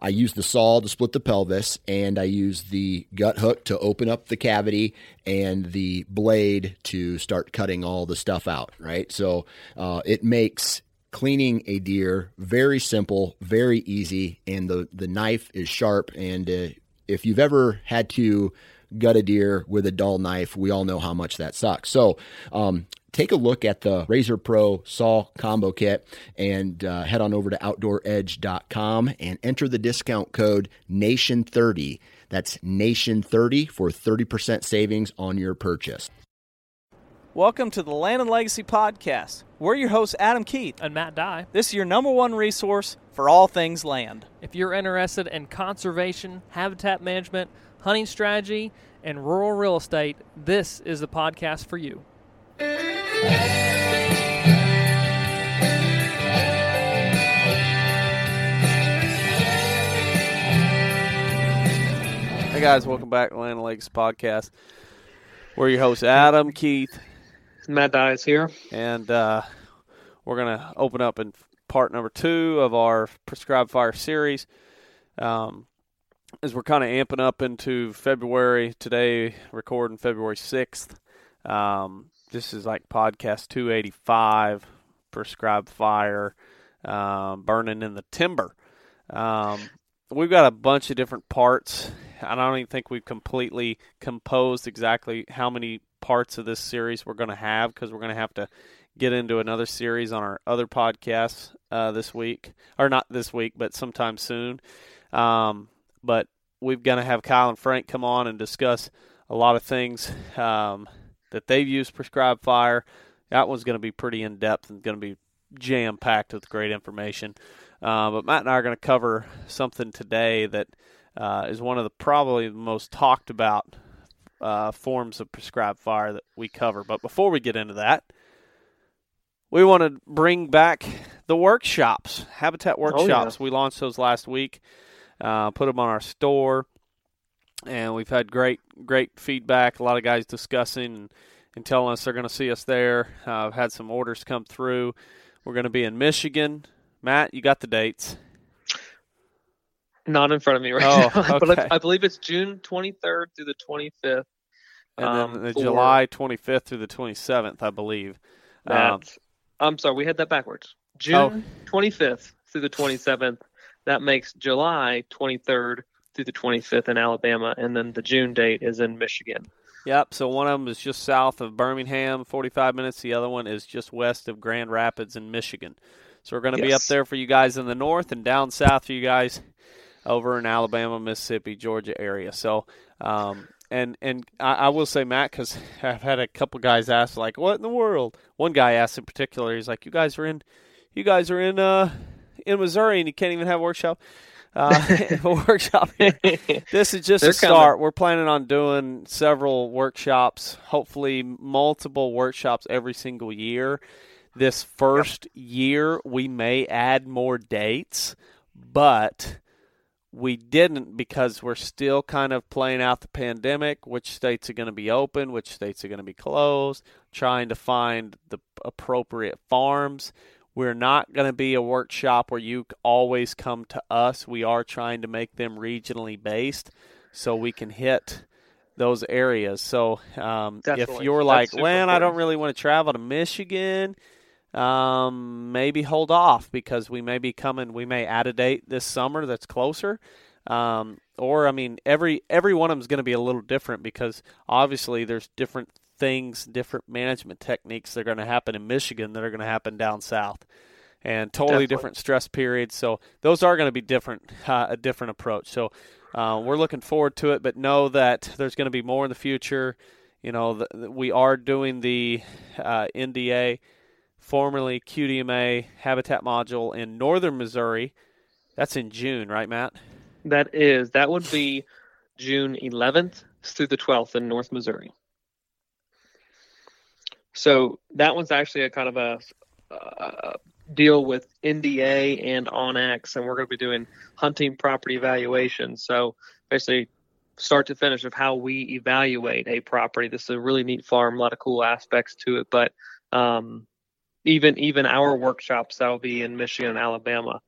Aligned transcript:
I 0.00 0.08
use 0.08 0.34
the 0.34 0.42
saw 0.42 0.80
to 0.80 0.88
split 0.88 1.12
the 1.12 1.20
pelvis, 1.20 1.78
and 1.88 2.18
I 2.18 2.24
use 2.24 2.62
the 2.64 3.06
gut 3.14 3.38
hook 3.38 3.64
to 3.64 3.78
open 3.78 4.08
up 4.08 4.26
the 4.26 4.36
cavity, 4.36 4.94
and 5.26 5.72
the 5.72 6.04
blade 6.08 6.76
to 6.84 7.18
start 7.18 7.52
cutting 7.52 7.84
all 7.84 8.06
the 8.06 8.16
stuff 8.16 8.46
out. 8.46 8.72
Right, 8.78 9.10
so 9.10 9.46
uh, 9.76 10.02
it 10.04 10.22
makes 10.22 10.82
cleaning 11.10 11.62
a 11.66 11.78
deer 11.78 12.32
very 12.38 12.78
simple, 12.78 13.36
very 13.40 13.80
easy, 13.80 14.40
and 14.46 14.68
the 14.68 14.88
the 14.92 15.08
knife 15.08 15.50
is 15.54 15.68
sharp. 15.68 16.10
And 16.14 16.48
uh, 16.48 16.68
if 17.06 17.26
you've 17.26 17.38
ever 17.38 17.80
had 17.84 18.08
to 18.10 18.52
gut 18.96 19.16
a 19.16 19.22
deer 19.22 19.64
with 19.68 19.86
a 19.86 19.92
dull 19.92 20.18
knife, 20.18 20.56
we 20.56 20.70
all 20.70 20.84
know 20.84 20.98
how 20.98 21.14
much 21.14 21.36
that 21.36 21.54
sucks. 21.54 21.90
So, 21.90 22.18
um, 22.52 22.86
take 23.12 23.32
a 23.32 23.36
look 23.36 23.64
at 23.64 23.80
the 23.82 24.04
Razor 24.08 24.36
Pro 24.36 24.82
Saw 24.84 25.26
Combo 25.38 25.72
Kit 25.72 26.06
and 26.36 26.84
uh, 26.84 27.04
head 27.04 27.20
on 27.20 27.32
over 27.34 27.50
to 27.50 27.56
OutdoorEdge.com 27.56 29.10
and 29.18 29.38
enter 29.42 29.68
the 29.68 29.78
discount 29.78 30.32
code 30.32 30.68
NATION30. 30.90 31.98
That's 32.28 32.58
NATION30 32.58 33.70
for 33.70 33.90
30% 33.90 34.64
savings 34.64 35.12
on 35.18 35.38
your 35.38 35.54
purchase. 35.54 36.10
Welcome 37.34 37.70
to 37.72 37.82
the 37.82 37.92
Land 37.92 38.20
and 38.20 38.30
Legacy 38.30 38.64
Podcast. 38.64 39.44
We're 39.60 39.76
your 39.76 39.90
hosts, 39.90 40.16
Adam 40.18 40.44
Keith. 40.44 40.80
And 40.80 40.92
Matt 40.92 41.14
Dye. 41.14 41.46
This 41.52 41.68
is 41.68 41.74
your 41.74 41.84
number 41.84 42.10
one 42.10 42.34
resource 42.34 42.96
for 43.12 43.28
all 43.28 43.46
things 43.46 43.84
land. 43.84 44.26
If 44.42 44.54
you're 44.54 44.72
interested 44.72 45.28
in 45.28 45.46
conservation, 45.46 46.42
habitat 46.48 47.00
management, 47.00 47.50
hunting 47.80 48.06
strategy, 48.06 48.72
and 49.04 49.24
rural 49.24 49.52
real 49.52 49.76
estate, 49.76 50.16
this 50.36 50.80
is 50.80 51.00
the 51.00 51.06
podcast 51.06 51.66
for 51.66 51.76
you. 51.76 52.02
Hey 52.58 52.66
guys, 62.60 62.84
welcome 62.84 63.10
back 63.10 63.30
to 63.30 63.38
Land 63.38 63.62
Legacy 63.62 63.90
podcast. 63.94 64.50
We're 65.56 65.68
your 65.68 65.78
hosts, 65.80 66.02
Adam, 66.02 66.50
Keith, 66.50 66.98
Matt 67.68 67.92
Dye's 67.92 68.24
here, 68.24 68.50
and 68.72 69.08
uh, 69.08 69.42
we're 70.24 70.36
gonna 70.36 70.72
open 70.76 71.00
up 71.00 71.20
in 71.20 71.32
part 71.68 71.92
number 71.92 72.08
two 72.08 72.58
of 72.60 72.74
our 72.74 73.08
prescribed 73.24 73.70
fire 73.70 73.92
series. 73.92 74.48
Um, 75.16 75.66
as 76.42 76.56
we're 76.56 76.64
kind 76.64 76.82
of 76.82 76.90
amping 76.90 77.20
up 77.20 77.40
into 77.40 77.92
February 77.92 78.74
today, 78.80 79.36
recording 79.52 79.96
February 79.96 80.36
sixth. 80.36 80.98
Um, 81.44 82.06
this 82.30 82.52
is 82.52 82.66
like 82.66 82.88
podcast 82.88 83.48
285, 83.48 84.66
prescribed 85.10 85.68
fire, 85.68 86.34
um, 86.84 87.42
burning 87.42 87.82
in 87.82 87.94
the 87.94 88.04
timber. 88.10 88.54
Um, 89.10 89.60
we've 90.10 90.30
got 90.30 90.46
a 90.46 90.50
bunch 90.50 90.90
of 90.90 90.96
different 90.96 91.28
parts. 91.28 91.90
I 92.20 92.34
don't 92.34 92.56
even 92.56 92.66
think 92.66 92.90
we've 92.90 93.04
completely 93.04 93.78
composed 94.00 94.66
exactly 94.66 95.24
how 95.28 95.50
many 95.50 95.80
parts 96.00 96.38
of 96.38 96.44
this 96.44 96.60
series 96.60 97.06
we're 97.06 97.14
going 97.14 97.30
to 97.30 97.36
have 97.36 97.74
because 97.74 97.92
we're 97.92 98.00
going 98.00 98.14
to 98.14 98.20
have 98.20 98.34
to 98.34 98.48
get 98.96 99.12
into 99.12 99.38
another 99.38 99.66
series 99.66 100.12
on 100.12 100.22
our 100.22 100.40
other 100.46 100.66
podcasts 100.66 101.54
uh, 101.70 101.92
this 101.92 102.12
week, 102.12 102.52
or 102.78 102.88
not 102.88 103.06
this 103.08 103.32
week, 103.32 103.54
but 103.56 103.74
sometime 103.74 104.16
soon. 104.16 104.60
Um, 105.12 105.68
but 106.02 106.26
we're 106.60 106.76
going 106.76 106.98
to 106.98 107.04
have 107.04 107.22
Kyle 107.22 107.48
and 107.48 107.58
Frank 107.58 107.86
come 107.86 108.04
on 108.04 108.26
and 108.26 108.38
discuss 108.38 108.90
a 109.30 109.36
lot 109.36 109.56
of 109.56 109.62
things 109.62 110.10
um, 110.36 110.88
that 111.30 111.46
they've 111.46 111.68
used 111.68 111.94
prescribed 111.94 112.42
fire. 112.42 112.84
That 113.30 113.48
one's 113.48 113.64
going 113.64 113.74
to 113.74 113.80
be 113.80 113.92
pretty 113.92 114.22
in 114.22 114.36
depth 114.36 114.70
and 114.70 114.82
going 114.82 114.96
to 114.96 115.00
be 115.00 115.16
jam 115.58 115.96
packed 115.96 116.32
with 116.32 116.48
great 116.48 116.70
information. 116.70 117.34
Uh, 117.80 118.10
but 118.10 118.24
Matt 118.24 118.40
and 118.40 118.50
I 118.50 118.54
are 118.54 118.62
going 118.62 118.74
to 118.74 118.80
cover 118.80 119.26
something 119.46 119.92
today 119.92 120.46
that 120.46 120.68
uh, 121.16 121.46
is 121.48 121.60
one 121.60 121.78
of 121.78 121.84
the 121.84 121.90
probably 121.90 122.48
the 122.48 122.54
most 122.54 122.90
talked 122.90 123.30
about 123.30 123.76
uh, 124.40 124.72
forms 124.72 125.20
of 125.20 125.30
prescribed 125.32 125.78
fire 125.78 126.12
that 126.12 126.24
we 126.36 126.48
cover. 126.48 126.84
But 126.84 127.02
before 127.02 127.30
we 127.30 127.40
get 127.40 127.56
into 127.56 127.74
that, 127.74 128.04
we 129.50 129.64
want 129.64 129.82
to 129.82 130.00
bring 130.06 130.48
back 130.48 130.84
the 131.26 131.36
workshops, 131.36 132.26
habitat 132.32 132.78
workshops. 132.78 133.36
Oh, 133.36 133.44
yeah. 133.44 133.44
We 133.44 133.50
launched 133.50 133.80
those 133.80 133.98
last 133.98 134.26
week, 134.26 134.60
uh, 135.20 135.50
put 135.50 135.66
them 135.66 135.78
on 135.78 135.88
our 135.88 136.00
store 136.00 136.66
and 137.66 137.94
we've 137.94 138.08
had 138.08 138.30
great 138.30 138.60
great 138.84 139.10
feedback. 139.16 139.78
A 139.78 139.82
lot 139.82 139.96
of 139.96 140.02
guys 140.02 140.26
discussing 140.26 140.94
and, 140.94 141.12
and 141.56 141.66
telling 141.66 141.92
us 141.92 142.04
they're 142.04 142.12
going 142.12 142.28
to 142.28 142.34
see 142.34 142.50
us 142.50 142.64
there. 142.64 143.08
Uh, 143.26 143.46
I've 143.46 143.54
had 143.54 143.72
some 143.72 143.90
orders 143.90 144.24
come 144.24 144.44
through. 144.44 144.94
We're 145.44 145.54
going 145.54 145.64
to 145.64 145.70
be 145.70 145.84
in 145.84 145.98
Michigan. 145.98 146.64
Matt, 147.02 147.32
you 147.32 147.40
got 147.40 147.60
the 147.60 147.66
dates? 147.66 148.16
Not 150.06 150.32
in 150.32 150.40
front 150.40 150.56
of 150.56 150.62
me 150.62 150.72
right 150.72 150.84
oh, 150.84 151.10
now, 151.14 151.36
okay. 151.36 151.46
but 151.46 151.72
I 151.72 151.78
believe 151.78 152.02
it's 152.02 152.18
June 152.18 152.60
23rd 152.62 153.26
through 153.36 153.44
the 153.44 153.54
25th. 153.68 154.24
And 154.96 155.06
um, 155.06 155.34
then 155.34 155.42
the 155.44 155.52
for... 155.52 155.62
July 155.62 156.08
25th 156.10 156.64
through 156.64 156.78
the 156.78 156.88
27th, 156.88 157.62
I 157.62 157.70
believe. 157.70 158.18
Um, 158.66 159.00
I'm 159.60 159.78
sorry, 159.78 159.94
we 159.94 160.06
had 160.06 160.16
that 160.16 160.28
backwards. 160.28 160.74
June 160.98 161.44
oh. 161.44 161.70
25th 161.70 162.32
through 162.50 162.62
the 162.62 162.70
27th. 162.70 163.38
That 163.86 164.02
makes 164.02 164.32
July 164.34 165.04
23rd 165.10 165.82
through 166.18 166.24
the 166.24 166.32
25th 166.32 166.88
in 166.88 166.98
Alabama, 166.98 167.54
and 167.56 167.76
then 167.76 167.92
the 167.92 168.02
June 168.02 168.34
date 168.34 168.60
is 168.60 168.80
in 168.80 168.98
Michigan. 168.98 169.46
Yep. 169.86 170.14
So 170.14 170.26
one 170.26 170.48
of 170.48 170.58
them 170.58 170.66
is 170.66 170.80
just 170.80 171.04
south 171.04 171.40
of 171.40 171.56
Birmingham, 171.56 172.24
45 172.24 172.74
minutes. 172.74 173.00
The 173.00 173.14
other 173.14 173.28
one 173.28 173.46
is 173.46 173.64
just 173.64 173.92
west 173.92 174.28
of 174.28 174.40
Grand 174.40 174.72
Rapids 174.72 175.14
in 175.14 175.30
Michigan. 175.30 175.76
So 176.24 176.34
we're 176.34 176.40
going 176.40 176.56
to 176.56 176.60
yes. 176.60 176.68
be 176.68 176.74
up 176.74 176.82
there 176.88 177.04
for 177.04 177.14
you 177.14 177.28
guys 177.28 177.56
in 177.56 177.66
the 177.66 177.76
north 177.76 178.10
and 178.10 178.24
down 178.24 178.50
south 178.50 178.86
for 178.86 178.92
you 178.94 179.00
guys 179.00 179.40
over 180.04 180.40
in 180.40 180.44
Alabama, 180.44 180.98
Mississippi, 180.98 181.54
Georgia 181.54 181.98
area. 182.00 182.32
So, 182.32 182.66
um, 183.00 183.46
and 183.70 183.96
and 184.02 184.26
I, 184.40 184.54
I, 184.54 184.68
will 184.70 184.86
say, 184.86 185.04
Matt, 185.04 185.30
because 185.30 185.56
I've 185.84 186.02
had 186.02 186.18
a 186.18 186.26
couple 186.26 186.58
guys 186.58 186.88
ask, 186.88 187.16
like, 187.16 187.36
"What 187.36 187.54
in 187.54 187.62
the 187.62 187.68
world?" 187.68 188.18
One 188.36 188.52
guy 188.52 188.72
asked 188.72 188.98
in 188.98 189.04
particular, 189.04 189.54
he's 189.54 189.68
like, 189.68 189.86
"You 189.86 189.92
guys 189.92 190.18
are 190.18 190.26
in, 190.26 190.42
you 190.94 191.04
guys 191.04 191.30
are 191.30 191.40
in, 191.40 191.60
uh, 191.60 191.92
in 192.44 192.58
Missouri, 192.58 192.98
and 192.98 193.06
you 193.06 193.14
can't 193.14 193.32
even 193.32 193.46
have 193.46 193.60
a 193.60 193.62
workshop." 193.62 194.00
Uh, 194.58 195.16
workshop. 195.46 195.90
this 196.70 196.94
is 196.94 197.06
just 197.06 197.22
They're 197.22 197.30
a 197.30 197.34
start. 197.34 197.74
Coming. 197.74 197.82
We're 197.82 197.92
planning 197.92 198.28
on 198.28 198.46
doing 198.46 199.06
several 199.06 199.70
workshops, 199.70 200.54
hopefully 200.66 201.22
multiple 201.22 202.12
workshops 202.12 202.66
every 202.68 202.94
single 202.94 203.32
year. 203.32 203.80
This 204.34 204.62
first 204.62 205.26
yep. 205.32 205.32
year, 205.34 206.00
we 206.04 206.28
may 206.28 206.66
add 206.66 207.06
more 207.06 207.38
dates, 207.38 208.14
but 208.54 209.38
we 210.12 210.36
didn't 210.36 210.96
because 210.96 211.42
we're 211.42 211.54
still 211.54 212.02
kind 212.02 212.32
of 212.32 212.48
playing 212.50 212.82
out 212.82 213.00
the 213.00 213.08
pandemic, 213.08 213.86
which 213.86 214.12
states 214.12 214.48
are 214.48 214.54
going 214.54 214.66
to 214.66 214.72
be 214.72 214.90
open, 214.90 215.32
which 215.32 215.48
states 215.52 215.84
are 215.84 215.88
going 215.88 215.98
to 215.98 216.04
be 216.04 216.14
closed, 216.14 216.84
trying 217.12 217.48
to 217.48 217.54
find 217.54 218.16
the 218.28 218.38
appropriate 218.64 219.38
farms. 219.48 220.12
We're 220.58 220.74
not 220.74 221.12
going 221.12 221.28
to 221.28 221.32
be 221.32 221.54
a 221.54 221.62
workshop 221.62 222.32
where 222.32 222.40
you 222.40 222.66
always 222.82 223.32
come 223.32 223.64
to 223.66 223.80
us. 223.88 224.26
We 224.26 224.42
are 224.42 224.64
trying 224.64 225.02
to 225.02 225.08
make 225.08 225.36
them 225.36 225.56
regionally 225.56 226.20
based 226.20 226.70
so 227.12 227.36
we 227.36 227.52
can 227.52 227.70
hit 227.70 228.24
those 228.76 229.04
areas. 229.08 229.60
So 229.60 230.00
um, 230.16 230.60
if 230.66 230.90
you're 231.00 231.22
like, 231.22 231.54
Len, 231.54 231.88
I 231.88 232.00
don't 232.00 232.16
really 232.16 232.34
want 232.34 232.56
to 232.56 232.60
travel 232.60 232.92
to 232.92 232.98
Michigan, 232.98 233.94
um, 234.52 235.52
maybe 235.52 235.82
hold 235.82 236.10
off 236.10 236.50
because 236.50 236.90
we 236.90 237.02
may 237.02 237.18
be 237.18 237.32
coming. 237.32 237.72
We 237.72 237.84
may 237.84 238.04
add 238.04 238.26
a 238.26 238.32
date 238.32 238.68
this 238.68 238.84
summer 238.84 239.26
that's 239.26 239.46
closer. 239.46 240.00
Um, 240.48 240.98
or 241.16 241.46
I 241.46 241.52
mean, 241.52 241.78
every 241.86 242.22
every 242.28 242.52
one 242.52 242.72
of 242.72 242.76
them 242.76 242.80
is 242.80 242.88
going 242.88 242.98
to 242.98 243.04
be 243.04 243.12
a 243.12 243.20
little 243.20 243.42
different 243.42 243.84
because 243.84 244.24
obviously 244.48 245.04
there's 245.04 245.28
different 245.36 245.68
things, 245.98 246.44
different 246.44 246.88
management 246.88 247.40
techniques 247.40 247.94
that 247.94 248.00
are 248.00 248.04
going 248.04 248.18
to 248.18 248.24
happen 248.24 248.54
in 248.54 248.66
Michigan 248.66 249.12
that 249.12 249.22
are 249.22 249.30
going 249.30 249.40
to 249.40 249.46
happen 249.46 249.76
down 249.76 250.00
south, 250.00 250.46
and 251.02 251.32
totally 251.32 251.66
Definitely. 251.66 251.66
different 251.66 251.96
stress 251.96 252.28
periods. 252.28 252.74
So 252.74 253.00
those 253.20 253.42
are 253.42 253.56
going 253.56 253.68
to 253.68 253.72
be 253.72 253.80
different, 253.80 254.30
uh, 254.46 254.66
a 254.70 254.76
different 254.76 255.10
approach. 255.10 255.48
So 255.48 255.72
uh, 256.14 256.40
we're 256.42 256.56
looking 256.56 256.80
forward 256.80 257.16
to 257.16 257.32
it, 257.32 257.42
but 257.42 257.56
know 257.56 257.88
that 257.90 258.30
there's 258.36 258.54
going 258.54 258.66
to 258.66 258.70
be 258.70 258.82
more 258.82 259.04
in 259.04 259.08
the 259.08 259.14
future. 259.14 259.76
You 260.22 260.32
know, 260.32 260.54
the, 260.54 260.66
the, 260.72 260.90
we 260.90 261.12
are 261.12 261.36
doing 261.36 261.80
the 261.80 262.22
uh, 262.58 262.86
NDA, 262.94 263.60
formerly 264.18 264.80
QDMA 264.80 265.66
habitat 265.78 266.24
module 266.24 266.74
in 266.74 266.98
northern 266.98 267.36
Missouri. 267.38 267.92
That's 268.56 268.76
in 268.76 268.90
June, 268.90 269.28
right, 269.28 269.48
Matt? 269.48 269.74
That 270.24 270.54
is. 270.54 270.90
That 270.90 271.10
would 271.10 271.30
be 271.30 271.64
June 272.16 272.56
11th 272.60 273.22
through 273.44 273.68
the 273.68 273.76
12th 273.76 274.16
in 274.16 274.28
North 274.28 274.50
Missouri. 274.50 274.92
So 277.34 277.78
that 277.94 278.16
one's 278.16 278.30
actually 278.30 278.62
a 278.62 278.70
kind 278.70 278.88
of 278.88 278.96
a, 278.96 279.18
a 279.70 280.34
deal 280.72 281.04
with 281.04 281.28
NDA 281.42 282.26
and 282.26 282.46
onX, 282.46 283.16
and 283.16 283.24
we're 283.24 283.36
going 283.36 283.46
to 283.46 283.50
be 283.50 283.56
doing 283.56 283.86
hunting 284.14 284.56
property 284.56 284.96
evaluation. 284.96 285.76
So 285.76 286.14
basically, 286.50 286.88
start 287.36 287.66
to 287.68 287.74
finish 287.74 288.04
of 288.04 288.14
how 288.14 288.34
we 288.34 288.62
evaluate 288.62 289.48
a 289.48 289.60
property. 289.60 290.08
This 290.08 290.24
is 290.24 290.30
a 290.30 290.40
really 290.40 290.64
neat 290.64 290.84
farm, 290.84 291.16
a 291.16 291.20
lot 291.20 291.32
of 291.32 291.38
cool 291.38 291.62
aspects 291.62 292.16
to 292.26 292.38
it. 292.38 292.48
But 292.50 292.72
um, 293.12 293.66
even 294.24 294.58
even 294.58 294.86
our 294.86 295.16
workshops 295.16 295.76
that'll 295.76 295.98
be 295.98 296.22
in 296.22 296.36
Michigan 296.36 296.76
Alabama, 296.76 297.40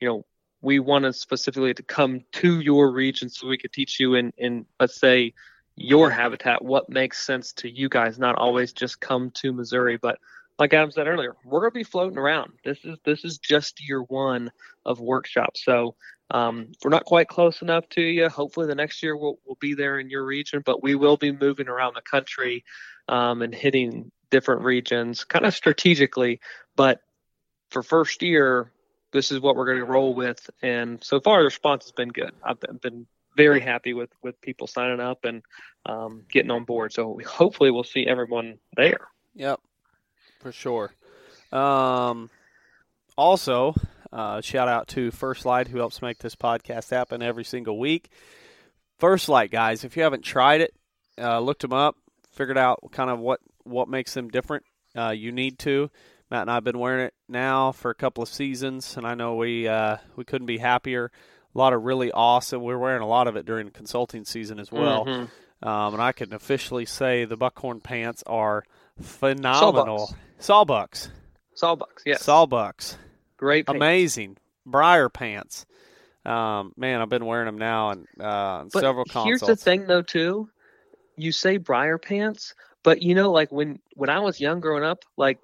you 0.00 0.08
know, 0.08 0.26
we 0.62 0.78
wanted 0.78 1.14
specifically 1.14 1.74
to 1.74 1.82
come 1.82 2.22
to 2.32 2.60
your 2.60 2.90
region 2.90 3.28
so 3.28 3.48
we 3.48 3.58
could 3.58 3.72
teach 3.72 3.98
you 3.98 4.14
in 4.14 4.32
in 4.36 4.66
let's 4.78 5.00
say 5.00 5.34
your 5.76 6.10
habitat 6.10 6.62
what 6.62 6.88
makes 6.88 7.24
sense 7.24 7.52
to 7.54 7.70
you 7.70 7.88
guys, 7.88 8.18
not 8.18 8.36
always 8.36 8.72
just 8.72 9.00
come 9.00 9.30
to 9.30 9.52
Missouri, 9.52 9.96
but 9.96 10.18
like 10.58 10.74
Adam 10.74 10.90
said 10.90 11.06
earlier, 11.06 11.34
we're 11.44 11.60
going 11.60 11.70
to 11.70 11.74
be 11.74 11.84
floating 11.84 12.18
around. 12.18 12.52
This 12.64 12.78
is 12.84 12.98
this 13.04 13.24
is 13.24 13.38
just 13.38 13.86
year 13.86 14.02
one 14.02 14.52
of 14.84 15.00
workshops. 15.00 15.64
So 15.64 15.94
um, 16.30 16.68
we're 16.84 16.90
not 16.90 17.06
quite 17.06 17.28
close 17.28 17.62
enough 17.62 17.88
to 17.90 18.02
you. 18.02 18.28
Hopefully, 18.28 18.66
the 18.66 18.74
next 18.74 19.02
year 19.02 19.16
we'll, 19.16 19.38
we'll 19.46 19.58
be 19.58 19.74
there 19.74 19.98
in 19.98 20.10
your 20.10 20.24
region, 20.24 20.62
but 20.64 20.82
we 20.82 20.94
will 20.94 21.16
be 21.16 21.32
moving 21.32 21.68
around 21.68 21.94
the 21.94 22.02
country 22.02 22.64
um, 23.08 23.40
and 23.42 23.54
hitting 23.54 24.12
different 24.30 24.62
regions, 24.62 25.24
kind 25.24 25.46
of 25.46 25.54
strategically. 25.54 26.40
But 26.76 27.00
for 27.70 27.82
first 27.82 28.22
year, 28.22 28.70
this 29.12 29.32
is 29.32 29.40
what 29.40 29.56
we're 29.56 29.66
going 29.66 29.78
to 29.78 29.84
roll 29.84 30.14
with. 30.14 30.48
And 30.62 31.02
so 31.02 31.20
far, 31.20 31.38
the 31.38 31.46
response 31.46 31.84
has 31.84 31.92
been 31.92 32.10
good. 32.10 32.32
I've 32.44 32.60
been, 32.60 32.76
been 32.76 33.06
very 33.36 33.60
happy 33.60 33.94
with 33.94 34.10
with 34.22 34.40
people 34.40 34.66
signing 34.66 35.00
up 35.00 35.24
and 35.24 35.42
um, 35.86 36.24
getting 36.30 36.50
on 36.50 36.64
board. 36.64 36.92
So 36.92 37.20
hopefully, 37.26 37.70
we'll 37.70 37.84
see 37.84 38.06
everyone 38.06 38.58
there. 38.76 39.08
Yep 39.34 39.60
for 40.40 40.52
sure. 40.52 40.92
Um, 41.52 42.30
also, 43.16 43.74
uh, 44.12 44.40
shout 44.40 44.68
out 44.68 44.88
to 44.88 45.10
First 45.10 45.44
Lite 45.44 45.68
who 45.68 45.78
helps 45.78 46.02
make 46.02 46.18
this 46.18 46.34
podcast 46.34 46.90
happen 46.90 47.22
every 47.22 47.44
single 47.44 47.78
week. 47.78 48.10
First 48.98 49.28
Lite 49.28 49.50
guys, 49.50 49.84
if 49.84 49.96
you 49.96 50.02
haven't 50.02 50.24
tried 50.24 50.62
it, 50.62 50.74
uh, 51.18 51.38
looked 51.38 51.62
them 51.62 51.72
up, 51.72 51.96
figured 52.32 52.58
out 52.58 52.80
kind 52.90 53.10
of 53.10 53.18
what 53.18 53.40
what 53.64 53.88
makes 53.88 54.14
them 54.14 54.28
different, 54.28 54.64
uh, 54.96 55.10
you 55.10 55.30
need 55.30 55.58
to. 55.60 55.90
Matt 56.30 56.42
and 56.42 56.50
I 56.50 56.54
have 56.54 56.64
been 56.64 56.78
wearing 56.78 57.06
it 57.06 57.14
now 57.28 57.72
for 57.72 57.90
a 57.90 57.94
couple 57.94 58.22
of 58.22 58.28
seasons, 58.28 58.96
and 58.96 59.06
I 59.06 59.14
know 59.14 59.36
we 59.36 59.68
uh, 59.68 59.98
we 60.16 60.24
couldn't 60.24 60.46
be 60.46 60.58
happier. 60.58 61.10
A 61.54 61.58
lot 61.58 61.72
of 61.72 61.82
really 61.82 62.12
awesome. 62.12 62.62
We're 62.62 62.78
wearing 62.78 63.02
a 63.02 63.08
lot 63.08 63.26
of 63.26 63.36
it 63.36 63.44
during 63.44 63.70
consulting 63.70 64.24
season 64.24 64.60
as 64.60 64.70
well. 64.70 65.04
Mm-hmm. 65.04 65.68
Um, 65.68 65.94
and 65.94 66.02
I 66.02 66.12
can 66.12 66.32
officially 66.32 66.86
say 66.86 67.24
the 67.24 67.36
Buckhorn 67.36 67.80
pants 67.80 68.22
are 68.26 68.64
phenomenal. 69.00 70.14
Sawbucks. 70.40 71.10
Sawbucks, 71.54 72.02
yes. 72.06 72.22
Sawbucks. 72.24 72.96
Great 73.36 73.66
pants. 73.66 73.76
Amazing. 73.76 74.36
Briar 74.64 75.08
pants. 75.08 75.66
Um, 76.24 76.72
man, 76.76 77.00
I've 77.00 77.08
been 77.08 77.26
wearing 77.26 77.46
them 77.46 77.58
now 77.58 77.90
and 77.90 78.06
uh, 78.20 78.64
but 78.72 78.80
several 78.80 79.04
consults. 79.04 79.26
Here's 79.26 79.40
the 79.40 79.56
thing, 79.56 79.86
though, 79.86 80.02
too. 80.02 80.48
You 81.16 81.32
say 81.32 81.56
briar 81.56 81.98
pants, 81.98 82.54
but 82.82 83.02
you 83.02 83.14
know, 83.14 83.30
like 83.30 83.50
when 83.50 83.80
when 83.94 84.08
I 84.08 84.20
was 84.20 84.40
young 84.40 84.60
growing 84.60 84.84
up, 84.84 85.04
like 85.16 85.38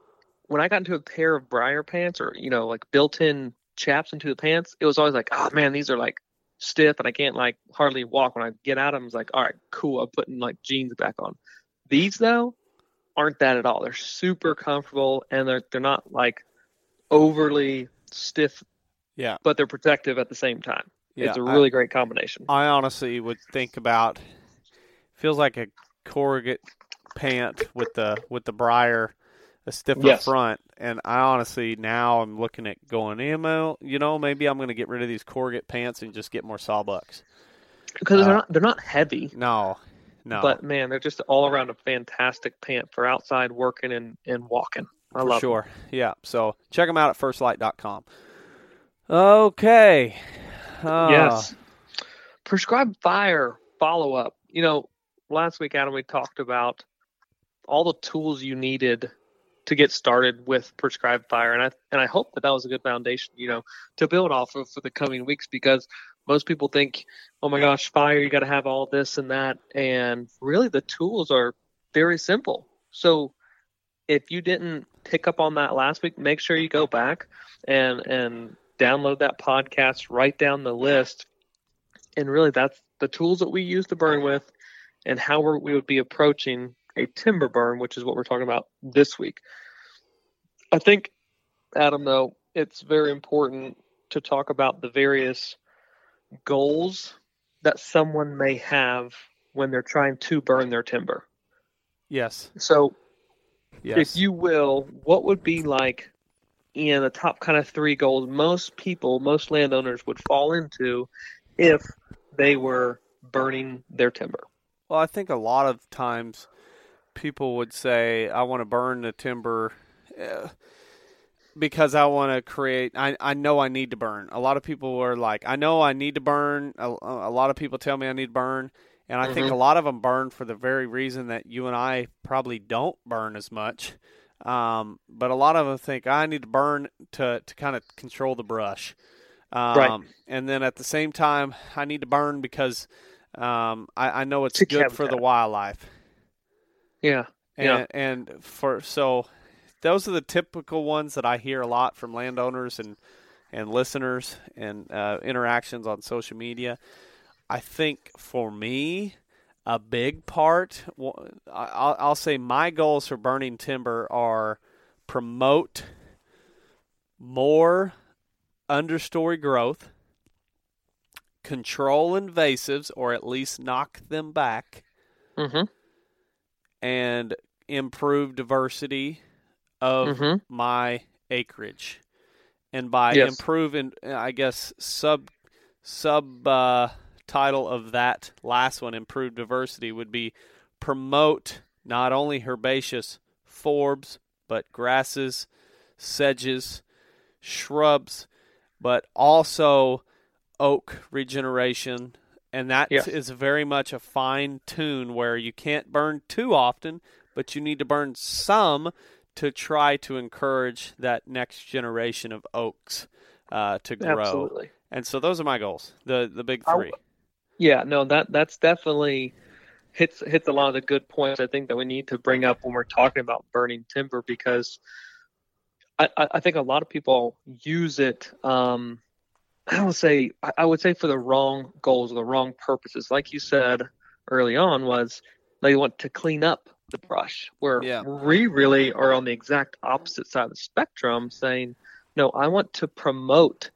when 0.47 0.63
I 0.63 0.69
got 0.69 0.79
into 0.79 0.95
a 0.95 1.01
pair 1.01 1.35
of 1.35 1.51
briar 1.51 1.83
pants 1.83 2.21
or 2.21 2.33
you 2.37 2.49
know, 2.49 2.67
like 2.67 2.91
built-in 2.91 3.53
chaps 3.77 4.13
into 4.13 4.29
the 4.29 4.37
pants, 4.37 4.77
it 4.81 4.87
was 4.87 4.99
always 4.99 5.15
like, 5.15 5.29
oh 5.33 5.51
man, 5.53 5.73
these 5.73 5.91
are 5.91 5.99
like 5.99 6.17
stiff 6.59 6.99
and 6.99 7.07
I 7.07 7.13
can't 7.13 7.37
like 7.37 7.57
hardly 7.73 8.05
walk. 8.05 8.37
When 8.37 8.47
I 8.47 8.51
get 8.65 8.79
out 8.79 8.95
of 8.95 9.01
them, 9.01 9.07
it's 9.07 9.15
like, 9.15 9.31
all 9.35 9.43
right, 9.43 9.55
cool. 9.71 10.03
I'm 10.03 10.09
putting 10.09 10.39
like 10.39 10.63
jeans 10.63 10.95
back 10.95 11.15
on. 11.19 11.37
These 11.89 12.17
though, 12.17 12.55
aren't 13.17 13.39
that 13.39 13.57
at 13.57 13.67
all. 13.67 13.83
They're 13.83 13.93
super 13.93 14.55
comfortable 14.55 15.25
and 15.31 15.47
they're 15.47 15.63
they're 15.71 15.81
not 15.81 16.13
like 16.13 16.45
overly 17.11 17.89
stiff. 18.11 18.63
Yeah. 19.17 19.37
But 19.43 19.57
they're 19.57 19.67
protective 19.67 20.19
at 20.19 20.29
the 20.29 20.35
same 20.35 20.61
time. 20.61 20.91
Yeah, 21.15 21.29
it's 21.29 21.39
a 21.39 21.43
really 21.43 21.69
I, 21.69 21.71
great 21.71 21.91
combination. 21.91 22.45
I 22.49 22.67
honestly 22.67 23.19
would 23.21 23.39
think 23.51 23.79
about 23.79 24.19
feels 25.15 25.39
like 25.39 25.57
a 25.57 25.69
corrugate 26.05 26.61
pant 27.17 27.63
with 27.75 27.95
the 27.95 28.19
with 28.29 28.45
the 28.45 28.53
briar 28.53 29.15
a 29.67 29.73
stiffer 29.73 30.01
yes. 30.07 30.25
front 30.25 30.61
and 30.79 31.01
I 31.05 31.19
honestly 31.19 31.77
now 31.77 32.23
I'm 32.23 32.39
looking 32.41 32.67
at 32.67 32.87
going 32.89 33.21
email 33.21 33.79
you 33.81 33.99
know 33.99 34.19
maybe 34.19 34.47
I'm 34.47 34.59
going 34.59 34.69
to 34.69 34.75
get 34.75 34.89
rid 34.89 35.03
of 35.03 35.09
these 35.09 35.25
corrugate 35.25 35.67
pants 35.67 36.03
and 36.03 36.15
just 36.15 36.31
get 36.31 36.45
more 36.45 36.57
sawbucks 36.57 37.23
because 37.99 38.21
uh, 38.21 38.25
they're 38.25 38.35
not 38.35 38.53
they're 38.53 38.63
not 38.63 38.81
heavy 38.81 39.31
no 39.35 39.77
no. 40.27 40.43
But 40.43 40.65
man, 40.65 40.91
they're 40.91 40.99
just 40.99 41.21
all 41.29 41.47
around 41.47 41.71
a 41.71 41.75
fantastic 41.75 42.61
pant 42.61 42.93
for 42.93 43.07
outside 43.07 43.53
working 43.53 43.93
and, 43.93 44.19
and 44.27 44.45
walking. 44.49 44.87
I 45.15 45.21
for 45.21 45.29
love 45.29 45.41
sure. 45.41 45.63
Them. 45.63 45.73
Yeah. 45.93 46.15
So 46.25 46.57
check 46.73 46.89
them 46.89 46.97
out 46.97 47.11
at 47.11 47.19
firstlite.com. 47.19 48.05
Okay. 49.09 50.17
Uh, 50.83 51.09
yes. 51.13 51.55
Prescribed 52.43 52.97
fire 53.01 53.57
follow 53.79 54.15
up. 54.15 54.35
You 54.49 54.63
know, 54.63 54.89
last 55.31 55.61
week, 55.61 55.77
Adam, 55.77 55.95
we 55.95 56.03
talked 56.03 56.41
about 56.41 56.85
all 57.69 57.85
the 57.85 57.95
tools 58.01 58.43
you 58.43 58.57
needed 58.57 59.09
to 59.67 59.75
get 59.75 59.93
started 59.93 60.47
with 60.47 60.77
prescribed 60.77 61.29
fire, 61.29 61.53
and 61.53 61.63
I 61.63 61.71
and 61.93 62.01
I 62.01 62.07
hope 62.07 62.33
that 62.35 62.43
that 62.43 62.51
was 62.51 62.65
a 62.65 62.69
good 62.69 62.83
foundation, 62.83 63.35
you 63.37 63.49
know, 63.49 63.63
to 63.97 64.09
build 64.09 64.33
off 64.33 64.55
of 64.55 64.71
for 64.71 64.81
the 64.81 64.91
coming 64.91 65.25
weeks 65.25 65.47
because 65.47 65.87
most 66.27 66.47
people 66.47 66.69
think, 66.69 67.05
oh 67.43 67.49
my 67.49 67.61
gosh, 67.61 67.91
fire, 67.93 68.19
you 68.19 68.29
got 68.29 68.41
to 68.41 68.47
have 68.47 68.67
all 68.67 68.87
this 68.87 69.19
and 69.19 69.31
that. 69.31 69.59
And 69.75 70.29
really, 70.41 70.69
the 70.69 70.81
tools 70.81 71.31
are 71.31 71.55
very 71.95 72.19
simple. 72.19 72.67
So 72.91 73.33
if 74.09 74.31
you 74.31 74.41
didn't 74.41 74.87
pick 75.05 75.29
up 75.29 75.41
on 75.41 75.55
that 75.55 75.75
last 75.75 76.03
week, 76.03 76.19
make 76.19 76.41
sure 76.41 76.57
you 76.57 76.69
go 76.69 76.87
back 76.87 77.27
and 77.67 78.07
and 78.07 78.57
download 78.79 79.21
that 79.21 79.39
podcast, 79.39 80.07
write 80.11 80.39
down 80.39 80.63
the 80.63 80.75
list, 80.75 81.27
and 82.17 82.31
really 82.31 82.51
that's 82.51 82.81
the 83.01 83.09
tools 83.09 83.41
that 83.41 83.51
we 83.51 83.63
use 83.63 83.87
to 83.87 83.97
burn 83.97 84.23
with, 84.23 84.51
and 85.05 85.19
how 85.19 85.41
we 85.41 85.75
would 85.75 85.87
be 85.87 85.99
approaching 85.99 86.75
a 86.97 87.07
timber 87.07 87.49
burn, 87.49 87.79
which 87.79 87.97
is 87.97 88.05
what 88.05 88.17
we're 88.17 88.25
talking 88.25 88.43
about 88.43 88.69
this 88.83 89.19
week. 89.19 89.41
I 90.73 90.79
think, 90.79 91.11
Adam, 91.75 92.05
though, 92.05 92.37
it's 92.55 92.81
very 92.81 93.13
important 93.13 93.77
to 94.11 94.21
talk 94.21 94.51
about 94.51 94.81
the 94.81 94.89
various 94.89 95.57
goals 96.45 97.15
that 97.63 97.79
someone 97.79 98.37
may 98.37 98.57
have 98.57 99.15
when 99.53 99.71
they're 99.71 99.83
trying 99.83 100.17
to 100.19 100.41
burn 100.41 100.71
their 100.71 100.83
timber. 100.83 101.27
Yes. 102.09 102.51
So, 102.59 102.95
yes. 103.83 103.99
if 103.99 104.17
you 104.17 104.33
will, 104.33 104.89
what 105.05 105.25
would 105.25 105.43
be 105.43 105.63
like 105.63 106.11
in 106.75 107.03
the 107.03 107.11
top 107.11 107.41
kind 107.41 107.59
of 107.59 107.69
three 107.69 107.97
goals 107.97 108.29
most 108.29 108.77
people, 108.77 109.19
most 109.19 109.51
landowners 109.51 110.07
would 110.07 110.21
fall 110.29 110.53
into 110.53 111.09
if 111.59 111.83
they 112.37 112.57
were 112.57 113.01
burning 113.33 113.83
their 113.91 114.11
timber? 114.11 114.41
Well, 114.89 115.01
I 115.01 115.07
think 115.07 115.31
a 115.31 115.37
lot 115.37 115.67
of 115.67 115.89
times 115.91 116.47
people 117.17 117.57
would 117.57 117.73
say, 117.73 118.29
I 118.31 118.43
want 118.45 118.61
to 118.61 118.65
burn 118.65 119.01
the 119.03 119.13
timber. 119.13 119.73
Uh, 120.21 120.49
because 121.59 121.95
I 121.95 122.05
want 122.07 122.33
to 122.35 122.43
create. 122.43 122.93
I 122.95 123.17
I 123.19 123.35
know 123.35 123.59
I 123.59 123.69
need 123.69 123.91
to 123.91 123.97
burn. 123.97 124.29
A 124.31 124.41
lot 124.41 124.57
of 124.57 124.63
people 124.63 124.99
are 124.99 125.17
like, 125.17 125.43
I 125.47 125.57
know 125.57 125.81
I 125.83 125.93
need 125.93 126.15
to 126.17 126.21
burn. 126.21 126.75
A, 126.79 126.89
a 126.89 127.31
lot 127.31 127.51
of 127.51 127.57
people 127.57 127.79
tell 127.79 127.97
me 127.97 128.07
I 128.07 128.13
need 128.13 128.27
to 128.27 128.33
burn, 128.33 128.71
and 129.09 129.21
I 129.21 129.33
think 129.33 129.47
Mhm. 129.47 129.53
a 129.53 129.57
lot 129.57 129.77
of 129.77 129.85
them 129.85 130.01
burn 130.01 130.31
for 130.31 130.45
the 130.45 130.55
very 130.55 130.87
reason 130.87 131.29
that 131.29 131.47
you 131.47 131.67
and 131.67 131.75
I 131.77 132.09
probably 132.23 132.59
don't 132.59 132.97
burn 133.07 133.37
as 133.37 133.51
much. 133.51 133.95
Um, 134.45 135.01
but 135.09 135.31
a 135.31 135.35
lot 135.35 135.57
of 135.57 135.67
them 135.67 135.79
think 135.79 136.07
I 136.07 136.27
need 136.27 136.43
to 136.43 136.49
burn 136.49 136.89
to 137.13 137.41
to 137.45 137.55
kind 137.55 137.75
of 137.75 137.83
control 137.97 138.35
the 138.35 138.45
brush. 138.45 138.95
Um, 139.53 139.77
Right. 139.77 140.01
And 140.29 140.49
then 140.49 140.63
at 140.63 140.77
the 140.77 140.85
same 140.85 141.13
time, 141.13 141.55
I 141.75 141.85
need 141.87 142.03
to 142.03 142.07
burn 142.07 142.41
because 142.43 142.87
um, 143.39 143.89
I, 143.97 144.23
I 144.23 144.25
know 144.25 144.45
it's 144.45 144.61
good 144.61 144.93
for 144.93 145.09
the 145.09 145.17
wildlife. 145.17 145.87
Yeah. 147.07 147.27
And, 147.57 147.67
Yeah. 147.67 147.87
and 147.91 148.45
for 148.45 148.81
so 148.81 149.27
those 149.83 150.09
are 150.09 150.13
the 150.13 150.21
typical 150.21 150.85
ones 150.85 151.15
that 151.15 151.25
I 151.25 151.39
hear 151.39 151.61
a 151.61 151.67
lot 151.67 151.97
from 151.97 152.13
landowners 152.13 152.79
and 152.79 152.97
and 153.53 153.71
listeners 153.71 154.37
and 154.57 154.91
uh, 154.91 155.19
interactions 155.23 155.87
on 155.87 156.03
social 156.03 156.37
media. 156.37 156.79
I 157.49 157.61
think 157.61 158.11
for 158.19 158.51
me, 158.51 159.15
a 159.65 159.79
big 159.79 160.27
part. 160.27 160.85
well, 160.97 161.29
I'll, 161.53 161.97
I'll 161.99 162.15
say 162.17 162.39
my 162.39 162.71
goals 162.71 163.07
for 163.07 163.17
burning 163.17 163.57
timber 163.57 164.09
are 164.11 164.59
promote 165.07 165.85
more 167.19 167.93
understory 168.69 169.41
growth, 169.41 169.91
control 171.45 172.13
invasives 172.21 172.91
or 172.97 173.15
at 173.15 173.27
least 173.27 173.61
knock 173.61 174.01
them 174.09 174.33
back 174.33 174.83
Mm-hmm. 175.39 175.65
And 176.87 177.35
improve 177.67 178.37
diversity 178.37 179.21
of 179.81 180.21
Mhm. 180.21 180.41
my 180.49 181.01
acreage. 181.33 182.01
And 182.73 182.93
by 182.93 183.15
Yes. 183.15 183.29
improving, 183.31 183.93
I 184.05 184.31
guess 184.31 184.73
sub 184.79 185.29
sub 185.83 186.47
uh, 186.47 186.91
title 187.27 187.67
of 187.69 187.91
that 187.91 188.31
last 188.45 188.83
one, 188.83 188.95
improve 188.95 189.35
diversity, 189.35 189.91
would 189.91 190.13
be 190.13 190.33
promote 190.79 191.63
not 191.85 192.13
only 192.13 192.43
herbaceous 192.43 193.19
forbs 193.45 194.19
but 194.47 194.71
grasses, 194.71 195.49
sedges, 195.99 196.83
shrubs, 197.41 198.29
but 198.81 199.07
also 199.17 200.05
oak 200.61 201.03
regeneration. 201.11 202.15
And 202.57 202.71
that 202.71 202.91
is 202.91 203.07
Yes. 203.07 203.29
very 203.29 203.65
much 203.67 203.93
a 203.93 203.99
fine 203.99 204.61
tune 204.65 205.13
where 205.13 205.37
you 205.37 205.53
can't 205.53 205.93
burn 205.93 206.23
too 206.27 206.55
often, 206.55 207.03
but 207.35 207.55
you 207.55 207.61
need 207.61 207.79
to 207.81 207.85
burn 207.85 208.15
some 208.15 208.93
to 209.35 209.51
try 209.51 209.99
to 209.99 210.17
encourage 210.17 210.95
that 210.99 211.29
next 211.29 211.67
generation 211.67 212.33
of 212.33 212.47
oaks 212.55 213.09
uh, 213.53 213.79
to 213.85 213.95
grow. 213.95 214.31
Absolutely. 214.31 214.71
And 214.91 215.07
so 215.07 215.21
those 215.21 215.39
are 215.39 215.45
my 215.45 215.59
goals. 215.59 215.93
The 216.07 216.31
the 216.35 216.45
big 216.45 216.65
I- 216.67 216.73
three. 216.73 216.93
Yeah, 217.59 217.83
no, 217.85 218.05
that 218.07 218.33
that's 218.33 218.57
definitely 218.57 219.35
hits 219.93 220.23
hits 220.27 220.49
a 220.49 220.53
lot 220.53 220.69
of 220.69 220.75
the 220.75 220.81
good 220.81 221.07
points 221.11 221.41
I 221.41 221.47
think 221.47 221.69
that 221.69 221.77
we 221.77 221.85
need 221.85 222.09
to 222.09 222.19
bring 222.19 222.47
up 222.47 222.59
when 222.63 222.73
we're 222.73 222.85
talking 222.85 223.21
about 223.21 223.45
burning 223.53 223.85
timber 223.93 224.23
because 224.27 224.79
I, 225.99 226.09
I 226.17 226.29
I 226.33 226.41
think 226.41 226.57
a 226.57 226.63
lot 226.63 226.81
of 226.81 226.89
people 226.89 227.37
use 227.63 227.99
it 227.99 228.31
um 228.45 229.01
I 229.69 229.83
would 229.83 229.97
say 229.97 230.31
I 230.57 230.65
would 230.65 230.81
say 230.81 230.95
for 230.95 231.07
the 231.07 231.19
wrong 231.19 231.73
goals 231.83 232.13
or 232.13 232.17
the 232.17 232.25
wrong 232.25 232.53
purposes. 232.59 233.11
Like 233.11 233.33
you 233.33 233.41
said 233.41 233.83
early 234.31 234.57
on 234.57 234.85
was 234.85 235.23
they 235.63 235.77
want 235.77 235.99
to 235.99 236.09
clean 236.09 236.45
up 236.45 236.69
the 236.91 236.99
brush 236.99 237.51
where 237.59 237.83
Yeah. 237.83 238.03
we 238.03 238.47
really 238.47 238.93
are 238.93 239.13
on 239.13 239.25
the 239.25 239.33
exact 239.33 239.77
opposite 239.83 240.27
side 240.29 240.45
of 240.45 240.51
the 240.51 240.57
spectrum 240.57 241.31
saying 241.31 241.75
no 242.15 242.31
i 242.31 242.47
want 242.47 242.73
to 242.75 242.87
promote 242.87 243.71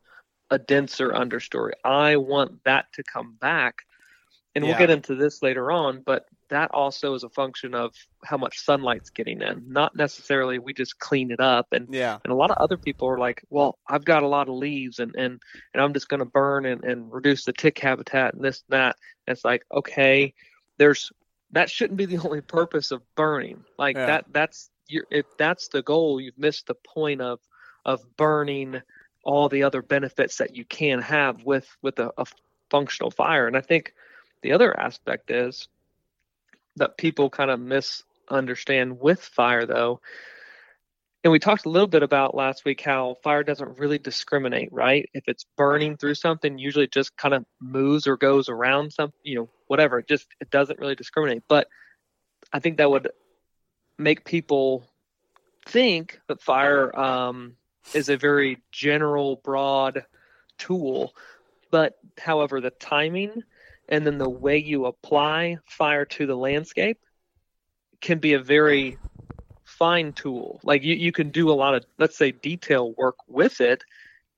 a 0.51 0.59
denser 0.59 1.11
understory 1.11 1.73
i 1.85 2.17
want 2.17 2.63
that 2.65 2.87
to 2.93 3.03
come 3.03 3.37
back 3.41 3.83
and 4.55 4.65
we'll 4.65 4.79
get 4.79 4.91
into 4.91 5.17
this 5.17 5.43
later 5.43 5.73
on 5.73 6.03
but 6.07 6.27
that 6.51 6.71
also 6.73 7.15
is 7.15 7.25
a 7.25 7.29
function 7.31 7.75
of 7.75 7.95
how 8.25 8.37
much 8.37 8.59
sunlight's 8.59 9.11
getting 9.11 9.41
in 9.41 9.65
not 9.67 9.97
necessarily 9.97 10.59
we 10.59 10.73
just 10.75 10.99
clean 10.99 11.31
it 11.31 11.41
up 11.41 11.67
and 11.73 11.93
Yeah. 11.95 12.19
and 12.25 12.33
a 12.33 12.37
lot 12.37 12.51
of 12.51 12.59
other 12.59 12.77
people 12.77 13.09
are 13.09 13.19
like, 13.19 13.43
well, 13.51 13.79
I've 13.89 14.05
got 14.05 14.23
a 14.23 14.29
lot 14.29 14.49
of 14.49 14.55
leaves 14.57 14.99
and, 14.99 15.15
and, 15.17 15.41
and 15.73 15.83
I'm 15.83 15.95
just 15.95 16.09
going 16.09 16.19
to 16.21 16.27
burn 16.27 16.67
and, 16.67 16.85
and 16.85 17.13
reduce 17.13 17.45
the 17.45 17.53
tick 17.53 17.79
habitat 17.79 18.35
and 18.35 18.45
this 18.45 18.63
and 18.69 18.79
that. 18.79 18.97
And 19.27 19.35
it's 19.37 19.45
like, 19.45 19.65
okay, 19.73 20.35
there's, 20.79 21.11
that 21.53 21.71
shouldn't 21.71 21.97
be 21.99 22.07
the 22.07 22.19
only 22.27 22.41
purpose 22.43 22.91
of 22.91 23.03
burning. 23.15 23.65
Like 23.79 23.97
Yeah. 23.97 24.07
that, 24.07 24.25
that's, 24.31 24.71
your, 24.89 25.05
if 25.11 25.27
that's 25.39 25.69
the 25.69 25.83
goal, 25.83 26.21
you've 26.21 26.39
missed 26.39 26.67
the 26.67 26.75
point 26.75 27.21
of, 27.21 27.39
of 27.85 28.05
burning 28.17 28.83
all 29.25 29.49
the 29.49 29.63
other 29.63 29.83
benefits 29.83 30.37
that 30.39 30.57
you 30.57 30.65
can 30.65 31.01
have 31.01 31.45
with, 31.45 31.69
with 31.83 31.99
a, 31.99 32.11
a 32.19 32.27
functional 32.71 33.11
fire. 33.11 33.47
And 33.47 33.57
I 33.57 33.61
think 33.61 33.95
the 34.43 34.53
other 34.53 34.79
aspect 34.79 35.31
is 35.31 35.69
that 36.77 36.97
people 36.97 37.31
kind 37.31 37.51
of 37.51 37.61
misunderstand 37.61 39.01
with 39.01 39.21
fire 39.21 39.67
though 39.67 40.01
and 41.23 41.31
we 41.33 41.39
talked 41.39 41.67
a 41.67 41.71
little 41.71 41.89
bit 41.89 42.03
about 42.03 42.35
last 42.35 42.65
week 42.65 42.81
how 42.81 43.17
fire 43.23 43.43
doesn't 43.43 43.79
really 43.79 43.99
discriminate, 43.99 44.73
right? 44.73 45.09
If 45.13 45.25
it's 45.27 45.45
burning 45.57 45.99
through 45.99 46.15
something, 46.15 46.59
usually 46.59 46.85
it 46.85 46.93
just 46.93 47.15
kind 47.17 47.35
of 47.35 47.45
moves 47.61 48.07
or 48.07 48.17
goes 48.17 48.49
around 48.49 48.93
something, 48.93 49.21
you 49.23 49.37
know, 49.37 49.51
whatever. 49.67 49.99
It 49.99 50.09
just 50.09 50.27
it 50.41 50.51
doesn't 50.51 50.79
really 50.79 50.95
discriminate. 50.95 51.43
But 51.47 51.69
I 52.53 52.61
think 52.61 52.79
that 52.79 52.91
would 52.91 53.11
make 53.99 54.25
people 54.25 54.85
think 55.67 56.19
that 56.29 56.41
fire 56.41 56.99
um, 56.99 57.57
is 57.93 58.09
a 58.09 58.17
very 58.17 58.63
general, 58.73 59.37
broad 59.37 60.07
tool. 60.57 61.15
But 61.71 61.99
however, 62.19 62.63
the 62.63 62.71
timing 62.71 63.43
and 63.91 64.07
then 64.07 64.19
the 64.19 64.29
way 64.29 64.59
you 64.59 64.87
apply 64.87 65.59
fire 65.67 66.05
to 66.05 66.27
the 66.27 66.37
landscape 66.37 66.99
can 68.01 68.19
be 68.19 68.35
a 68.35 68.41
very 68.41 68.97
fine 69.65 70.13
tool. 70.13 70.61
Like 70.63 70.83
you, 70.83 70.95
you 70.95 71.13
can 71.13 71.31
do 71.31 71.51
a 71.51 71.53
lot 71.53 71.75
of, 71.75 71.85
let's 71.99 72.17
say, 72.17 72.33
detail 72.33 72.93
work 72.97 73.17
with 73.29 73.61
it 73.61 73.83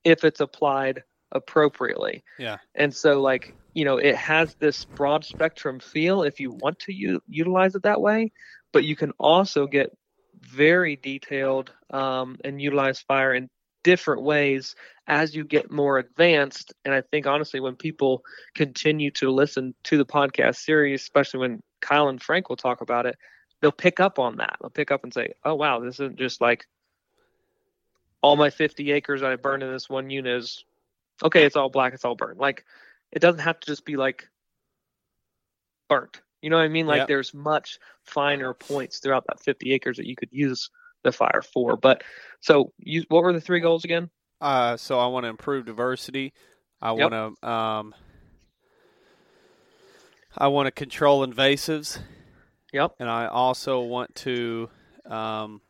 if 0.03 0.23
it's 0.23 0.41
applied 0.41 1.03
appropriately. 1.31 2.23
Yeah. 2.37 2.57
And 2.75 2.93
so, 2.93 3.21
like, 3.21 3.55
you 3.73 3.85
know, 3.85 3.97
it 3.97 4.15
has 4.15 4.55
this 4.59 4.85
broad 4.85 5.25
spectrum 5.25 5.79
feel 5.79 6.23
if 6.23 6.39
you 6.39 6.51
want 6.51 6.79
to 6.79 6.93
u- 6.93 7.23
utilize 7.27 7.75
it 7.75 7.83
that 7.83 8.01
way, 8.01 8.31
but 8.71 8.83
you 8.83 8.95
can 8.95 9.11
also 9.19 9.65
get 9.65 9.95
very 10.41 10.95
detailed 10.95 11.71
um, 11.89 12.37
and 12.43 12.61
utilize 12.61 12.99
fire 12.99 13.33
in 13.33 13.49
different 13.83 14.23
ways 14.23 14.75
as 15.07 15.35
you 15.35 15.43
get 15.43 15.71
more 15.71 15.97
advanced. 15.99 16.73
And 16.85 16.93
I 16.93 17.01
think, 17.01 17.27
honestly, 17.27 17.59
when 17.59 17.75
people 17.75 18.23
continue 18.55 19.11
to 19.11 19.29
listen 19.29 19.73
to 19.85 19.97
the 19.97 20.05
podcast 20.05 20.57
series, 20.57 21.01
especially 21.01 21.41
when 21.41 21.61
Kyle 21.81 22.07
and 22.09 22.21
Frank 22.21 22.49
will 22.49 22.55
talk 22.57 22.81
about 22.81 23.05
it, 23.05 23.17
they'll 23.61 23.71
pick 23.71 23.99
up 23.99 24.19
on 24.19 24.37
that. 24.37 24.57
They'll 24.61 24.69
pick 24.69 24.91
up 24.91 25.03
and 25.03 25.13
say, 25.13 25.33
"Oh 25.43 25.55
wow, 25.55 25.79
this 25.79 25.95
isn't 25.95 26.17
just 26.17 26.41
like 26.41 26.67
all 28.21 28.35
my 28.35 28.49
50 28.49 28.91
acres 28.91 29.21
I 29.23 29.35
burned 29.35 29.63
in 29.63 29.71
this 29.71 29.89
one 29.89 30.09
unit 30.09 30.37
is 30.37 30.65
okay. 31.23 31.45
It's 31.45 31.55
all 31.55 31.69
black. 31.69 31.93
It's 31.93 32.05
all 32.05 32.15
burned. 32.15 32.39
Like 32.39 32.65
it 33.11 33.19
doesn't 33.19 33.41
have 33.41 33.59
to 33.59 33.67
just 33.67 33.85
be 33.85 33.97
like 33.97 34.29
burnt. 35.89 36.21
You 36.41 36.49
know 36.49 36.57
what 36.57 36.63
I 36.63 36.69
mean? 36.69 36.87
Like 36.87 36.99
Yep. 37.01 37.07
there's 37.07 37.33
much 37.33 37.79
finer 38.03 38.53
points 38.53 38.99
throughout 38.99 39.25
that 39.27 39.43
50 39.43 39.73
acres 39.73 39.97
that 39.97 40.07
you 40.07 40.15
could 40.15 40.29
use 40.31 40.69
the 41.03 41.11
fire 41.11 41.41
for. 41.41 41.77
But 41.77 42.03
so, 42.41 42.73
you, 42.77 43.03
what 43.09 43.23
were 43.23 43.33
the 43.33 43.41
three 43.41 43.59
goals 43.59 43.83
again? 43.83 44.09
Uh, 44.41 44.75
so 44.77 44.99
I 44.99 45.07
want 45.07 45.23
to 45.25 45.29
improve 45.29 45.65
diversity. 45.65 46.33
I 46.81 46.91
Yep. 46.91 47.11
want 47.11 47.37
to 47.41 47.47
um, 47.49 47.95
I 50.37 50.47
want 50.47 50.67
to 50.67 50.71
control 50.71 51.25
invasives, 51.25 51.99
Yep. 52.73 52.95
and 52.99 53.09
I 53.09 53.27
also 53.27 53.81
want 53.81 54.13
to 54.15 54.69
um, 55.05 55.61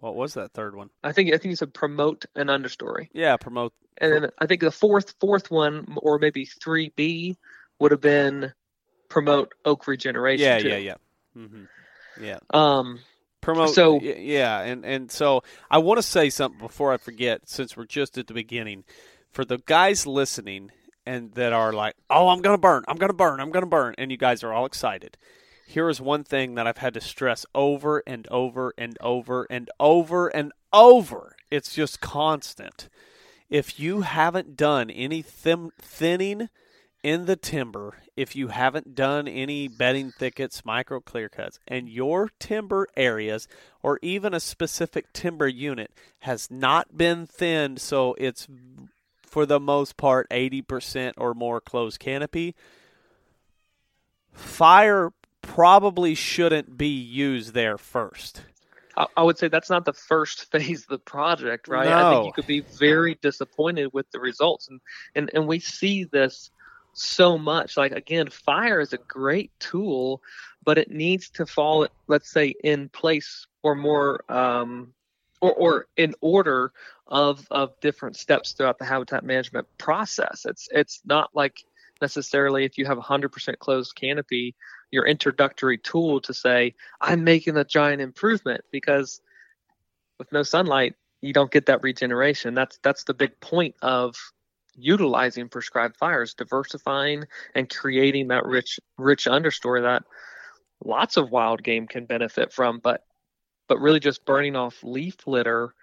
what 0.00 0.14
was 0.14 0.34
that 0.34 0.52
third 0.52 0.74
one? 0.74 0.90
I 1.02 1.12
think 1.12 1.28
I 1.34 1.38
think 1.38 1.50
you 1.50 1.56
said 1.56 1.74
promote 1.74 2.24
an 2.34 2.46
understory. 2.46 3.08
Yeah, 3.12 3.36
promote. 3.36 3.72
And 3.98 4.12
then 4.12 4.30
I 4.38 4.46
think 4.46 4.60
the 4.60 4.70
fourth 4.70 5.14
fourth 5.20 5.50
one, 5.50 5.96
or 5.98 6.18
maybe 6.18 6.44
three 6.44 6.92
B, 6.96 7.36
would 7.78 7.90
have 7.90 8.00
been 8.00 8.52
promote 9.08 9.52
oak 9.64 9.86
regeneration. 9.86 10.44
Yeah, 10.46 10.58
too. 10.58 10.68
yeah, 10.68 10.76
yeah. 10.76 10.94
hmm 11.34 11.64
Yeah. 12.20 12.38
Um, 12.50 13.00
promote 13.46 13.74
So- 13.74 14.00
yeah 14.00 14.60
and 14.60 14.84
and 14.84 15.10
so 15.10 15.42
i 15.70 15.78
want 15.78 15.98
to 15.98 16.02
say 16.02 16.28
something 16.30 16.60
before 16.60 16.92
i 16.92 16.96
forget 16.98 17.48
since 17.48 17.76
we're 17.76 17.86
just 17.86 18.18
at 18.18 18.26
the 18.26 18.34
beginning. 18.34 18.84
For 19.32 19.44
the 19.44 19.58
guys 19.58 20.06
listening 20.06 20.70
and 21.04 21.32
that 21.34 21.52
are 21.52 21.72
like 21.72 21.94
oh 22.10 22.28
i'm 22.28 22.40
gonna 22.40 22.58
burn 22.58 22.84
i'm 22.88 22.96
gonna 22.96 23.12
burn 23.12 23.38
i'm 23.40 23.50
gonna 23.50 23.66
burn 23.66 23.94
and 23.98 24.10
you 24.10 24.16
guys 24.16 24.42
are 24.42 24.52
all 24.52 24.64
excited 24.66 25.16
here 25.66 25.88
is 25.90 26.00
one 26.00 26.24
thing 26.24 26.54
that 26.54 26.66
i've 26.66 26.78
had 26.78 26.94
to 26.94 27.00
stress 27.00 27.44
over 27.54 28.02
and 28.06 28.26
over 28.28 28.72
and 28.78 28.96
over 29.00 29.46
and 29.50 29.68
over 29.78 30.28
and 30.28 30.52
over. 30.72 31.36
It's 31.50 31.74
just 31.74 32.00
constant. 32.00 32.88
If 33.48 33.78
you 33.80 34.00
haven't 34.02 34.56
done 34.56 34.90
any 34.90 35.22
thin- 35.22 35.70
thinning 35.80 36.48
in 37.06 37.26
the 37.26 37.36
timber, 37.36 37.94
if 38.16 38.34
you 38.34 38.48
haven't 38.48 38.96
done 38.96 39.28
any 39.28 39.68
bedding 39.68 40.10
thickets, 40.10 40.64
micro 40.64 40.98
clear 40.98 41.28
cuts, 41.28 41.60
and 41.68 41.88
your 41.88 42.30
timber 42.40 42.88
areas 42.96 43.46
or 43.80 44.00
even 44.02 44.34
a 44.34 44.40
specific 44.40 45.12
timber 45.12 45.46
unit 45.46 45.92
has 46.22 46.50
not 46.50 46.98
been 46.98 47.24
thinned 47.24 47.80
so 47.80 48.16
it's 48.18 48.48
for 49.22 49.46
the 49.46 49.60
most 49.60 49.96
part 49.96 50.28
80% 50.30 51.12
or 51.16 51.32
more 51.32 51.60
closed 51.60 52.00
canopy, 52.00 52.56
fire 54.32 55.12
probably 55.42 56.16
shouldn't 56.16 56.76
be 56.76 56.88
used 56.88 57.54
there 57.54 57.78
first. 57.78 58.42
I 59.16 59.22
would 59.22 59.38
say 59.38 59.46
that's 59.46 59.70
not 59.70 59.84
the 59.84 59.92
first 59.92 60.50
phase 60.50 60.82
of 60.82 60.88
the 60.88 60.98
project, 60.98 61.68
right? 61.68 61.88
No. 61.88 61.96
I 61.96 62.14
think 62.14 62.26
you 62.26 62.32
could 62.32 62.48
be 62.48 62.60
very 62.62 63.16
disappointed 63.22 63.92
with 63.92 64.10
the 64.10 64.18
results, 64.18 64.68
and 64.68 64.80
and 65.14 65.30
and 65.34 65.46
we 65.46 65.60
see 65.60 66.04
this 66.04 66.50
so 66.98 67.38
much. 67.38 67.76
Like 67.76 67.92
again, 67.92 68.28
fire 68.28 68.80
is 68.80 68.92
a 68.92 68.98
great 68.98 69.52
tool, 69.58 70.22
but 70.64 70.78
it 70.78 70.90
needs 70.90 71.30
to 71.30 71.46
fall, 71.46 71.86
let's 72.08 72.30
say, 72.30 72.54
in 72.62 72.88
place 72.88 73.46
or 73.62 73.74
more, 73.74 74.20
um, 74.32 74.92
or 75.40 75.52
or 75.52 75.86
in 75.96 76.14
order 76.20 76.72
of 77.06 77.46
of 77.50 77.78
different 77.80 78.16
steps 78.16 78.52
throughout 78.52 78.78
the 78.78 78.84
habitat 78.84 79.24
management 79.24 79.66
process. 79.78 80.44
It's 80.44 80.68
it's 80.72 81.00
not 81.04 81.30
like 81.34 81.62
necessarily 82.00 82.64
if 82.64 82.78
you 82.78 82.84
have 82.86 82.98
100% 82.98 83.58
closed 83.58 83.94
canopy 83.94 84.54
your 84.90 85.06
introductory 85.06 85.78
tool 85.78 86.20
to 86.20 86.34
say 86.34 86.74
i'm 87.00 87.24
making 87.24 87.56
a 87.56 87.64
giant 87.64 88.00
improvement 88.00 88.62
because 88.70 89.20
with 90.18 90.30
no 90.32 90.42
sunlight 90.42 90.94
you 91.22 91.32
don't 91.32 91.50
get 91.50 91.66
that 91.66 91.82
regeneration 91.82 92.54
that's 92.54 92.78
that's 92.82 93.04
the 93.04 93.14
big 93.14 93.38
point 93.40 93.74
of 93.82 94.14
utilizing 94.76 95.48
prescribed 95.48 95.96
fires 95.96 96.34
diversifying 96.34 97.24
and 97.54 97.68
creating 97.68 98.28
that 98.28 98.44
rich 98.44 98.78
rich 98.98 99.24
understory 99.26 99.82
that 99.82 100.02
lots 100.84 101.16
of 101.16 101.30
wild 101.30 101.62
game 101.62 101.86
can 101.86 102.04
benefit 102.04 102.52
from 102.52 102.78
but 102.78 103.02
but 103.68 103.78
really 103.80 104.00
just 104.00 104.24
burning 104.24 104.56
off 104.56 104.82
leaf 104.82 105.26
litter 105.26 105.74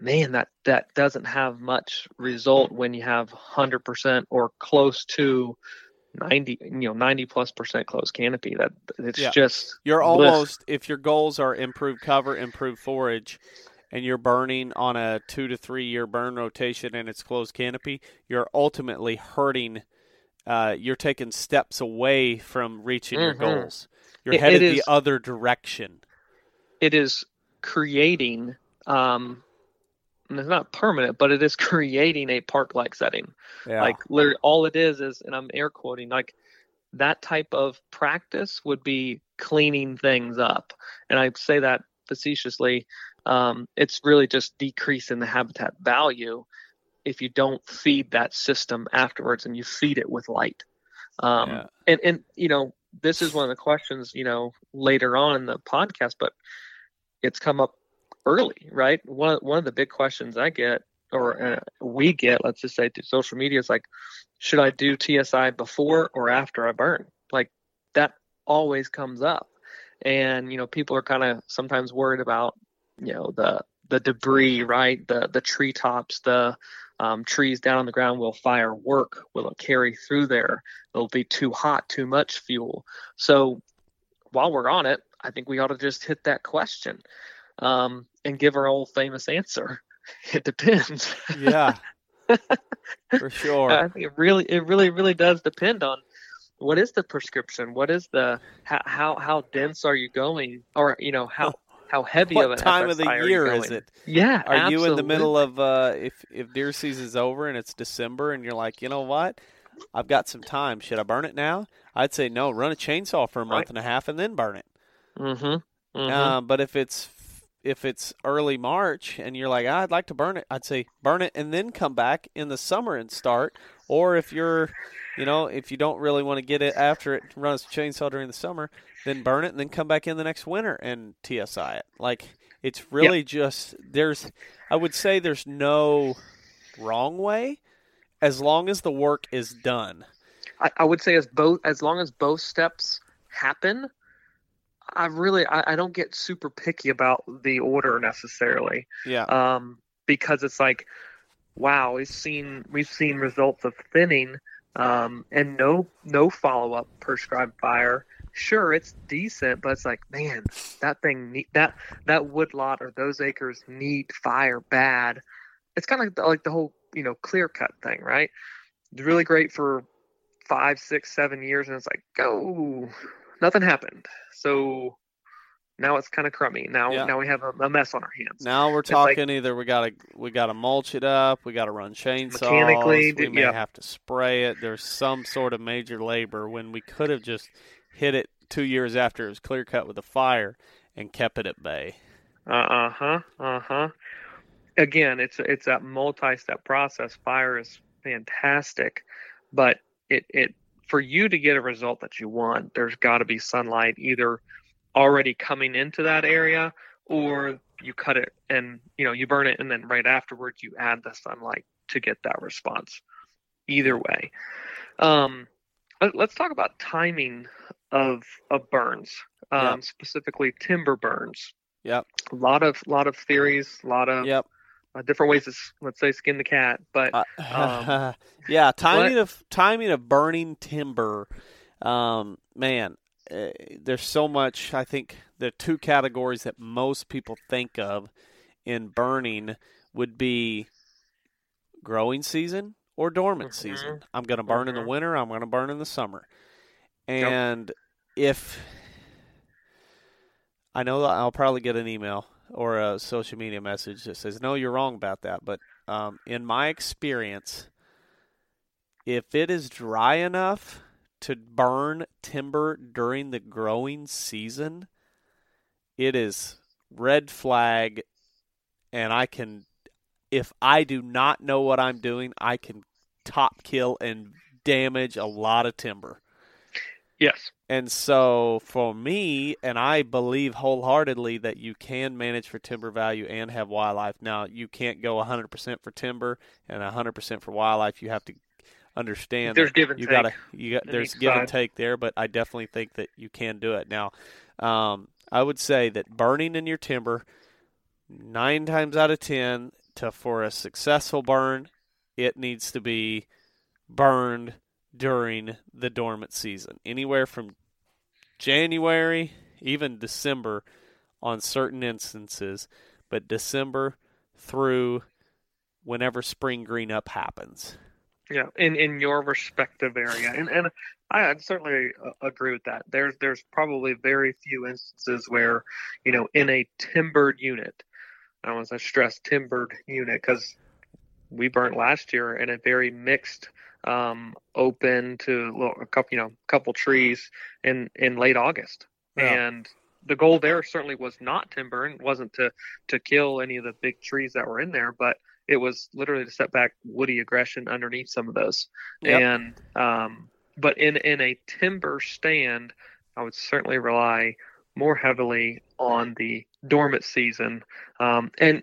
man 0.00 0.32
that 0.32 0.48
that 0.64 0.92
doesn't 0.94 1.24
have 1.24 1.60
much 1.60 2.06
result 2.18 2.70
when 2.70 2.94
you 2.94 3.02
have 3.02 3.30
100% 3.30 4.24
or 4.30 4.50
close 4.58 5.04
to 5.04 5.56
90 6.20 6.58
you 6.60 6.70
know 6.70 6.92
90 6.92 7.26
plus 7.26 7.52
percent 7.52 7.86
closed 7.86 8.14
canopy 8.14 8.54
that 8.56 8.72
it's 8.98 9.18
Yeah. 9.18 9.30
just 9.30 9.78
You're 9.84 10.02
bliss. 10.02 10.30
almost 10.30 10.64
if 10.66 10.88
your 10.88 10.98
goals 10.98 11.38
are 11.38 11.54
improved 11.54 12.00
cover, 12.00 12.36
improved 12.36 12.78
forage, 12.78 13.38
and 13.90 14.04
you're 14.04 14.18
burning 14.18 14.72
on 14.74 14.96
a 14.96 15.20
two 15.28 15.48
to 15.48 15.56
three 15.56 15.84
year 15.86 16.06
burn 16.06 16.36
rotation 16.36 16.94
and 16.94 17.08
it's 17.08 17.22
closed 17.22 17.54
canopy, 17.54 18.00
you're 18.28 18.48
ultimately 18.54 19.16
hurting. 19.16 19.82
Uh, 20.46 20.74
you're 20.78 20.96
taking 20.96 21.30
steps 21.30 21.80
away 21.80 22.38
from 22.38 22.82
reaching 22.82 23.20
your 23.20 23.34
Mhm. 23.34 23.38
goals. 23.40 23.88
You're 24.24 24.34
It- 24.34 24.38
it 24.38 24.40
headed 24.40 24.62
is- 24.62 24.74
the 24.76 24.90
other 24.90 25.18
direction. 25.18 26.00
it 26.80 26.94
is 26.94 27.24
creating 27.60 28.54
um 28.86 29.42
and 30.30 30.38
it's 30.38 30.48
not 30.48 30.70
permanent 30.72 31.18
but 31.18 31.32
it 31.32 31.42
is 31.42 31.56
creating 31.56 32.30
a 32.30 32.40
park 32.40 32.74
like 32.76 32.94
setting 32.94 33.34
Yeah. 33.66 33.82
like 33.82 33.96
literally 34.08 34.36
all 34.42 34.64
it 34.64 34.76
is 34.76 35.00
is 35.00 35.20
and 35.22 35.34
i'm 35.34 35.50
air 35.52 35.70
quoting 35.70 36.08
like 36.08 36.34
that 36.92 37.20
type 37.20 37.52
of 37.52 37.80
practice 37.90 38.64
would 38.64 38.84
be 38.84 39.20
cleaning 39.38 39.96
things 39.96 40.38
up 40.38 40.72
and 41.10 41.18
i 41.18 41.30
say 41.36 41.58
that 41.58 41.82
facetiously 42.08 42.86
um, 43.26 43.68
it's 43.76 44.00
really 44.04 44.26
just 44.26 44.56
decreasing 44.58 45.18
the 45.18 45.26
habitat 45.26 45.74
value 45.80 46.44
if 47.04 47.22
you 47.22 47.28
don't 47.28 47.64
feed 47.66 48.10
that 48.10 48.34
system 48.34 48.86
afterwards 48.92 49.46
and 49.46 49.56
you 49.56 49.64
feed 49.64 49.98
it 49.98 50.10
with 50.10 50.28
light. 50.28 50.64
Um, 51.22 51.50
Yeah. 51.50 51.66
and 51.86 52.00
and 52.04 52.24
you 52.36 52.48
know 52.48 52.74
this 53.02 53.22
is 53.22 53.32
one 53.34 53.44
of 53.44 53.50
the 53.50 53.56
questions 53.56 54.12
you 54.14 54.24
know 54.24 54.52
later 54.72 55.16
on 55.16 55.36
in 55.36 55.46
the 55.46 55.58
podcast 55.58 56.14
but 56.18 56.32
it's 57.22 57.38
come 57.38 57.60
up 57.60 57.74
early 58.24 58.68
right? 58.70 59.00
One 59.04 59.34
of, 59.36 59.42
one 59.42 59.58
of 59.58 59.64
the 59.64 59.72
big 59.72 59.90
questions 59.90 60.36
i 60.36 60.50
get 60.50 60.82
or 61.12 61.42
uh, 61.42 61.60
we 61.80 62.12
get 62.12 62.44
let's 62.44 62.60
just 62.60 62.76
say 62.76 62.88
through 62.88 63.04
social 63.04 63.38
media 63.38 63.58
is 63.58 63.68
like 63.70 63.84
should 64.38 64.60
i 64.60 64.70
do 64.70 64.96
tsi 64.96 65.50
before 65.56 66.10
or 66.14 66.28
after 66.28 66.68
i 66.68 66.72
burn? 66.72 67.06
Like 67.32 67.50
that 67.94 68.12
always 68.46 68.88
comes 68.88 69.22
up 69.22 69.48
and 70.02 70.50
you 70.50 70.58
know 70.58 70.66
people 70.66 70.96
are 70.96 71.02
kind 71.02 71.24
of 71.24 71.42
sometimes 71.46 71.92
worried 71.92 72.20
about 72.20 72.54
you 73.00 73.12
know 73.12 73.32
the 73.36 73.60
the 73.88 74.00
debris 74.00 74.62
right? 74.62 75.06
The 75.06 75.28
the 75.32 75.40
treetops 75.40 76.20
the 76.20 76.56
um, 77.00 77.24
trees 77.24 77.60
down 77.60 77.78
on 77.78 77.86
the 77.86 77.92
ground 77.92 78.18
will 78.18 78.32
fire 78.32 78.74
work 78.74 79.22
will 79.34 79.48
it 79.50 79.58
carry 79.58 79.94
through 79.94 80.26
there? 80.26 80.62
It'll 80.94 81.08
be 81.08 81.24
too 81.24 81.52
hot 81.52 81.88
too 81.88 82.06
much 82.06 82.40
fuel. 82.40 82.84
So 83.16 83.62
while 84.32 84.52
we're 84.52 84.68
on 84.68 84.84
it 84.84 85.00
i 85.22 85.30
think 85.30 85.48
we 85.48 85.58
ought 85.58 85.68
to 85.68 85.78
just 85.78 86.04
hit 86.04 86.22
that 86.24 86.42
question 86.42 87.00
um, 87.60 88.06
and 88.24 88.38
give 88.38 88.56
our 88.56 88.66
old 88.66 88.90
famous 88.94 89.28
answer. 89.28 89.80
It 90.32 90.42
depends. 90.42 91.14
Yeah. 91.38 91.76
For 93.18 93.28
sure. 93.28 93.70
I 93.70 93.88
think 93.88 94.06
it 94.06 94.12
really, 94.16 94.46
it 94.46 94.64
really, 94.66 94.88
really 94.88 95.12
does 95.12 95.42
depend 95.42 95.82
on 95.82 95.98
what 96.58 96.78
is 96.78 96.92
the 96.92 97.02
prescription, 97.02 97.74
what 97.74 97.90
is 97.90 98.08
the 98.12 98.40
how 98.64 98.80
how, 98.84 99.16
how 99.16 99.40
dense 99.52 99.84
are 99.84 99.94
you 99.94 100.08
going, 100.10 100.62
or 100.74 100.96
you 100.98 101.12
know 101.12 101.26
how 101.26 101.54
how 101.88 102.02
heavy 102.02 102.36
of 102.38 102.50
what 102.50 102.58
an 102.58 102.64
time 102.64 102.90
of 102.90 102.96
the 102.96 103.04
TSI 103.04 103.10
are 103.10 103.22
you 103.22 103.28
year 103.28 103.46
is 103.46 103.70
it? 103.70 103.90
Yeah, 104.06 104.42
Are 104.46 104.70
you 104.70 104.84
in 104.84 104.96
the 104.96 105.02
middle 105.02 105.36
of 105.36 105.58
uh, 105.58 105.94
if 105.96 106.24
if 106.32 106.52
deer 106.52 106.72
season's 106.72 107.16
over 107.16 107.48
and 107.48 107.56
it's 107.56 107.74
December 107.74 108.32
and 108.32 108.44
you're 108.44 108.54
like, 108.54 108.82
you 108.82 108.88
know 108.88 109.02
what? 109.02 109.40
I've 109.94 110.08
got 110.08 110.28
some 110.28 110.42
time. 110.42 110.80
Should 110.80 110.98
I 110.98 111.04
burn 111.04 111.24
it 111.24 111.34
now? 111.34 111.66
I'd 111.94 112.12
say 112.12 112.28
no. 112.28 112.50
Run 112.50 112.72
a 112.72 112.76
chainsaw 112.76 113.28
for 113.30 113.42
a 113.42 113.46
month 113.46 113.60
Right. 113.60 113.68
and 113.70 113.78
a 113.78 113.82
half 113.82 114.08
and 114.08 114.18
then 114.18 114.34
burn 114.34 114.56
it. 114.56 114.66
Mm-hmm. 115.18 115.44
mm-hmm. 115.46 115.98
Uh, 115.98 116.40
but 116.40 116.60
if 116.60 116.76
it's 116.76 117.08
if 117.62 117.84
it's 117.84 118.12
early 118.24 118.56
March 118.56 119.18
and 119.18 119.36
you're 119.36 119.48
like, 119.48 119.66
"Ah, 119.68 119.80
I'd 119.80 119.90
like 119.90 120.06
to 120.06 120.14
burn 120.14 120.36
it, 120.36 120.46
I'd 120.50 120.64
say 120.64 120.86
burn 121.02 121.22
it 121.22 121.32
and 121.34 121.52
then 121.52 121.70
come 121.70 121.94
back 121.94 122.28
in 122.34 122.48
the 122.48 122.58
summer 122.58 122.96
and 122.96 123.10
start. 123.10 123.56
Or 123.88 124.16
if 124.16 124.32
you're, 124.32 124.70
you 125.16 125.24
know, 125.24 125.46
if 125.46 125.70
you 125.70 125.76
don't 125.76 125.98
really 125.98 126.22
want 126.22 126.38
to 126.38 126.42
get 126.42 126.62
it 126.62 126.76
after 126.76 127.14
it, 127.14 127.24
runs 127.36 127.64
chainsaw 127.64 128.10
during 128.10 128.26
the 128.26 128.32
summer, 128.32 128.70
then 129.04 129.22
burn 129.22 129.44
it 129.44 129.48
and 129.48 129.58
then 129.58 129.68
come 129.68 129.88
back 129.88 130.06
in 130.06 130.16
the 130.16 130.24
next 130.24 130.46
winter 130.46 130.74
and 130.76 131.14
TSI 131.24 131.76
it. 131.76 131.86
Like 131.98 132.28
it's 132.62 132.92
really 132.92 133.24
just 133.24 133.74
there's, 133.78 134.30
I 134.70 134.76
would 134.76 134.94
say 134.94 135.18
there's 135.18 135.46
no 135.46 136.16
wrong 136.78 137.18
way, 137.18 137.58
as 138.20 138.40
long 138.40 138.68
as 138.68 138.80
the 138.80 138.90
work 138.90 139.26
is 139.30 139.52
done. 139.52 140.04
I, 140.60 140.70
I 140.78 140.84
would 140.84 141.00
say 141.00 141.14
as 141.14 141.26
both 141.26 141.60
as 141.64 141.82
long 141.82 142.00
as 142.00 142.10
both 142.10 142.40
steps 142.40 143.00
happen, 143.28 143.88
I 144.94 145.06
really 145.06 145.46
I, 145.46 145.72
I 145.72 145.76
don't 145.76 145.92
get 145.92 146.14
super 146.14 146.50
picky 146.50 146.88
about 146.88 147.24
the 147.42 147.60
order 147.60 147.98
necessarily. 147.98 148.86
Yeah. 149.06 149.24
um, 149.24 149.78
because 150.06 150.42
it's 150.42 150.58
like, 150.58 150.86
wow, 151.54 151.94
we've 151.94 152.08
seen 152.08 152.64
we've 152.70 152.88
seen 152.88 153.16
results 153.16 153.64
of 153.64 153.74
thinning 153.92 154.36
um, 154.76 155.24
and 155.30 155.56
no 155.56 155.86
no 156.04 156.30
follow 156.30 156.74
up 156.74 156.88
prescribed 157.00 157.58
fire. 157.60 158.06
Sure, 158.32 158.72
it's 158.72 158.94
decent, 159.08 159.60
but 159.60 159.72
it's 159.72 159.84
like, 159.84 160.00
man, 160.12 160.44
that 160.80 161.02
thing 161.02 161.32
need, 161.32 161.46
that 161.54 161.74
that 162.06 162.26
wood 162.26 162.54
lot 162.54 162.78
or 162.80 162.92
those 162.96 163.20
acres 163.20 163.62
need 163.66 164.06
fire 164.22 164.60
bad. 164.60 165.20
It's 165.76 165.86
kind 165.86 166.00
of 166.00 166.06
like 166.06 166.14
the, 166.14 166.22
like 166.22 166.44
the 166.44 166.50
whole 166.50 166.72
you 166.94 167.02
know 167.02 167.14
clear 167.16 167.48
cut 167.48 167.72
thing, 167.82 168.00
right? 168.00 168.30
It's 168.92 169.02
really 169.02 169.24
great 169.24 169.52
for 169.52 169.84
five, 170.48 170.78
six, 170.78 171.14
seven 171.14 171.42
years, 171.42 171.68
and 171.68 171.76
it's 171.76 171.86
like, 171.86 172.02
go, 172.16 172.88
nothing 173.42 173.62
happened. 173.62 174.06
So 174.32 174.96
now 175.78 175.96
it's 175.96 176.08
kind 176.08 176.26
of 176.26 176.32
crummy. 176.32 176.66
Now 176.70 176.92
Yeah. 176.92 177.04
now 177.04 177.18
we 177.18 177.26
have 177.28 177.42
a, 177.42 177.50
a 177.50 177.70
mess 177.70 177.94
on 177.94 178.02
our 178.02 178.10
hands. 178.16 178.42
Now 178.42 178.70
we're 178.72 178.80
It's 178.80 178.90
like- 178.90 179.16
talking 179.16 179.30
either 179.30 179.54
we 179.54 179.64
gotta 179.64 179.92
we 180.14 180.30
gotta 180.30 180.54
mulch 180.54 180.94
it 180.94 181.04
up, 181.04 181.40
we 181.44 181.52
gotta 181.52 181.70
run 181.70 181.94
chainsaws, 181.94 182.42
Mechanically, 182.42 183.12
we 183.12 183.28
may 183.28 183.42
yeah. 183.42 183.52
have 183.52 183.72
to 183.74 183.82
spray 183.82 184.44
it. 184.44 184.56
There's 184.60 184.82
some 184.84 185.24
sort 185.24 185.52
of 185.52 185.60
major 185.60 186.02
labor 186.02 186.48
when 186.48 186.72
we 186.72 186.80
could 186.80 187.10
have 187.10 187.22
just 187.22 187.48
hit 187.94 188.14
it 188.14 188.28
two 188.48 188.64
years 188.64 188.96
after 188.96 189.26
it 189.26 189.28
was 189.30 189.40
clear 189.40 189.64
cut 189.64 189.86
with 189.86 189.98
a 189.98 190.02
fire 190.02 190.56
and 190.96 191.12
kept 191.12 191.38
it 191.38 191.46
at 191.46 191.62
bay. 191.62 191.96
Uh 192.46 192.90
huh. 192.90 193.20
Uh 193.38 193.60
huh. 193.60 193.88
Again, 194.76 195.20
it's 195.20 195.38
it's 195.38 195.66
that 195.66 195.82
multi-step 195.82 196.64
process. 196.64 197.16
Fire 197.24 197.58
is 197.58 197.80
fantastic, 198.02 199.04
but 199.52 199.78
it 200.08 200.24
it 200.30 200.54
for 200.88 201.00
you 201.00 201.28
to 201.28 201.38
get 201.38 201.56
a 201.56 201.60
result 201.60 202.00
that 202.00 202.18
you 202.18 202.28
want, 202.28 202.74
there's 202.74 202.96
got 202.96 203.18
to 203.18 203.24
be 203.24 203.38
sunlight 203.38 203.94
either 203.98 204.40
already 204.96 205.34
coming 205.34 205.74
into 205.74 206.02
that 206.02 206.24
area 206.24 206.72
or 207.06 207.60
you 207.80 207.94
cut 207.94 208.16
it 208.16 208.32
and 208.50 208.80
you 208.96 209.04
know 209.04 209.12
you 209.12 209.26
burn 209.26 209.46
it 209.46 209.60
and 209.60 209.70
then 209.70 209.86
right 209.86 210.06
afterwards 210.06 210.62
you 210.62 210.72
add 210.78 211.00
the 211.04 211.12
sunlight 211.12 211.64
to 211.88 212.00
get 212.00 212.18
that 212.24 212.40
response. 212.42 213.00
Either 213.68 213.96
way, 213.98 214.30
um, 214.98 215.46
let, 216.00 216.14
let's 216.16 216.34
talk 216.34 216.50
about 216.50 216.78
timing 216.78 217.46
of 217.92 218.22
of 218.50 218.68
burns, 218.70 219.14
um, 219.52 219.62
Yeah. 219.62 219.76
specifically 219.80 220.52
timber 220.58 220.96
burns 220.96 221.54
Yep. 221.84 222.06
a 222.32 222.34
lot 222.34 222.62
of 222.62 222.82
lot 222.86 223.06
of 223.06 223.16
theories, 223.16 223.78
a 223.84 223.86
lot 223.86 224.08
of 224.08 224.26
Yep. 224.26 224.46
Uh, 224.98 225.02
different 225.02 225.30
ways 225.30 225.44
to 225.44 225.52
let's 225.80 226.00
say 226.00 226.12
skin 226.12 226.38
the 226.38 226.44
cat, 226.44 226.80
but 226.92 227.14
uh, 227.14 227.24
um, 227.38 228.14
yeah, 228.48 228.72
timing 228.72 229.14
what? 229.14 229.22
of 229.22 229.44
timing 229.50 229.90
of 229.90 230.08
burning 230.08 230.56
timber, 230.56 231.28
um, 231.82 232.38
man, 232.54 232.96
uh, 233.30 233.50
there's 233.80 234.02
so 234.02 234.26
much. 234.26 234.74
I 234.74 234.84
think 234.84 235.16
the 235.38 235.52
two 235.52 235.78
categories 235.78 236.42
that 236.42 236.58
most 236.58 237.08
people 237.08 237.36
think 237.48 237.78
of 237.78 238.08
in 238.64 238.88
burning 238.88 239.56
would 239.94 240.18
be 240.18 240.66
growing 241.84 242.22
season 242.22 242.74
or 242.96 243.10
dormant 243.10 243.52
mm-hmm. 243.52 243.68
season. 243.68 244.02
I'm 244.12 244.24
going 244.24 244.38
to 244.38 244.44
burn 244.44 244.60
mm-hmm. 244.60 244.68
in 244.70 244.74
the 244.74 244.80
mm-hmm. 244.80 244.90
winter. 244.90 245.16
I'm 245.16 245.28
going 245.28 245.40
to 245.40 245.46
burn 245.46 245.70
in 245.70 245.78
the 245.78 245.86
summer, 245.86 246.26
and 247.06 247.70
yep. 248.16 248.34
if 248.34 248.58
I 250.74 250.82
know 250.82 251.02
that 251.02 251.10
I'll 251.10 251.32
probably 251.32 251.60
get 251.60 251.76
an 251.76 251.86
email 251.86 252.26
or 252.50 252.78
a 252.78 252.98
social 252.98 253.38
media 253.38 253.60
message 253.60 254.04
that 254.04 254.16
says, 254.16 254.40
"No, 254.40 254.54
you're 254.54 254.72
wrong 254.72 254.94
about 254.94 255.22
that." 255.22 255.44
But 255.44 255.60
um, 255.86 256.18
in 256.26 256.44
my 256.44 256.68
experience, 256.68 257.68
if 259.06 259.34
it 259.34 259.50
is 259.50 259.68
dry 259.68 260.16
enough 260.16 260.82
to 261.20 261.36
burn 261.36 262.06
timber 262.22 262.76
during 262.76 263.30
the 263.30 263.40
growing 263.40 264.06
season, 264.06 264.86
it 265.96 266.14
is 266.14 266.56
red 266.90 267.30
flag, 267.30 268.02
and 268.92 269.12
I 269.12 269.26
can, 269.26 269.64
if 270.30 270.52
I 270.62 270.84
do 270.84 271.02
not 271.02 271.40
know 271.40 271.60
what 271.60 271.80
I'm 271.80 271.98
doing, 271.98 272.32
I 272.38 272.56
can 272.56 272.84
top 273.24 273.62
kill 273.62 273.96
and 274.00 274.32
damage 274.64 275.16
a 275.16 275.24
lot 275.24 275.66
of 275.66 275.76
timber. 275.76 276.20
Yes. 277.18 277.50
And 277.68 277.92
so 277.92 278.60
for 278.64 278.94
me, 278.94 279.56
and 279.62 279.78
I 279.78 280.02
believe 280.02 280.54
wholeheartedly 280.54 281.38
that 281.38 281.58
you 281.58 281.74
can 281.74 282.16
manage 282.16 282.48
for 282.48 282.58
timber 282.58 282.90
value 282.90 283.26
and 283.26 283.50
have 283.50 283.68
wildlife. 283.68 284.16
Now, 284.22 284.46
you 284.46 284.68
can't 284.68 285.02
go 285.02 285.16
100% 285.22 285.82
for 285.82 285.90
timber 285.90 286.38
and 286.66 286.82
100% 286.82 287.42
for 287.42 287.50
wildlife. 287.50 288.00
You 288.00 288.08
have 288.08 288.24
to 288.24 288.34
understand 288.96 289.54
there's 289.54 289.70
give 289.70 289.90
and 289.90 290.00
you 290.00 290.06
take. 290.06 290.12
gotta 290.12 290.32
you 290.52 290.72
got 290.72 290.86
there's 290.86 291.14
give 291.14 291.32
side. 291.32 291.38
and 291.40 291.48
take 291.48 291.74
there, 291.76 291.96
but 291.96 292.12
I 292.16 292.26
definitely 292.26 292.66
think 292.66 292.94
that 292.94 293.10
you 293.16 293.28
can 293.28 293.58
do 293.58 293.74
it. 293.74 293.88
Now, 293.88 294.12
um, 294.58 295.08
I 295.30 295.42
would 295.42 295.58
say 295.58 295.88
that 295.90 296.08
burning 296.16 296.56
in 296.56 296.66
your 296.66 296.78
timber 296.78 297.24
nine 298.08 298.66
times 298.66 298.96
out 298.96 299.10
of 299.10 299.20
ten 299.20 299.72
to 299.96 300.10
for 300.10 300.42
a 300.42 300.50
successful 300.50 301.22
burn, 301.22 301.68
it 302.16 302.36
needs 302.36 302.72
to 302.72 302.80
be 302.80 303.26
burned 303.88 304.54
during 304.96 305.56
the 305.72 305.90
dormant 305.90 306.32
season. 306.32 306.78
Anywhere 306.84 307.26
from 307.26 307.56
January, 308.38 309.32
even 309.60 309.98
December 309.98 310.64
on 311.22 311.40
certain 311.40 311.82
instances, 311.82 312.68
but 313.10 313.28
December 313.28 313.96
through 314.36 315.02
whenever 315.84 316.22
spring 316.22 316.64
green 316.64 316.90
up 316.90 317.08
happens. 317.08 317.76
Yeah, 318.30 318.48
in 318.56 318.76
in 318.76 319.00
your 319.00 319.22
respective 319.22 319.96
area, 319.96 320.30
and 320.36 320.48
and 320.50 320.68
I 321.10 321.34
certainly 321.38 321.92
uh, 322.04 322.10
agree 322.20 322.52
with 322.52 322.64
that. 322.64 322.82
There's 322.90 323.14
there's 323.20 323.42
probably 323.50 323.94
very 323.94 324.34
few 324.44 324.66
instances 324.66 325.24
where, 325.28 325.64
you 326.04 326.12
know, 326.12 326.28
in 326.34 326.50
a 326.50 326.68
timbered 326.78 327.40
unit, 327.40 327.82
I 328.44 328.52
want 328.52 328.68
to 328.68 328.78
stress 328.78 329.18
timbered 329.20 329.74
unit 329.86 330.20
because 330.20 330.54
we 331.30 331.48
burnt 331.48 331.76
last 331.76 332.12
year 332.12 332.36
in 332.36 332.50
a 332.50 332.58
very 332.58 332.90
mixed 332.90 333.48
um, 333.84 334.34
open 334.54 335.18
to 335.18 335.72
a 335.80 335.86
couple, 335.86 336.08
you 336.12 336.18
know, 336.18 336.32
couple 336.46 336.72
trees 336.72 337.30
in 337.64 337.90
in 337.94 338.16
late 338.16 338.36
August, 338.36 338.86
yeah. 339.16 339.46
and 339.46 339.68
the 340.06 340.16
goal 340.16 340.38
there 340.38 340.62
certainly 340.62 340.94
was 340.94 341.16
not 341.20 341.50
timber 341.50 341.84
and 341.84 342.00
wasn't 342.00 342.32
to 342.34 342.50
to 342.88 342.98
kill 342.98 343.40
any 343.40 343.56
of 343.56 343.64
the 343.64 343.74
big 343.80 344.00
trees 344.00 344.32
that 344.34 344.46
were 344.46 344.60
in 344.60 344.72
there, 344.72 344.92
but 344.92 345.18
it 345.46 345.56
was 345.56 345.88
literally 345.94 346.24
to 346.24 346.30
set 346.30 346.52
back 346.52 346.74
woody 346.84 347.20
aggression 347.20 347.68
underneath 347.68 348.08
some 348.08 348.28
of 348.28 348.34
those. 348.34 348.68
Yep. 349.02 349.20
And 349.20 349.54
um, 349.76 350.28
but 350.56 350.78
in 350.78 350.96
in 350.98 351.20
a 351.20 351.38
timber 351.46 352.00
stand, 352.00 352.72
I 353.16 353.22
would 353.22 353.34
certainly 353.34 353.78
rely 353.78 354.36
more 354.76 354.94
heavily 354.94 355.62
on 355.78 356.14
the 356.16 356.46
dormant 356.66 357.04
season. 357.04 357.62
Um, 357.98 358.30
and 358.38 358.62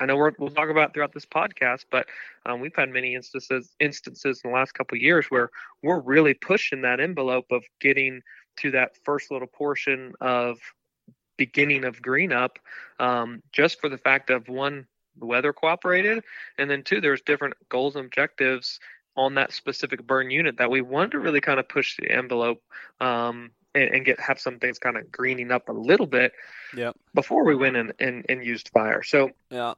I 0.00 0.06
know 0.06 0.16
we 0.16 0.30
will 0.38 0.50
talk 0.50 0.70
about 0.70 0.92
throughout 0.92 1.12
this 1.12 1.26
podcast, 1.26 1.84
but 1.90 2.06
um, 2.46 2.60
we've 2.60 2.74
had 2.74 2.90
many 2.90 3.14
instances 3.14 3.74
instances 3.78 4.40
in 4.44 4.50
the 4.50 4.56
last 4.56 4.72
couple 4.72 4.96
of 4.96 5.02
years 5.02 5.26
where 5.26 5.50
we're 5.82 6.00
really 6.00 6.34
pushing 6.34 6.82
that 6.82 7.00
envelope 7.00 7.46
of 7.52 7.64
getting 7.80 8.22
to 8.58 8.70
that 8.72 8.96
first 9.04 9.30
little 9.30 9.48
portion 9.48 10.12
of 10.20 10.58
beginning 11.36 11.84
of 11.84 12.00
green 12.02 12.32
up, 12.32 12.58
um, 12.98 13.42
just 13.52 13.80
for 13.80 13.88
the 13.88 13.98
fact 13.98 14.30
of 14.30 14.48
one, 14.48 14.86
the 15.18 15.26
weather 15.26 15.52
cooperated, 15.52 16.22
and 16.58 16.70
then 16.70 16.82
two, 16.82 17.00
there's 17.00 17.22
different 17.22 17.54
goals 17.68 17.96
and 17.96 18.06
objectives 18.06 18.78
on 19.16 19.34
that 19.34 19.52
specific 19.52 20.04
burn 20.06 20.30
unit 20.30 20.56
that 20.58 20.70
we 20.70 20.80
wanted 20.80 21.12
to 21.12 21.18
really 21.18 21.40
kind 21.40 21.60
of 21.60 21.68
push 21.68 21.96
the 21.96 22.10
envelope 22.10 22.62
um, 23.00 23.50
and, 23.74 23.94
and, 23.94 24.04
get 24.04 24.20
have 24.20 24.38
some 24.38 24.58
things 24.58 24.78
kind 24.78 24.96
of 24.96 25.10
greening 25.10 25.50
up 25.50 25.68
a 25.68 25.72
little 25.72 26.06
bit 26.06 26.32
yep. 26.76 26.96
before 27.14 27.44
we 27.44 27.54
went 27.54 27.76
and, 27.76 27.92
and, 27.98 28.24
and 28.28 28.44
used 28.44 28.68
fire. 28.68 29.02
So 29.02 29.30
yeah, 29.50 29.74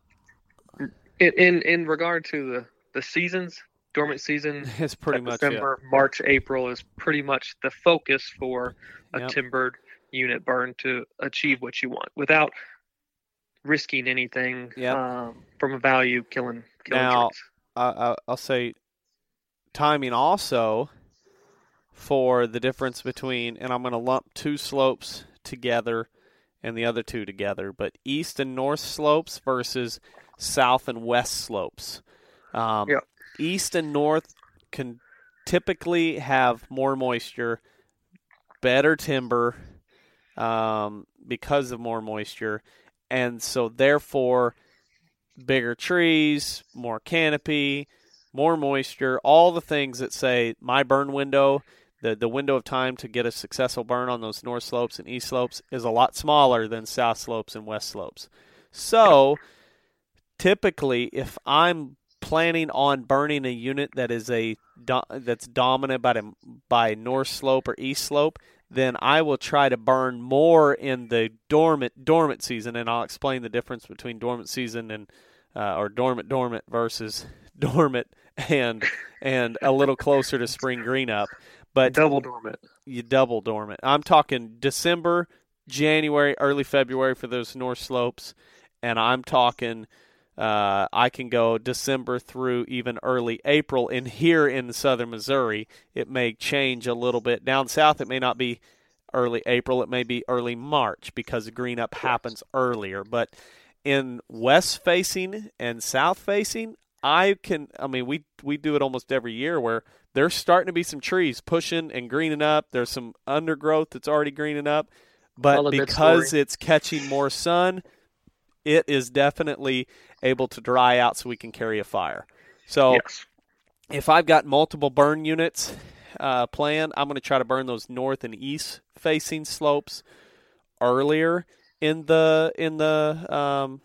in 1.19 1.63
in 1.63 1.87
regard 1.87 2.25
to 2.27 2.51
the 2.51 2.67
the 2.95 3.03
seasons, 3.03 3.63
dormant 3.95 4.21
season, 4.21 4.69
it's 4.79 4.95
pretty 4.95 5.21
much 5.21 5.41
December, 5.41 5.81
yeah. 5.83 5.91
March, 5.91 6.21
April 6.25 6.69
is 6.69 6.83
pretty 6.97 7.23
much 7.23 7.55
the 7.63 7.71
focus 7.71 8.31
for 8.39 8.75
a 9.15 9.21
yep. 9.21 9.29
timbered 9.29 9.77
unit 10.13 10.45
burn 10.45 10.75
to 10.79 11.05
achieve 11.21 11.61
what 11.61 11.83
you 11.83 11.91
want 11.91 12.09
without 12.17 12.53
risking 13.65 14.09
anything 14.09 14.73
yep. 14.77 14.97
um, 14.97 15.43
from 15.59 15.75
a 15.75 15.79
value 15.79 16.23
killing. 16.31 16.63
killing 16.85 17.03
now, 17.03 17.31
uh, 17.75 18.15
I'll 18.29 18.37
say 18.37 18.75
timing 19.73 20.13
also 20.13 20.89
for 21.97 22.47
the 22.47 22.61
difference 22.61 23.01
between, 23.01 23.57
and 23.57 23.73
I'm 23.73 23.83
going 23.83 23.93
to 23.93 23.99
lump 23.99 24.35
two 24.35 24.59
slopes 24.59 25.25
together 25.43 26.09
and 26.63 26.77
the 26.77 26.85
other 26.85 27.03
two 27.03 27.25
together, 27.25 27.73
but 27.73 27.97
east 28.05 28.39
and 28.39 28.55
north 28.55 28.81
slopes 28.81 29.39
versus 29.39 29.99
south 30.39 30.89
and 30.89 31.03
west 31.03 31.33
slopes. 31.33 32.03
Um, 32.53 32.91
yeah. 32.91 32.99
East 33.39 33.75
and 33.75 33.93
north 33.93 34.35
can 34.71 35.01
typically 35.47 36.19
have 36.19 36.71
more 36.71 36.97
moisture, 36.97 37.61
better 38.61 38.95
timber 38.95 39.57
um, 40.37 41.07
because 41.27 41.73
of 41.73 41.81
more 41.81 42.03
moisture, 42.03 42.63
and 43.11 43.43
so 43.43 43.71
therefore 43.71 44.55
bigger 45.45 45.75
trees, 45.75 46.63
more 46.75 47.01
canopy, 47.01 47.89
more 48.35 48.57
moisture, 48.57 49.19
all 49.25 49.51
the 49.53 49.61
things 49.63 49.99
that 49.99 50.13
say 50.13 50.55
my 50.61 50.83
burn 50.83 51.13
window, 51.13 51.63
the 52.07 52.17
the 52.17 52.29
window 52.29 52.57
of 52.57 52.65
time 52.65 52.97
to 52.97 53.09
get 53.09 53.27
a 53.27 53.33
successful 53.33 53.85
burn 53.85 54.09
on 54.09 54.21
those 54.21 54.43
north 54.43 54.63
slopes 54.63 54.99
and 54.99 55.09
east 55.09 55.29
slopes 55.29 55.63
is 55.71 55.85
a 55.85 55.91
lot 55.91 56.15
smaller 56.15 56.69
than 56.69 56.87
south 56.87 57.19
slopes 57.19 57.55
and 57.55 57.67
west 57.67 57.89
slopes. 57.89 58.29
So 58.71 59.37
typically 60.39 61.05
if 61.13 61.39
I'm 61.45 61.97
planning 62.21 62.71
on 62.71 63.03
burning 63.03 63.45
a 63.45 63.51
unit 63.51 63.91
that 63.95 64.11
is 64.11 64.31
a 64.31 64.57
that's 65.11 65.47
dominant 65.47 66.03
by 66.03 66.21
by 66.69 66.95
north 66.95 67.29
slope 67.29 67.69
or 67.69 67.75
east 67.79 68.05
slope, 68.05 68.39
then 68.71 68.97
I 69.01 69.23
will 69.23 69.39
try 69.39 69.69
to 69.69 69.77
burn 69.77 70.21
more 70.21 70.75
in 70.75 71.09
the 71.09 71.31
dormant 71.49 72.05
dormant 72.05 72.43
season, 72.43 72.77
and 72.77 72.89
I'll 72.89 73.03
explain 73.03 73.43
the 73.43 73.49
difference 73.49 73.87
between 73.87 74.19
dormant 74.19 74.49
season 74.49 74.91
and 74.91 75.11
uh, 75.55 75.77
or 75.77 75.89
dormant 75.89 76.29
dormant 76.29 76.65
versus 76.69 77.27
dormant 77.59 78.09
and 78.49 78.85
and 79.23 79.59
a 79.63 79.73
little 79.73 79.97
closer 79.97 80.39
to 80.39 80.47
spring 80.47 80.83
green 80.83 81.11
up. 81.11 81.29
But 81.77 81.93
double 81.93 82.23
dormant. 82.23 82.59
You 82.87 83.03
double 83.03 83.43
dormant. 83.43 83.81
I'm 83.83 84.03
talking 84.03 84.57
December, 84.59 85.29
January, 85.69 86.35
early 86.39 86.65
February 86.65 87.15
for 87.15 87.27
those 87.27 87.55
north 87.55 87.79
slopes, 87.79 88.33
and 88.83 88.99
I'm 88.99 89.23
talking 89.23 89.87
uh, 90.39 90.89
I 90.91 91.11
can 91.11 91.29
go 91.29 91.59
December 91.59 92.19
through 92.19 92.65
even 92.69 92.99
early 93.03 93.41
April. 93.45 93.91
And 93.91 94.09
here 94.09 94.49
in 94.49 94.73
southern 94.73 95.11
Missouri, 95.11 95.69
it 95.95 96.09
may 96.09 96.33
change 96.33 96.87
a 96.87 96.95
little 96.95 97.21
bit. 97.21 97.45
Down 97.45 97.69
south, 97.69 98.01
it 98.01 98.09
may 98.09 98.19
not 98.19 98.39
be 98.39 98.59
early 99.13 99.43
April, 99.45 99.83
it 99.83 99.91
may 99.91 100.03
be 100.03 100.25
early 100.29 100.55
March 100.55 101.15
because 101.15 101.51
green 101.51 101.79
up 101.79 101.97
happens 101.97 102.43
earlier. 102.55 103.05
But 103.05 103.29
in 103.85 104.21
west 104.31 104.83
facing 104.83 105.51
and 105.61 105.83
south 105.83 106.19
facing, 106.19 106.77
I 107.03 107.37
can, 107.43 107.69
I 107.79 107.87
mean, 107.87 108.07
we, 108.07 108.25
we 108.43 108.57
do 108.57 108.77
it 108.77 108.83
almost 108.83 109.13
every 109.13 109.35
year 109.35 109.61
where 109.61 109.85
there's 110.17 110.33
starting 110.33 110.67
to 110.69 110.73
be 110.73 110.83
some 110.83 110.99
trees 110.99 111.43
pushing 111.43 111.93
and 111.93 112.09
greening 112.09 112.41
up. 112.41 112.69
There's 112.73 112.89
some 112.89 113.13
undergrowth 113.27 113.91
that's 113.91 114.09
already 114.09 114.31
greening 114.31 114.67
up. 114.67 114.89
But 115.37 115.71
because 115.71 116.33
it's 116.33 116.57
catching 116.57 117.07
more 117.07 117.29
sun, 117.29 117.83
it 118.65 118.87
is 118.89 119.11
definitely 119.11 119.87
able 120.23 120.49
to 120.49 120.63
dry 120.63 120.97
out 120.97 121.19
so 121.19 121.29
we 121.29 121.37
can 121.37 121.53
carry 121.53 121.79
a 121.81 121.85
fire. 121.85 122.27
So 122.67 122.95
yes. 122.95 123.27
if 123.91 124.09
I've 124.09 124.25
got 124.25 124.47
multiple 124.47 124.89
burn 124.89 125.27
units 125.27 125.77
uh, 126.19 126.47
planned, 126.47 126.95
I'm 126.97 127.09
going 127.09 127.17
to 127.17 127.21
try 127.21 127.37
to 127.37 127.45
burn 127.45 127.67
those 127.67 127.91
north 127.91 128.25
and 128.25 128.35
east 128.35 128.81
facing 128.97 129.45
slopes 129.45 130.03
earlier 130.81 131.45
in 131.83 132.07
the 132.07 132.55
in 132.57 132.79
the 132.79 133.27
um, 133.29 133.83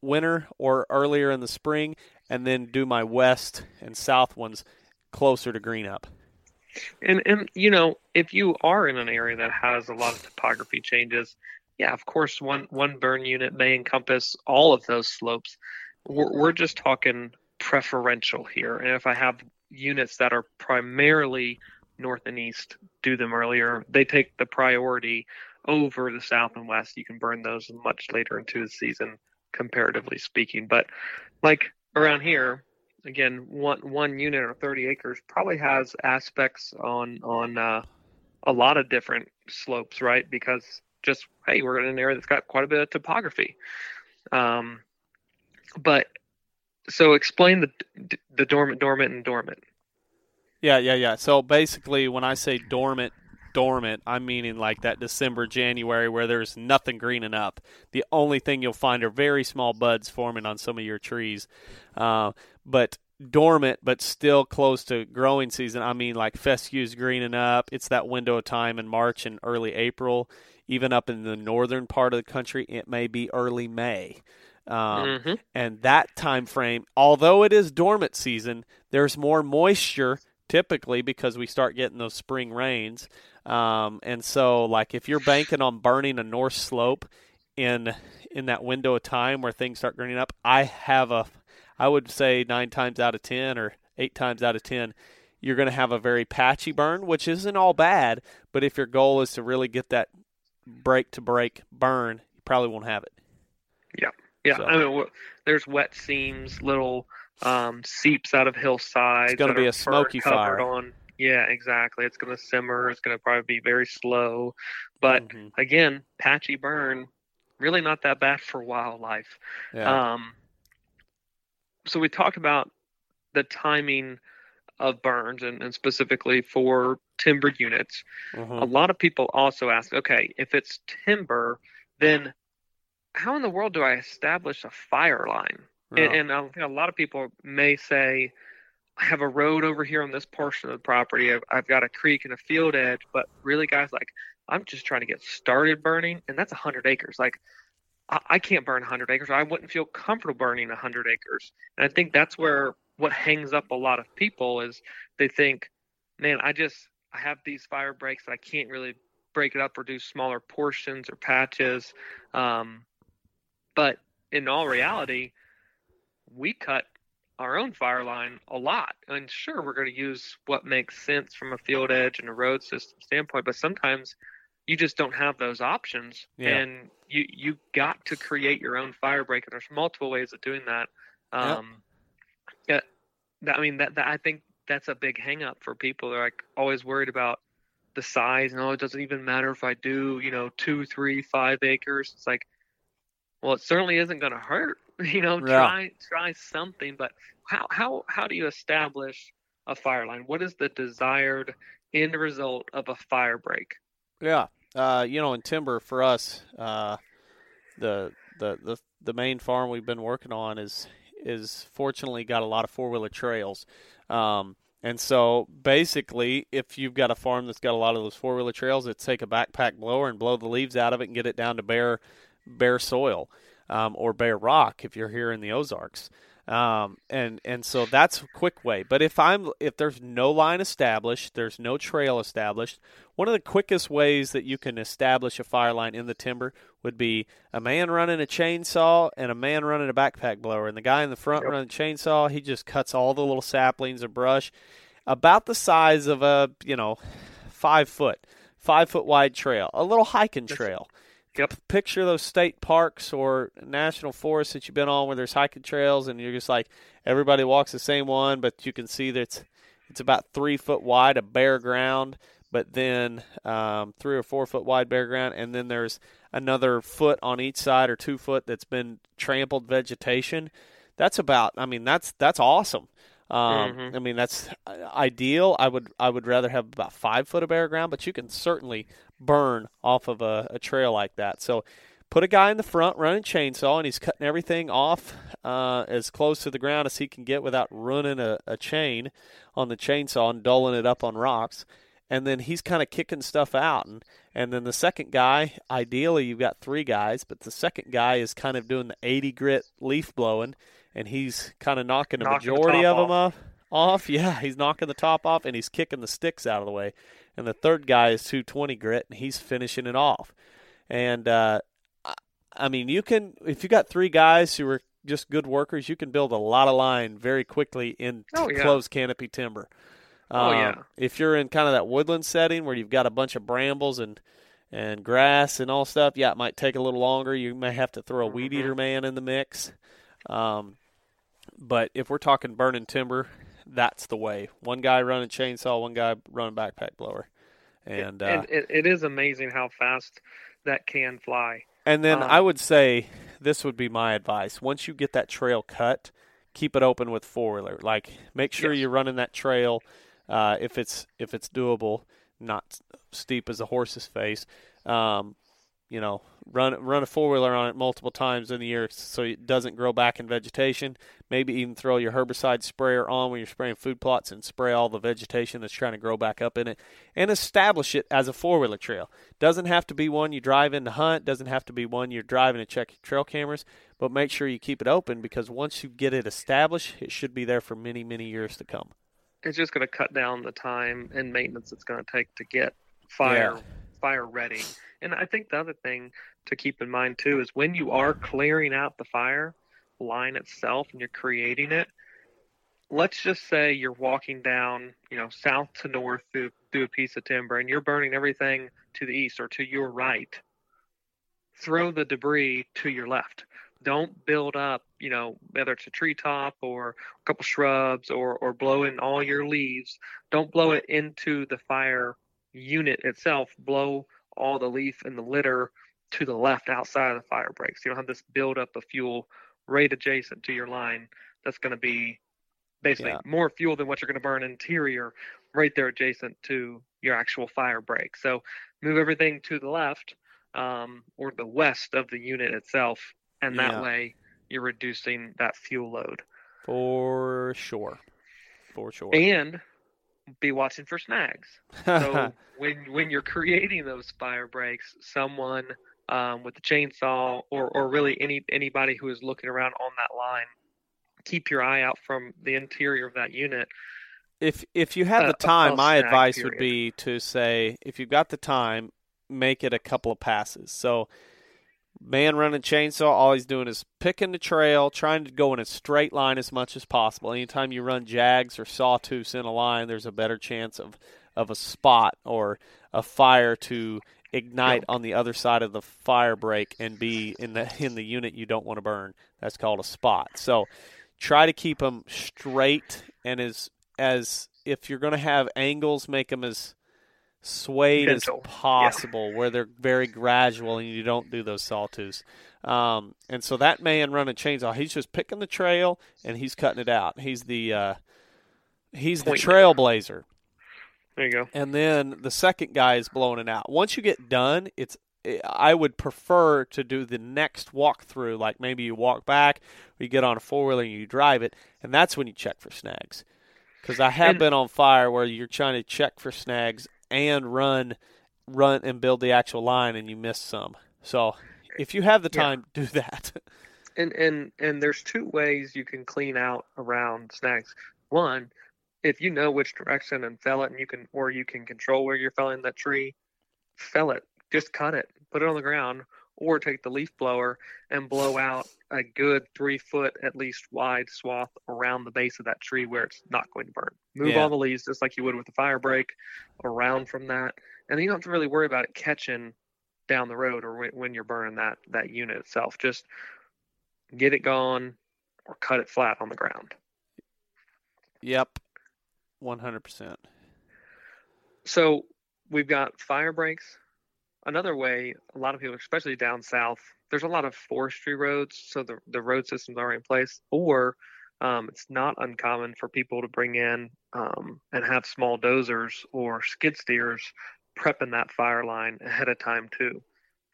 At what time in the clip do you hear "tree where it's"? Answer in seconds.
542.60-543.22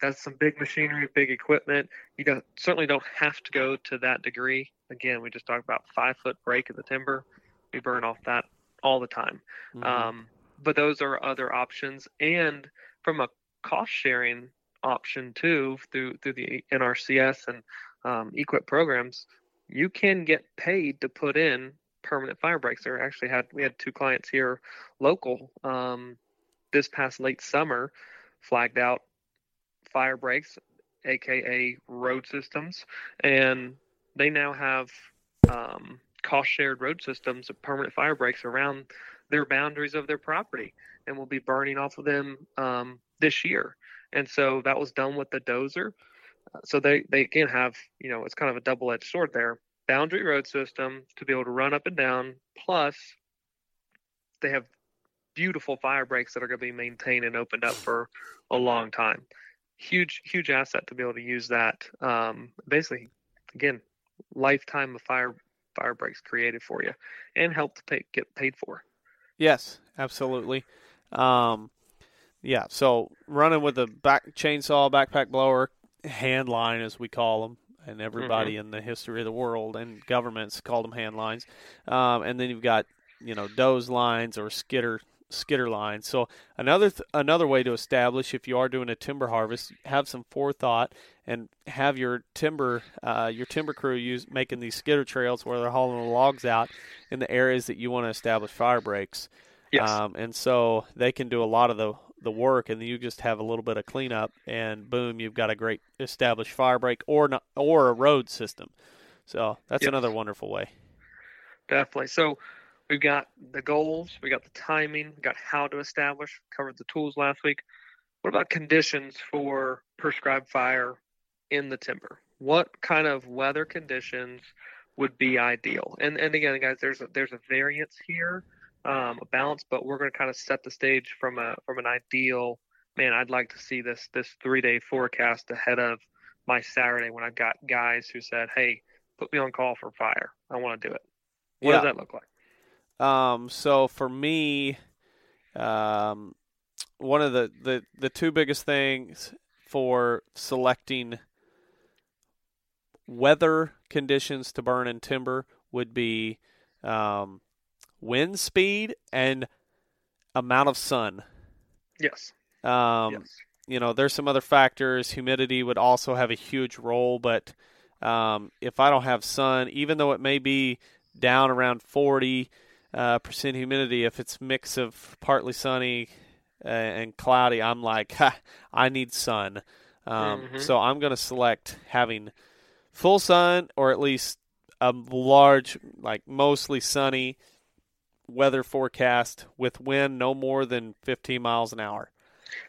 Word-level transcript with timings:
That's 0.01 0.21
some 0.21 0.35
big 0.37 0.59
machinery, 0.59 1.07
big 1.15 1.31
equipment. 1.31 1.89
You 2.17 2.25
don't 2.25 2.43
certainly 2.57 2.87
don't 2.87 3.01
have 3.17 3.41
to 3.43 3.51
go 3.51 3.77
to 3.77 3.97
that 3.99 4.21
degree. 4.23 4.69
Again, 4.89 5.21
we 5.21 5.29
just 5.29 5.45
talked 5.45 5.63
about 5.63 5.85
five 5.95 6.17
foot 6.17 6.35
break 6.43 6.69
in 6.69 6.75
the 6.75 6.83
timber. 6.83 7.23
We 7.71 7.79
burn 7.79 8.03
off 8.03 8.17
that 8.25 8.43
all 8.83 8.99
the 8.99 9.07
time. 9.07 9.41
Mhm. 9.73 9.85
Um, 9.85 10.27
but 10.61 10.75
those 10.75 11.01
are 11.01 11.23
other 11.23 11.55
options. 11.55 12.09
And 12.19 12.69
from 13.01 13.21
a 13.21 13.29
cost 13.65 13.91
sharing 13.91 14.47
option 14.83 15.33
too, 15.33 15.77
through 15.91 16.17
through 16.17 16.33
the 16.33 16.63
NRCS 16.71 17.47
and 17.47 17.63
um, 18.05 18.31
EQIP 18.31 18.67
programs, 18.67 19.25
you 19.67 19.89
can 19.89 20.23
get 20.23 20.45
paid 20.55 21.01
to 21.01 21.09
put 21.09 21.35
in 21.35 21.71
permanent 22.03 22.39
fire 22.39 22.59
breaks. 22.59 22.83
There 22.83 23.01
actually 23.01 23.29
had 23.29 23.47
we 23.51 23.63
had 23.63 23.77
two 23.79 23.91
clients 23.91 24.29
here 24.29 24.61
local 24.99 25.51
um, 25.63 26.15
this 26.71 26.87
past 26.87 27.19
late 27.19 27.41
summer 27.41 27.91
flagged 28.41 28.77
out 28.77 29.01
fire 29.91 30.17
breaks, 30.17 30.57
aka 31.03 31.75
road 31.87 32.27
systems, 32.27 32.85
and 33.21 33.73
they 34.15 34.29
now 34.29 34.53
have 34.53 34.91
um, 35.49 35.99
cost 36.21 36.49
shared 36.49 36.81
road 36.81 37.01
systems 37.01 37.49
of 37.49 37.59
permanent 37.63 37.93
fire 37.93 38.15
breaks 38.15 38.45
around 38.45 38.85
their 39.31 39.45
boundaries 39.45 39.95
of 39.95 40.05
their 40.05 40.19
property 40.19 40.71
and 41.07 41.17
will 41.17 41.25
be 41.25 41.39
burning 41.39 41.79
off 41.79 41.97
of 41.97 42.05
them 42.05 42.37
um, 42.57 42.99
this 43.19 43.45
year. 43.45 43.75
And 44.13 44.27
so 44.27 44.61
that 44.65 44.79
was 44.79 44.91
done 44.91 45.15
with 45.15 45.29
the 45.31 45.39
dozer. 45.41 45.91
So 46.63 46.79
they, 46.79 47.03
they 47.09 47.21
again 47.21 47.47
have, 47.47 47.75
you 47.99 48.09
know, 48.09 48.23
it's 48.23 48.35
kind 48.35 48.49
of 48.49 48.57
a 48.57 48.61
double 48.61 48.91
edged 48.91 49.09
sword 49.09 49.31
there. 49.33 49.59
Boundary 49.87 50.23
road 50.23 50.47
system 50.47 51.03
to 51.17 51.25
be 51.25 51.33
able 51.33 51.43
to 51.43 51.51
run 51.51 51.73
up 51.73 51.85
and 51.85 51.95
down, 51.95 52.35
plus 52.57 52.95
they 54.41 54.49
have 54.49 54.65
beautiful 55.35 55.77
fire 55.77 56.05
breaks 56.05 56.33
that 56.33 56.41
are 56.41 56.47
going 56.47 56.59
to 56.59 56.65
be 56.65 56.71
maintained 56.71 57.25
and 57.25 57.35
opened 57.35 57.63
up 57.63 57.75
for 57.75 58.09
a 58.49 58.55
long 58.55 58.89
time. 58.89 59.23
Huge, 59.77 60.21
huge 60.23 60.49
asset 60.49 60.87
to 60.87 60.95
be 60.95 61.03
able 61.03 61.13
to 61.13 61.21
use 61.21 61.49
that. 61.49 61.83
Um, 62.01 62.49
basically, 62.67 63.09
again, 63.53 63.81
lifetime 64.33 64.95
of 64.95 65.01
fire 65.01 65.35
fire 65.75 65.93
breaks 65.93 66.21
created 66.21 66.63
for 66.63 66.81
you, 66.81 66.93
and 67.35 67.53
help 67.53 67.75
to 67.75 67.83
pay, 67.83 68.05
get 68.13 68.33
paid 68.33 68.55
for. 68.55 68.83
Yes, 69.37 69.79
absolutely. 69.97 70.63
Um, 71.11 71.69
yeah, 72.45 72.65
so 72.69 73.11
running 73.27 73.61
with 73.61 73.77
a 73.77 73.87
back 73.87 74.35
chainsaw, 74.35 74.91
backpack 74.91 75.29
blower, 75.29 75.71
hand 76.03 76.47
line 76.47 76.81
as 76.81 76.99
we 76.99 77.07
call 77.07 77.41
them, 77.41 77.57
and 77.87 78.01
everybody 78.01 78.51
mm-hmm. 78.51 78.67
in 78.67 78.71
the 78.71 78.81
history 78.81 79.21
of 79.21 79.25
the 79.25 79.31
world 79.31 79.75
and 79.75 80.05
governments 80.05 80.61
called 80.61 80.85
them 80.85 80.91
hand 80.91 81.15
lines. 81.15 81.45
Um, 81.87 82.21
and 82.23 82.39
then 82.39 82.49
you've 82.49 82.61
got 82.61 82.85
you 83.19 83.35
know 83.35 83.47
doze 83.47 83.89
lines 83.89 84.37
or 84.37 84.49
skitter 84.49 85.01
skidder 85.29 85.69
lines. 85.69 86.07
So 86.07 86.27
another 86.57 86.89
th- 86.89 87.07
another 87.13 87.47
way 87.47 87.63
to 87.63 87.73
establish 87.73 88.33
if 88.33 88.47
you 88.47 88.57
are 88.57 88.69
doing 88.69 88.89
a 88.89 88.95
timber 88.95 89.27
harvest, 89.27 89.73
have 89.85 90.07
some 90.07 90.25
forethought 90.29 90.93
and 91.25 91.49
have 91.67 91.97
your 91.97 92.23
timber 92.33 92.83
uh, 93.01 93.31
your 93.33 93.45
timber 93.45 93.73
crew 93.73 93.95
use 93.95 94.27
making 94.29 94.59
these 94.59 94.75
skidder 94.75 95.03
trails 95.03 95.45
where 95.45 95.59
they're 95.59 95.71
hauling 95.71 96.03
the 96.03 96.09
logs 96.09 96.45
out 96.45 96.69
in 97.11 97.19
the 97.19 97.29
areas 97.31 97.65
that 97.67 97.77
you 97.77 97.91
want 97.91 98.05
to 98.05 98.09
establish 98.09 98.51
fire 98.51 98.81
breaks. 98.81 99.29
Yes. 99.71 99.89
Um, 99.89 100.15
and 100.15 100.33
so 100.33 100.85
they 100.95 101.11
can 101.11 101.27
do 101.27 101.43
a 101.43 101.45
lot 101.45 101.69
of 101.69 101.77
the 101.77 101.95
the 102.25 102.31
work, 102.31 102.69
and 102.69 102.83
you 102.83 102.97
just 102.97 103.21
have 103.21 103.39
a 103.39 103.43
little 103.43 103.63
bit 103.63 103.77
of 103.77 103.85
cleanup, 103.85 104.33
and 104.45 104.89
boom, 104.89 105.21
you've 105.21 105.33
got 105.33 105.49
a 105.49 105.55
great 105.55 105.81
established 105.99 106.51
fire 106.51 106.77
break 106.77 107.01
or 107.07 107.29
not, 107.29 107.43
or 107.55 107.87
a 107.87 107.93
road 107.93 108.29
system. 108.29 108.71
So 109.25 109.57
that's 109.69 109.83
yep. 109.83 109.89
another 109.89 110.11
wonderful 110.11 110.51
way. 110.51 110.69
Definitely. 111.69 112.07
So 112.07 112.37
we've 112.89 112.99
got 112.99 113.27
the 113.51 113.61
goals, 113.61 114.11
we 114.21 114.29
got 114.29 114.43
the 114.43 114.49
timing, 114.49 115.13
we 115.15 115.21
got 115.21 115.35
how 115.37 115.67
to 115.67 115.79
establish. 115.79 116.41
Covered 116.55 116.77
the 116.77 116.83
tools 116.85 117.15
last 117.15 117.39
week. 117.43 117.63
What 118.21 118.29
about 118.29 118.49
conditions 118.49 119.15
for 119.31 119.83
prescribed 119.97 120.49
fire 120.49 120.95
in 121.51 121.69
the 121.69 121.77
timber? 121.77 122.19
What 122.39 122.81
kind 122.81 123.07
of 123.07 123.27
weather 123.27 123.65
conditions 123.65 124.41
would 124.97 125.17
be 125.17 125.39
ideal? 125.39 125.95
And 125.99 126.17
and 126.17 126.35
again, 126.35 126.59
guys, 126.59 126.77
there's 126.81 127.01
a, 127.01 127.07
there's 127.13 127.33
a 127.33 127.39
variance 127.49 127.95
here, 128.05 128.43
um, 128.85 129.19
a 129.21 129.25
balance, 129.31 129.65
but 129.69 129.85
we're 129.85 129.97
going 129.97 130.11
to 130.11 130.17
kind 130.17 130.29
of 130.29 130.35
set 130.35 130.63
the 130.63 130.71
stage 130.71 131.15
from 131.19 131.37
a 131.39 131.55
from 131.65 131.79
an 131.79 131.85
ideal. 131.85 132.59
Man, 132.97 133.13
I'd 133.13 133.29
like 133.29 133.49
to 133.49 133.59
see 133.59 133.81
this 133.81 134.07
this 134.13 134.29
three 134.41 134.61
day 134.61 134.79
forecast 134.79 135.51
ahead 135.51 135.79
of 135.79 135.99
my 136.47 136.61
Saturday 136.61 137.09
when 137.09 137.23
I've 137.23 137.35
got 137.35 137.55
guys 137.67 138.07
who 138.07 138.21
said, 138.21 138.49
"Hey, 138.55 138.81
put 139.17 139.31
me 139.33 139.39
on 139.39 139.51
call 139.51 139.75
for 139.79 139.91
fire. 139.91 140.31
I 140.49 140.57
want 140.57 140.81
to 140.81 140.89
do 140.89 140.93
it." 140.93 141.01
What 141.59 141.71
yeah. 141.71 141.77
does 141.77 141.83
that 141.83 141.97
look 141.97 142.13
like? 142.13 143.05
Um, 143.05 143.49
so 143.49 143.87
for 143.87 144.07
me, 144.07 144.77
um, 145.55 146.35
one 146.97 147.21
of 147.21 147.33
the, 147.33 147.51
the, 147.61 147.83
the 147.99 148.09
two 148.09 148.31
biggest 148.31 148.63
things 148.63 149.33
for 149.67 150.23
selecting 150.33 151.19
weather 153.07 153.73
conditions 153.89 154.51
to 154.53 154.61
burn 154.61 154.87
in 154.87 154.99
timber 154.99 155.45
would 155.71 155.93
be 155.93 156.39
um, 156.83 157.41
wind 158.05 158.39
speed 158.39 158.95
and 159.11 159.47
amount 160.33 160.69
of 160.69 160.77
sun. 160.77 161.23
Yes. 161.99 162.33
Um, 162.63 163.13
yes. 163.13 163.29
You 163.67 163.79
know, 163.79 163.93
there's 163.93 164.13
some 164.13 164.27
other 164.27 164.41
factors. 164.41 165.11
Humidity 165.11 165.63
would 165.63 165.77
also 165.77 166.15
have 166.15 166.29
a 166.29 166.35
huge 166.35 166.77
role, 166.77 167.17
but 167.17 167.53
um, 168.01 168.51
if 168.61 168.79
I 168.79 168.89
don't 168.89 169.03
have 169.03 169.23
sun, 169.23 169.69
even 169.69 169.97
though 169.97 170.11
it 170.11 170.19
may 170.19 170.37
be 170.37 170.77
down 171.17 171.49
around 171.49 171.81
40 171.81 172.49
uh, 172.93 173.19
percent 173.19 173.55
humidity, 173.55 174.05
if 174.05 174.19
it's 174.19 174.39
mix 174.39 174.77
of 174.77 175.17
partly 175.19 175.53
sunny 175.53 176.09
uh, 176.63 176.67
and 176.67 177.17
cloudy, 177.17 177.61
I'm 177.61 177.81
like, 177.81 178.11
ha, 178.17 178.37
I 178.71 178.89
need 178.89 179.13
sun. 179.13 179.61
Um, 180.05 180.41
mm-hmm. 180.41 180.59
So 180.59 180.77
I'm 180.77 180.99
going 180.99 181.11
to 181.11 181.17
select 181.17 181.77
having 181.87 182.31
full 182.91 183.17
sun 183.17 183.69
or 183.75 183.91
at 183.91 183.99
least 183.99 184.37
a 184.79 184.91
large, 184.91 185.79
like 185.99 186.21
mostly 186.27 186.79
sunny 186.79 187.37
weather 188.27 188.63
forecast 188.63 189.45
with 189.57 189.79
wind 189.79 190.17
no 190.17 190.33
more 190.33 190.65
than 190.65 190.95
15 191.03 191.41
miles 191.41 191.73
an 191.73 191.79
hour. 191.79 192.11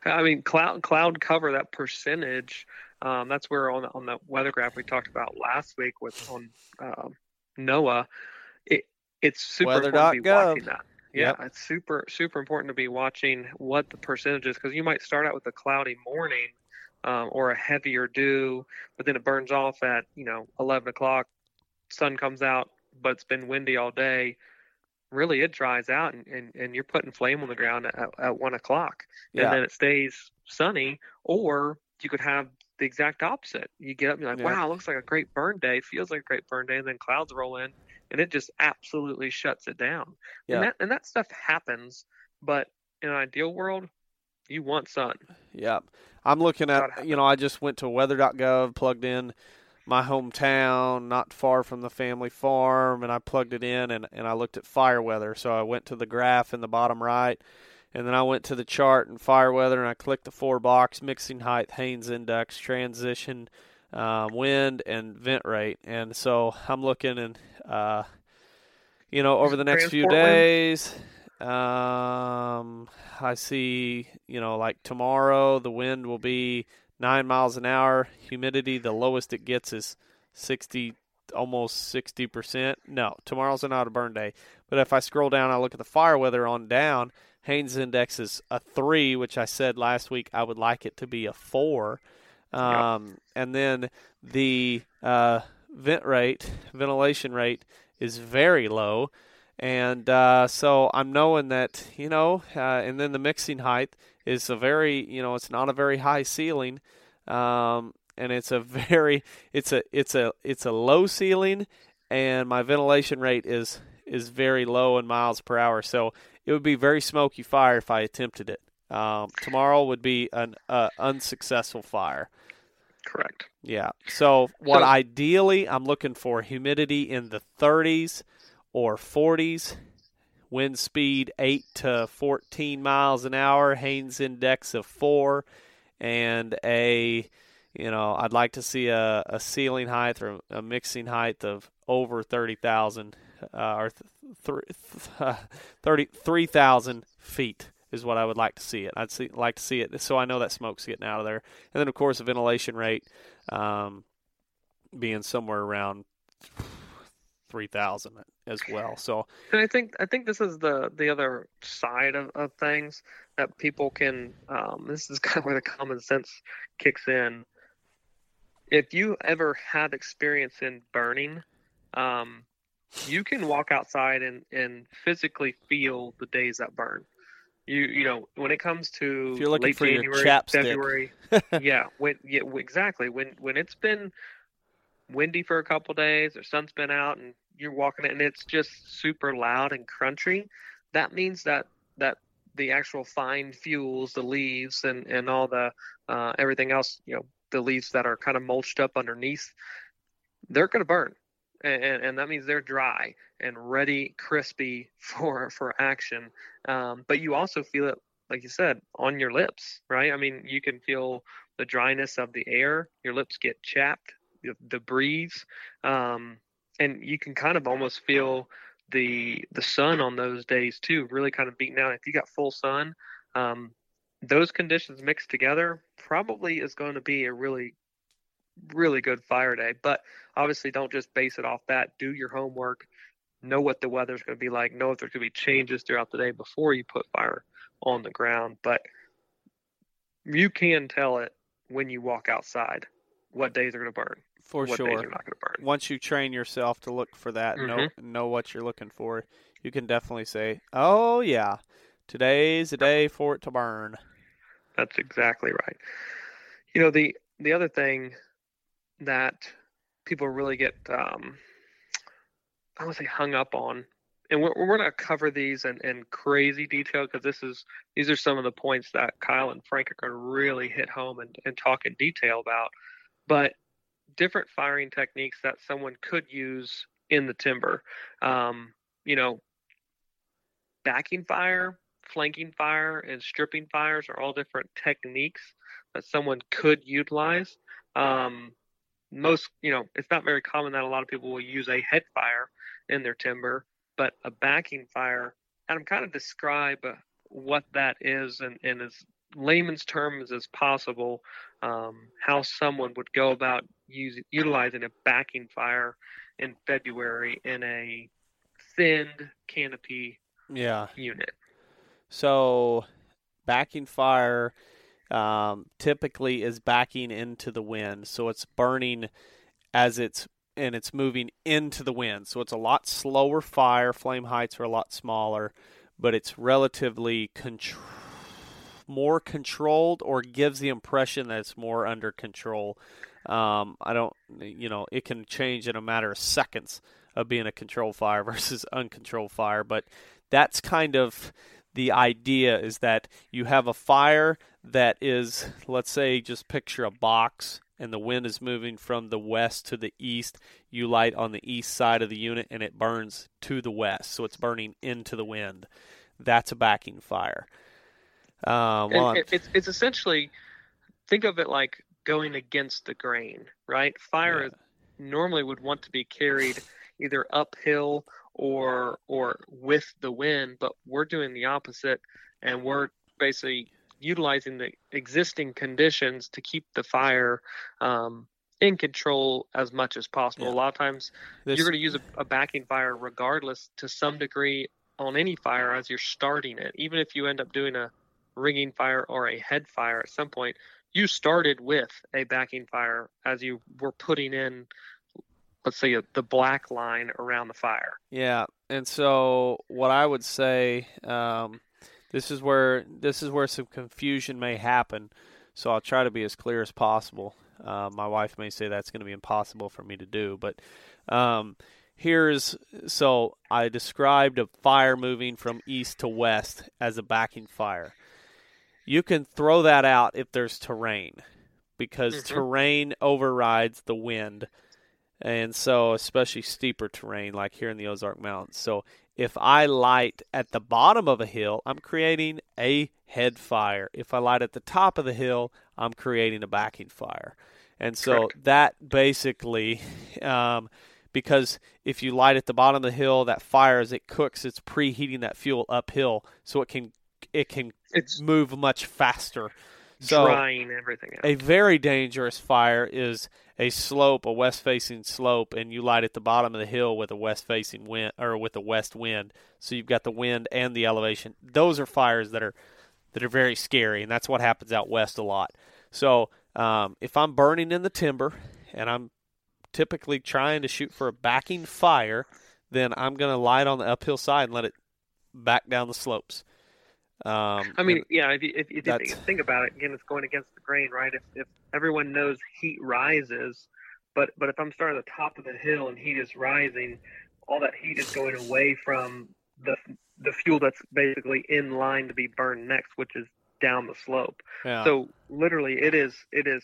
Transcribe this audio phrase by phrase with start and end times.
[0.05, 2.67] I mean, cloud cloud cover that percentage.
[3.03, 6.31] Um, that's where on the, on the weather graph we talked about last week with
[6.31, 6.51] on
[6.81, 7.15] um,
[7.59, 8.07] NOAA.
[8.65, 8.85] It
[9.23, 9.89] it's super Weather.
[9.89, 10.81] important to be watching that.
[11.13, 11.37] Yeah, yep.
[11.41, 15.27] it's super super important to be watching what the percentage is because you might start
[15.27, 16.49] out with a cloudy morning
[17.05, 21.27] um, or a heavier dew, but then it burns off at you know 11 o'clock.
[21.91, 24.37] Sun comes out, but it's been windy all day.
[25.13, 28.39] Really, it dries out, and, and, and you're putting flame on the ground at, at
[28.39, 29.05] one o'clock,
[29.35, 29.51] and yeah.
[29.51, 31.01] then it stays sunny.
[31.25, 32.49] Or you could have
[32.79, 33.71] the exact opposite.
[33.79, 34.45] You get up and you're like, yeah.
[34.45, 36.99] wow, looks like a great burn day, feels like a great burn day, and then
[36.99, 37.73] clouds roll in,
[38.11, 40.15] and it just absolutely shuts it down.
[40.47, 40.57] Yeah.
[40.57, 42.05] And that and that stuff happens,
[42.43, 42.69] but
[43.03, 43.89] in an ideal world,
[44.49, 45.15] you want sun.
[45.53, 45.81] Yeah.
[46.25, 49.33] I'm looking at, you know, I just went to weather.gov, plugged in
[49.87, 54.27] my hometown, not far from the family farm, and I plugged it in and, and
[54.27, 55.35] I looked at fire weather.
[55.35, 57.41] So I went to the graph in the bottom right,
[57.95, 60.59] and then I went to the chart and fire weather, and I clicked the four
[60.59, 63.49] box mixing height, Haines index, transition,
[63.93, 65.79] um, wind, and vent rate.
[65.85, 68.03] And so I'm looking and, uh,
[69.11, 70.93] you know, over the next few days.
[71.41, 72.89] Um,
[73.21, 76.67] I see, you know, like tomorrow the wind will be
[76.99, 78.09] nine miles an hour.
[78.29, 79.97] Humidity, the lowest it gets is
[80.33, 80.95] 60,
[81.35, 82.77] almost 60%.
[82.87, 84.33] No, tomorrow's not a burn day.
[84.69, 87.13] But if I scroll down, I look at the fire weather on down.
[87.43, 91.07] Haines index is a three, which I said last week I would like it to
[91.07, 92.01] be a four.
[92.53, 93.19] Um, yep.
[93.37, 93.91] And then
[94.23, 95.41] the uh,
[95.73, 97.65] vent rate, ventilation rate,
[98.01, 99.11] is very low.
[99.59, 103.97] And uh, so I'm knowing that, you know, uh, and then the mixing height
[104.27, 106.81] is a very, you know, it's not a very high ceiling.
[107.27, 111.67] Um, and it's a very, it's a, it's a, it's a low ceiling
[112.11, 115.81] and my ventilation rate is, is very low in miles per hour.
[115.83, 116.13] So
[116.45, 118.61] it would be very smoky fire if I attempted it.
[118.95, 122.29] Um, tomorrow would be an uh, unsuccessful fire.
[123.07, 123.49] Correct.
[123.63, 123.91] Yeah.
[124.07, 128.23] So what So- ideally I'm looking for humidity in the 30s
[128.77, 129.75] or 40s,
[130.51, 135.47] wind speed 8 to 14 miles an hour, Haines index of 4
[135.99, 137.27] and a
[137.73, 141.71] you know, I'd like to see a, a ceiling height or a mixing height of
[141.89, 143.17] over 30,000
[143.55, 145.37] uh, or th- th- uh,
[145.83, 148.93] 30 3,000 feet is what I would like to see it.
[148.95, 151.43] I'd see, like to see it so I know that smoke's getting out of there.
[151.73, 153.05] And then, of course, the ventilation rate
[153.49, 154.05] um,
[154.99, 156.05] being somewhere around
[157.57, 158.13] 3,000
[158.47, 158.99] as well.
[158.99, 163.03] So, And I think I think this is the the other side of, of things
[163.39, 164.35] that people can.
[164.51, 166.43] Um, this is kind of where the common sense
[166.79, 167.47] kicks in.
[168.71, 171.41] If you ever have experience in burning,
[171.95, 172.45] um,
[173.07, 177.07] you can walk outside and, and physically feel the days that burn.
[177.67, 180.63] You you know when it comes to If you're looking late for your January, chapstick.
[180.65, 181.13] February,
[181.63, 184.13] yeah, when yeah exactly when when it's been
[185.11, 188.45] windy for a couple days or sun's been out and you're walking it and it's
[188.45, 190.49] just super loud and crunchy,
[190.93, 191.67] that means that
[191.99, 192.19] that
[192.57, 195.71] the actual fine fuels, the leaves and and all the
[196.09, 199.53] uh, everything else, you know, the leaves that are kind of mulched up underneath,
[200.49, 201.15] they're going to burn,
[201.63, 206.31] and, and and that means they're dry and ready, crispy for for action.
[206.69, 207.99] Um, but you also feel it,
[208.31, 210.13] like you said, on your lips, right?
[210.13, 211.23] I mean, you can feel
[211.59, 212.89] the dryness of the air.
[213.05, 214.13] Your lips get chapped,
[214.69, 215.45] the, breeze,
[215.85, 216.39] um,
[216.79, 218.49] and you can kind of almost feel
[218.93, 221.93] the the sun on those days too, really kind of beating down.
[221.93, 222.95] If you got full sun,
[223.35, 223.73] um,
[224.23, 227.75] those conditions mixed together probably is going to be a really
[228.73, 229.75] really good fire day.
[229.83, 230.01] But
[230.37, 231.93] obviously, don't just base it off that.
[231.99, 232.87] Do your homework.
[233.43, 234.73] Know what the weather's going to be like.
[234.73, 237.45] Know if there's going to be changes throughout the day before you put fire
[237.83, 238.57] on the ground.
[238.63, 238.83] But
[240.25, 241.33] you can tell it
[241.69, 242.87] when you walk outside
[243.31, 244.17] what days are going to burn,
[244.47, 244.89] for what sure.
[244.89, 245.67] are not going to burn.
[245.67, 248.13] once you train yourself to look for that, know Mm-hmm.
[248.13, 249.25] know what you're looking for,
[249.63, 251.57] you can definitely say, "Oh yeah,
[252.07, 253.97] today's the day for it to burn."
[254.77, 255.77] That's exactly right.
[256.75, 258.13] You know the the other thing
[259.01, 259.35] that
[260.05, 261.37] people really get um,
[262.79, 263.85] I want to say hung up on,
[264.31, 267.65] and we're we're going to cover these in, in crazy detail because this is
[267.97, 270.89] these are some of the points that Kyle and Frank are going to really hit
[270.89, 272.71] home and, and talk in detail about.
[273.27, 273.55] But
[274.17, 277.83] different firing techniques that someone could use in the timber.
[278.23, 278.73] Um,
[279.05, 279.41] you know,
[280.85, 281.79] backing fire,
[282.13, 285.43] flanking fire, and stripping fires are all different techniques
[285.95, 287.57] that someone could utilize.
[287.95, 288.53] Um,
[289.13, 291.85] most, you know, it's not very common that a lot of people will use a
[291.89, 292.51] head fire
[292.89, 293.65] in their timber,
[293.97, 295.35] but a backing fire,
[295.69, 296.79] and I'm kind of describe
[297.29, 298.95] what that is and, and as
[299.35, 301.23] layman's terms as possible,
[301.63, 305.97] um, how someone would go about use, utilizing a backing fire
[306.39, 308.09] in February in a
[308.77, 310.19] thinned canopy
[310.53, 310.89] Yeah.
[310.97, 311.33] unit.
[312.09, 312.85] So,
[313.47, 314.53] backing fire
[315.11, 319.09] um, typically is backing into the wind, so it's burning
[319.73, 320.27] as it's
[320.57, 322.27] and it's moving into the wind.
[322.27, 323.93] So it's a lot slower fire.
[323.93, 325.53] Flame heights are a lot smaller,
[325.99, 327.77] but it's relatively contr-
[328.87, 332.79] more controlled, or gives the impression that it's more under control.
[333.29, 336.81] Um, I don't, you know, it can change in a matter of seconds
[337.15, 339.85] of being a controlled fire versus uncontrolled fire, but
[340.31, 341.33] that's kind of
[341.75, 346.91] the idea is that you have a fire that is, let's say, just picture a
[346.91, 350.39] box and the wind is moving from the west to the east.
[350.71, 354.13] You light on the east side of the unit and it burns to the west,
[354.13, 355.67] so it's burning into the wind.
[356.19, 357.47] That's a backing fire.
[358.45, 360.31] Um, well, And it, it's it's essentially
[361.09, 363.99] think of it like going against the grain, right?
[364.01, 364.51] Fire Yeah.
[364.99, 366.59] normally would want to be carried
[366.99, 372.01] either uphill or or with the wind, but we're doing the opposite,
[372.43, 372.89] and we're
[373.19, 377.41] basically utilizing the existing conditions to keep the fire
[377.81, 378.27] um,
[378.61, 380.47] in control as much as possible.
[380.47, 380.53] Yeah.
[380.53, 381.13] A lot of times
[381.45, 385.37] this- you're going to use a, a backing fire regardless to some degree on any
[385.37, 387.91] fire as you're starting it even if you end up doing a
[388.35, 390.57] ringing fire or a head fire at some point
[390.97, 394.67] you started with a backing fire as you were putting in
[395.67, 400.89] let's say the black line around the fire Yeah, and so what I would say,
[401.05, 401.61] um,
[402.13, 405.11] this is where this is where some confusion may happen.
[405.55, 407.35] So I'll try to be as clear as possible.
[407.63, 410.61] Uh, my wife may say that's going to be impossible for me to do, but
[411.09, 411.57] um,
[411.97, 417.93] here's so I described a fire moving from east to west as a backing fire.
[418.87, 421.17] You can throw that out if there's terrain
[421.77, 422.27] because Mhm.
[422.27, 424.49] terrain overrides the wind.
[425.21, 428.59] And so, especially steeper terrain like here in the Ozark Mountains.
[428.59, 428.85] So,
[429.17, 433.89] if I light at the bottom of a hill, I'm creating a head fire.
[433.95, 437.35] If I light at the top of the hill, I'm creating a backing fire.
[437.81, 438.45] And so Correct.
[438.45, 439.81] that basically,
[440.23, 440.69] um,
[441.13, 444.45] because if you light at the bottom of the hill, that fire as it cooks,
[444.45, 446.93] it's preheating that fuel uphill, so it can
[447.37, 449.51] it can It's move much faster.
[450.01, 451.25] So drying everything out.
[451.25, 453.29] a very dangerous fire is
[453.59, 456.97] a slope, a west facing slope, and you light at the bottom of the hill
[456.97, 459.33] with a west facing wind or with a west wind.
[459.59, 461.35] So you've got the wind and the elevation.
[461.43, 462.55] Those are fires that are
[463.13, 465.53] that are very scary, and that's what happens out west a lot.
[465.91, 468.35] So um, if I'm burning in the timber
[468.75, 469.11] and I'm
[469.73, 472.27] typically trying to shoot for a backing fire,
[472.71, 474.75] then I'm going to light on the uphill side and let it
[475.33, 476.45] back down the slopes.
[477.27, 480.23] Um, I mean, yeah, if you, if, if you think, about it, again, it's going
[480.23, 481.13] against the grain, right?
[481.13, 483.67] If, if everyone knows heat rises,
[484.15, 486.99] but but if I'm starting at the top of the hill and heat is rising,
[487.49, 489.29] all that heat is going away from
[489.65, 489.75] the
[490.21, 493.27] the fuel that's basically in line to be burned next, which is
[493.61, 494.41] down the slope.
[494.65, 494.85] yeah.
[494.85, 496.63] So literally, it is it is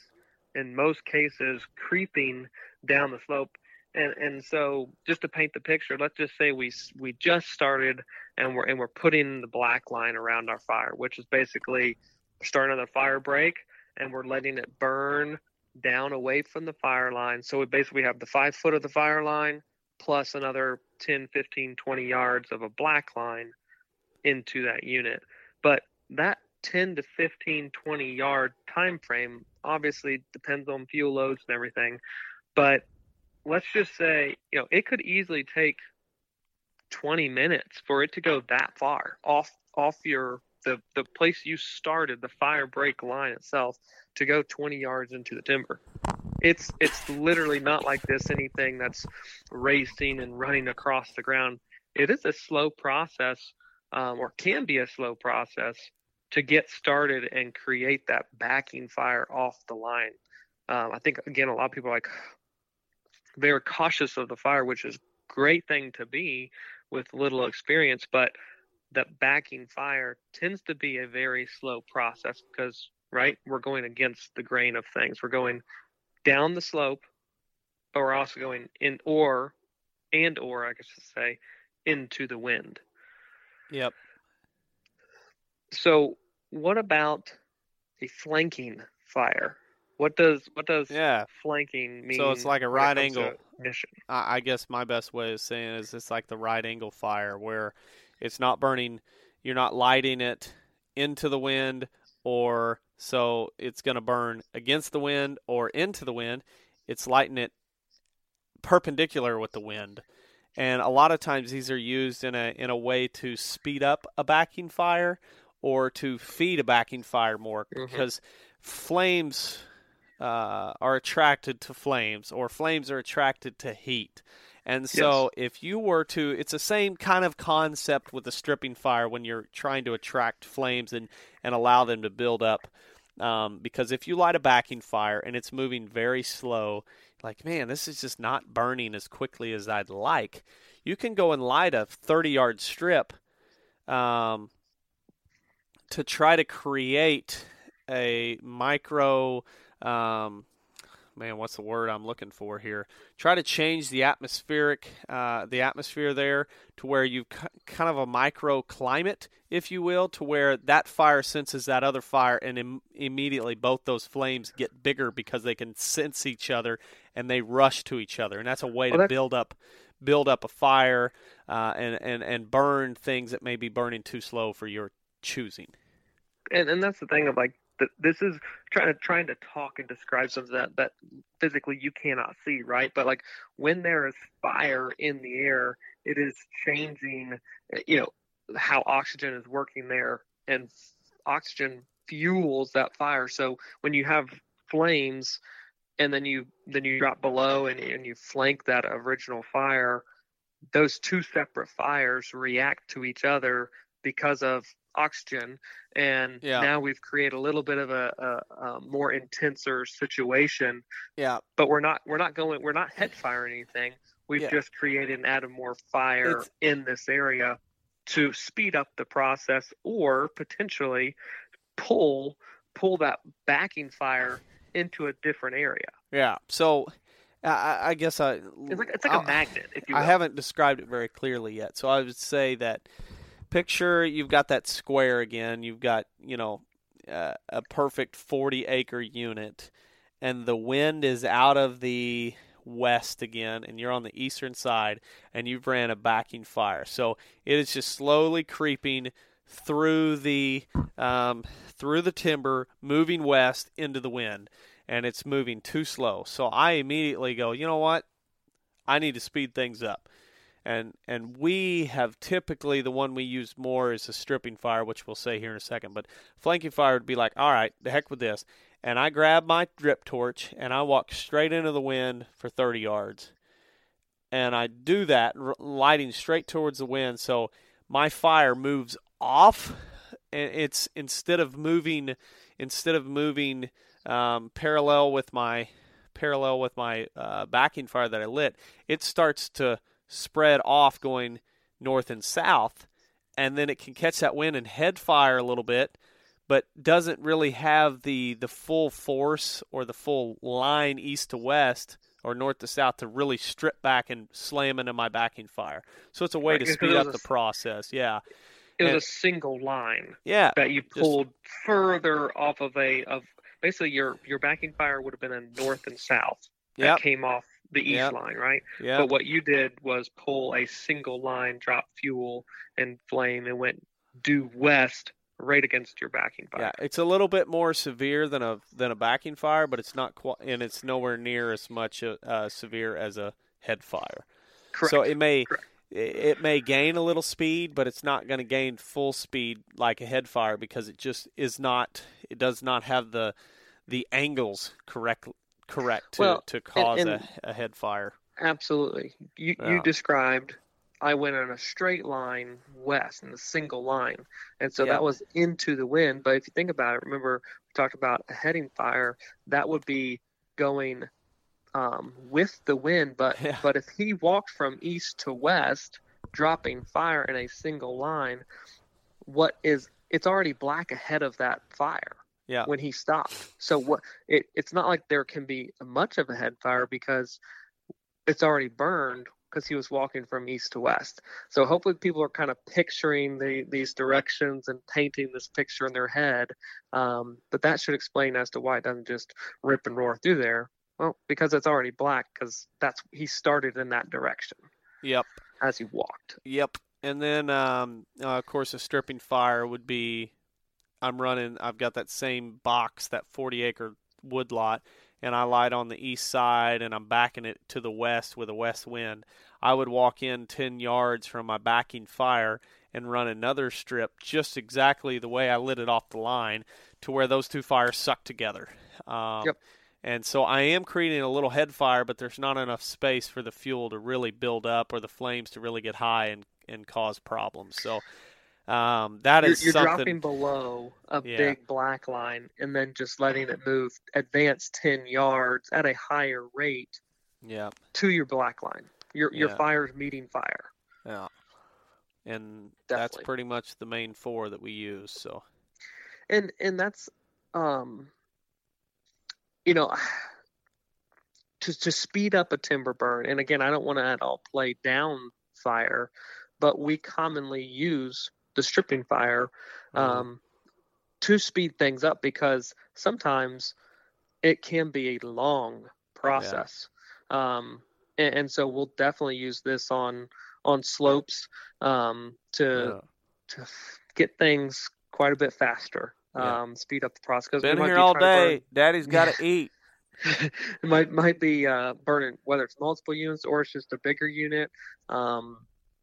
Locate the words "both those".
163.55-164.07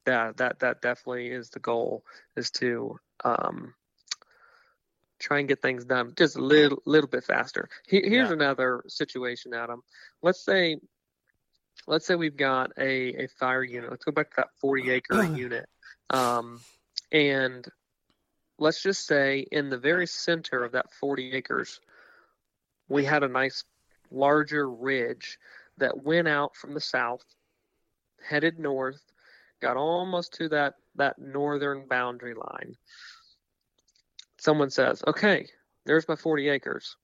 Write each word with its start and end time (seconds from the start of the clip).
that 0.05 0.37
that 0.37 0.59
that 0.59 0.81
definitely 0.81 1.27
is 1.27 1.49
the 1.49 1.59
goal 1.59 2.03
is 2.35 2.51
to 2.51 2.99
um, 3.23 3.73
try 5.19 5.39
and 5.39 5.47
get 5.47 5.61
things 5.61 5.85
done 5.85 6.13
just 6.17 6.35
a 6.37 6.41
little 6.41 6.81
little 6.85 7.09
bit 7.09 7.23
faster. 7.23 7.69
He, 7.87 7.97
here's 8.01 8.29
Yeah. 8.29 8.33
another 8.33 8.83
situation, 8.87 9.53
Adam. 9.53 9.83
Let's 10.21 10.43
say 10.43 10.77
let's 11.87 12.05
say 12.05 12.15
we've 12.15 12.37
got 12.37 12.71
a, 12.77 13.23
a 13.23 13.27
fire 13.27 13.63
unit. 13.63 13.89
Let's 13.89 14.03
go 14.05 14.11
back 14.11 14.29
to 14.31 14.35
that 14.37 14.49
40 14.61 14.91
acre 14.91 15.23
unit. 15.35 15.67
Um, 16.09 16.59
and 17.11 17.65
let's 18.57 18.81
just 18.83 19.05
say 19.07 19.45
in 19.51 19.69
the 19.69 19.77
very 19.77 20.05
center 20.07 20.63
of 20.63 20.73
that 20.73 20.91
40 20.93 21.31
acres, 21.33 21.79
we 22.89 23.05
had 23.05 23.23
a 23.23 23.27
nice 23.27 23.63
larger 24.11 24.69
ridge 24.69 25.39
that 25.77 26.03
went 26.03 26.27
out 26.27 26.55
from 26.55 26.73
the 26.73 26.81
south 26.81 27.23
headed 28.27 28.59
north, 28.59 29.01
got 29.59 29.77
almost 29.77 30.33
to 30.35 30.49
that 30.49 30.75
that 30.95 31.19
northern 31.19 31.87
boundary 31.87 32.33
line. 32.33 32.75
Someone 34.37 34.69
says, 34.69 35.03
"Okay, 35.07 35.47
there's 35.85 36.07
my 36.07 36.15
40 36.15 36.49
acres. 36.49 36.95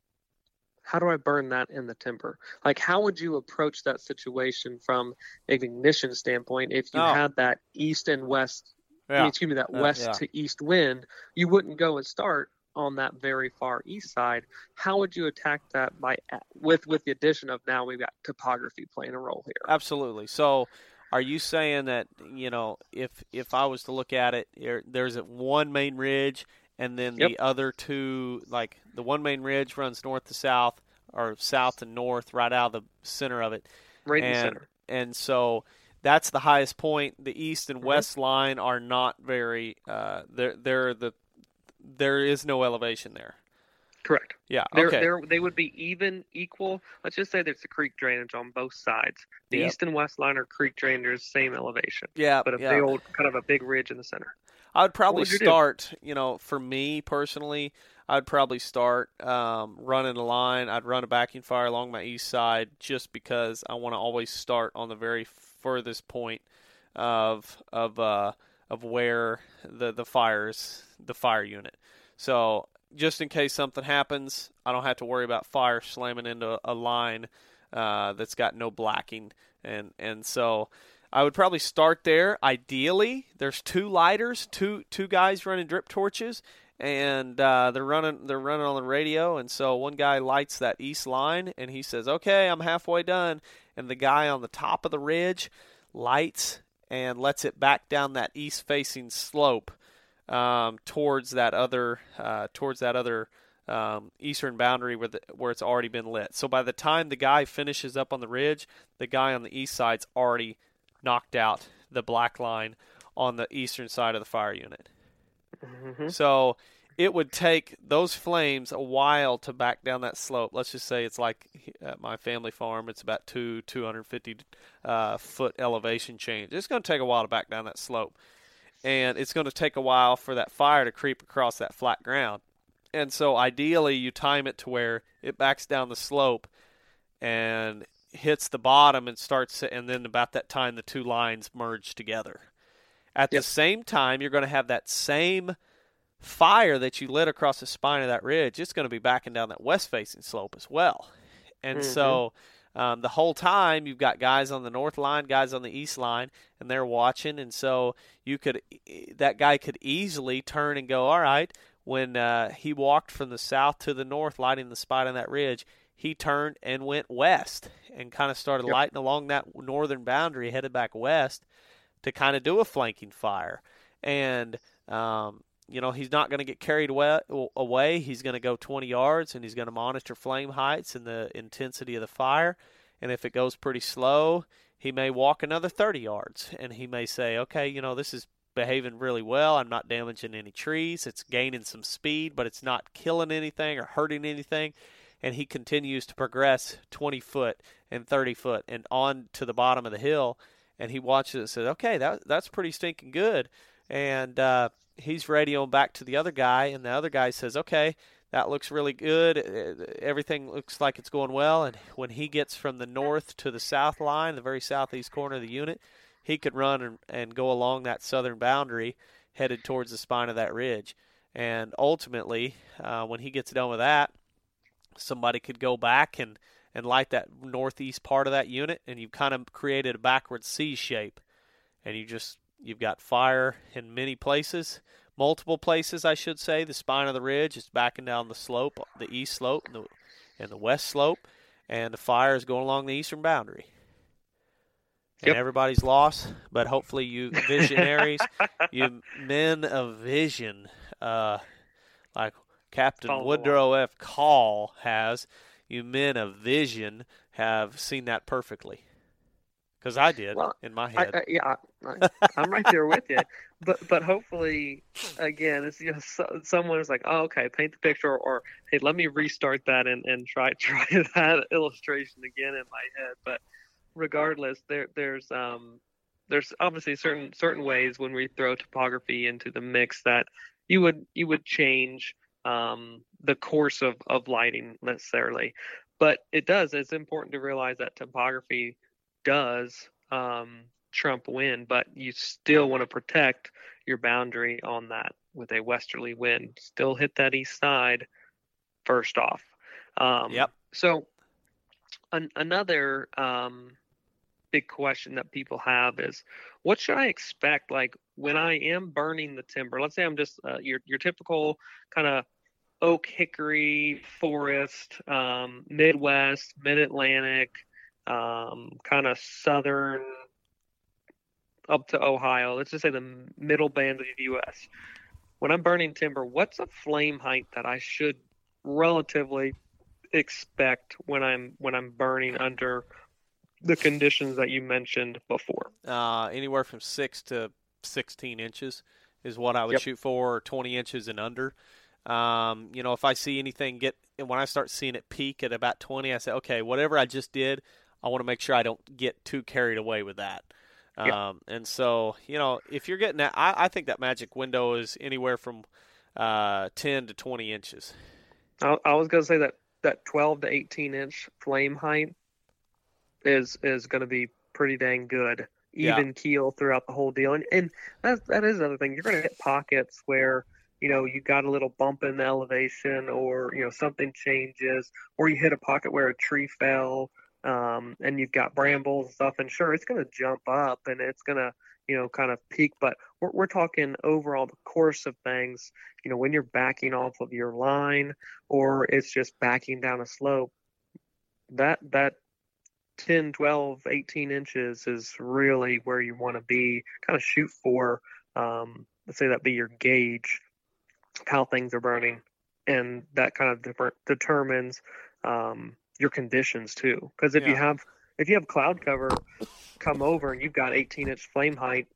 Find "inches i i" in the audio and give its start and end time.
357.52-358.94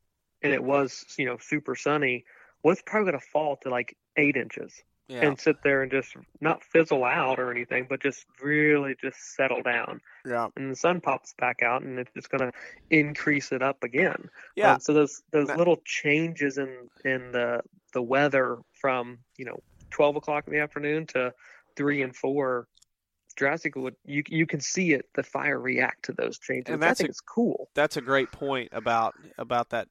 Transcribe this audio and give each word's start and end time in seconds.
and 0.42 0.54
it 0.54 0.64
was 0.64 1.06
you 1.18 1.26
know 1.26 1.38
super 1.40 1.76
sunny, 1.76 2.26
well 2.64 2.72
it's 2.72 2.82
probably 2.86 3.12
going 3.12 3.22
to 3.22 3.28
fall 3.28 3.58
to 3.64 3.70
like 3.70 3.96
eight 4.18 4.36
inches 4.36 4.84
yeah. 5.10 5.26
and 5.26 5.40
sit 5.40 5.58
there 5.64 5.82
and 5.82 5.92
just 5.92 6.16
not 6.40 6.64
fizzle 6.64 7.04
out 7.04 7.40
or 7.40 7.52
anything, 7.52 7.88
but 7.90 8.00
just 8.00 8.26
really 8.42 8.96
just 9.02 9.36
settle 9.36 9.62
down. 9.64 10.00
Yeah. 10.26 10.48
And 10.56 10.72
the 10.72 10.76
sun 10.76 11.02
pops 11.02 11.34
back 11.38 11.64
out 11.64 11.82
and 11.82 12.00
it's 12.00 12.12
just 12.14 12.30
going 12.30 12.52
to 12.52 12.58
increase 12.92 13.52
it 13.52 13.62
up 13.62 13.84
again. 13.84 14.30
Yeah. 14.56 14.74
Um, 14.74 14.80
so 14.80 14.94
those 14.94 15.24
those 15.32 15.50
little 15.50 15.78
changes 15.84 16.58
in 16.58 16.90
in 17.04 17.32
the 17.32 17.62
the 17.94 18.04
weather 18.04 18.60
from 18.74 19.18
you 19.38 19.46
know 19.46 19.60
12 19.90 20.18
o'clock 20.18 20.46
in 20.48 20.54
the 20.54 20.60
afternoon 20.60 21.08
to 21.08 21.34
three 21.76 22.04
and 22.04 22.16
four 22.16 22.68
drastically 23.40 23.94
you 24.06 24.22
you 24.28 24.46
can 24.46 24.60
see 24.60 24.92
it 24.92 25.06
the 25.16 25.24
fire 25.24 25.58
react 25.58 26.04
to 26.04 26.12
those 26.12 26.38
changes. 26.38 26.74
And 26.74 26.84
that's 26.84 27.00
I 27.00 27.04
think 27.04 27.08
a, 27.08 27.12
it's 27.12 27.22
cool. 27.22 27.70
That's 27.74 27.96
a 27.96 28.02
great 28.02 28.32
point 28.34 28.70
about 28.74 29.16
about 29.38 29.70
that 29.70 29.88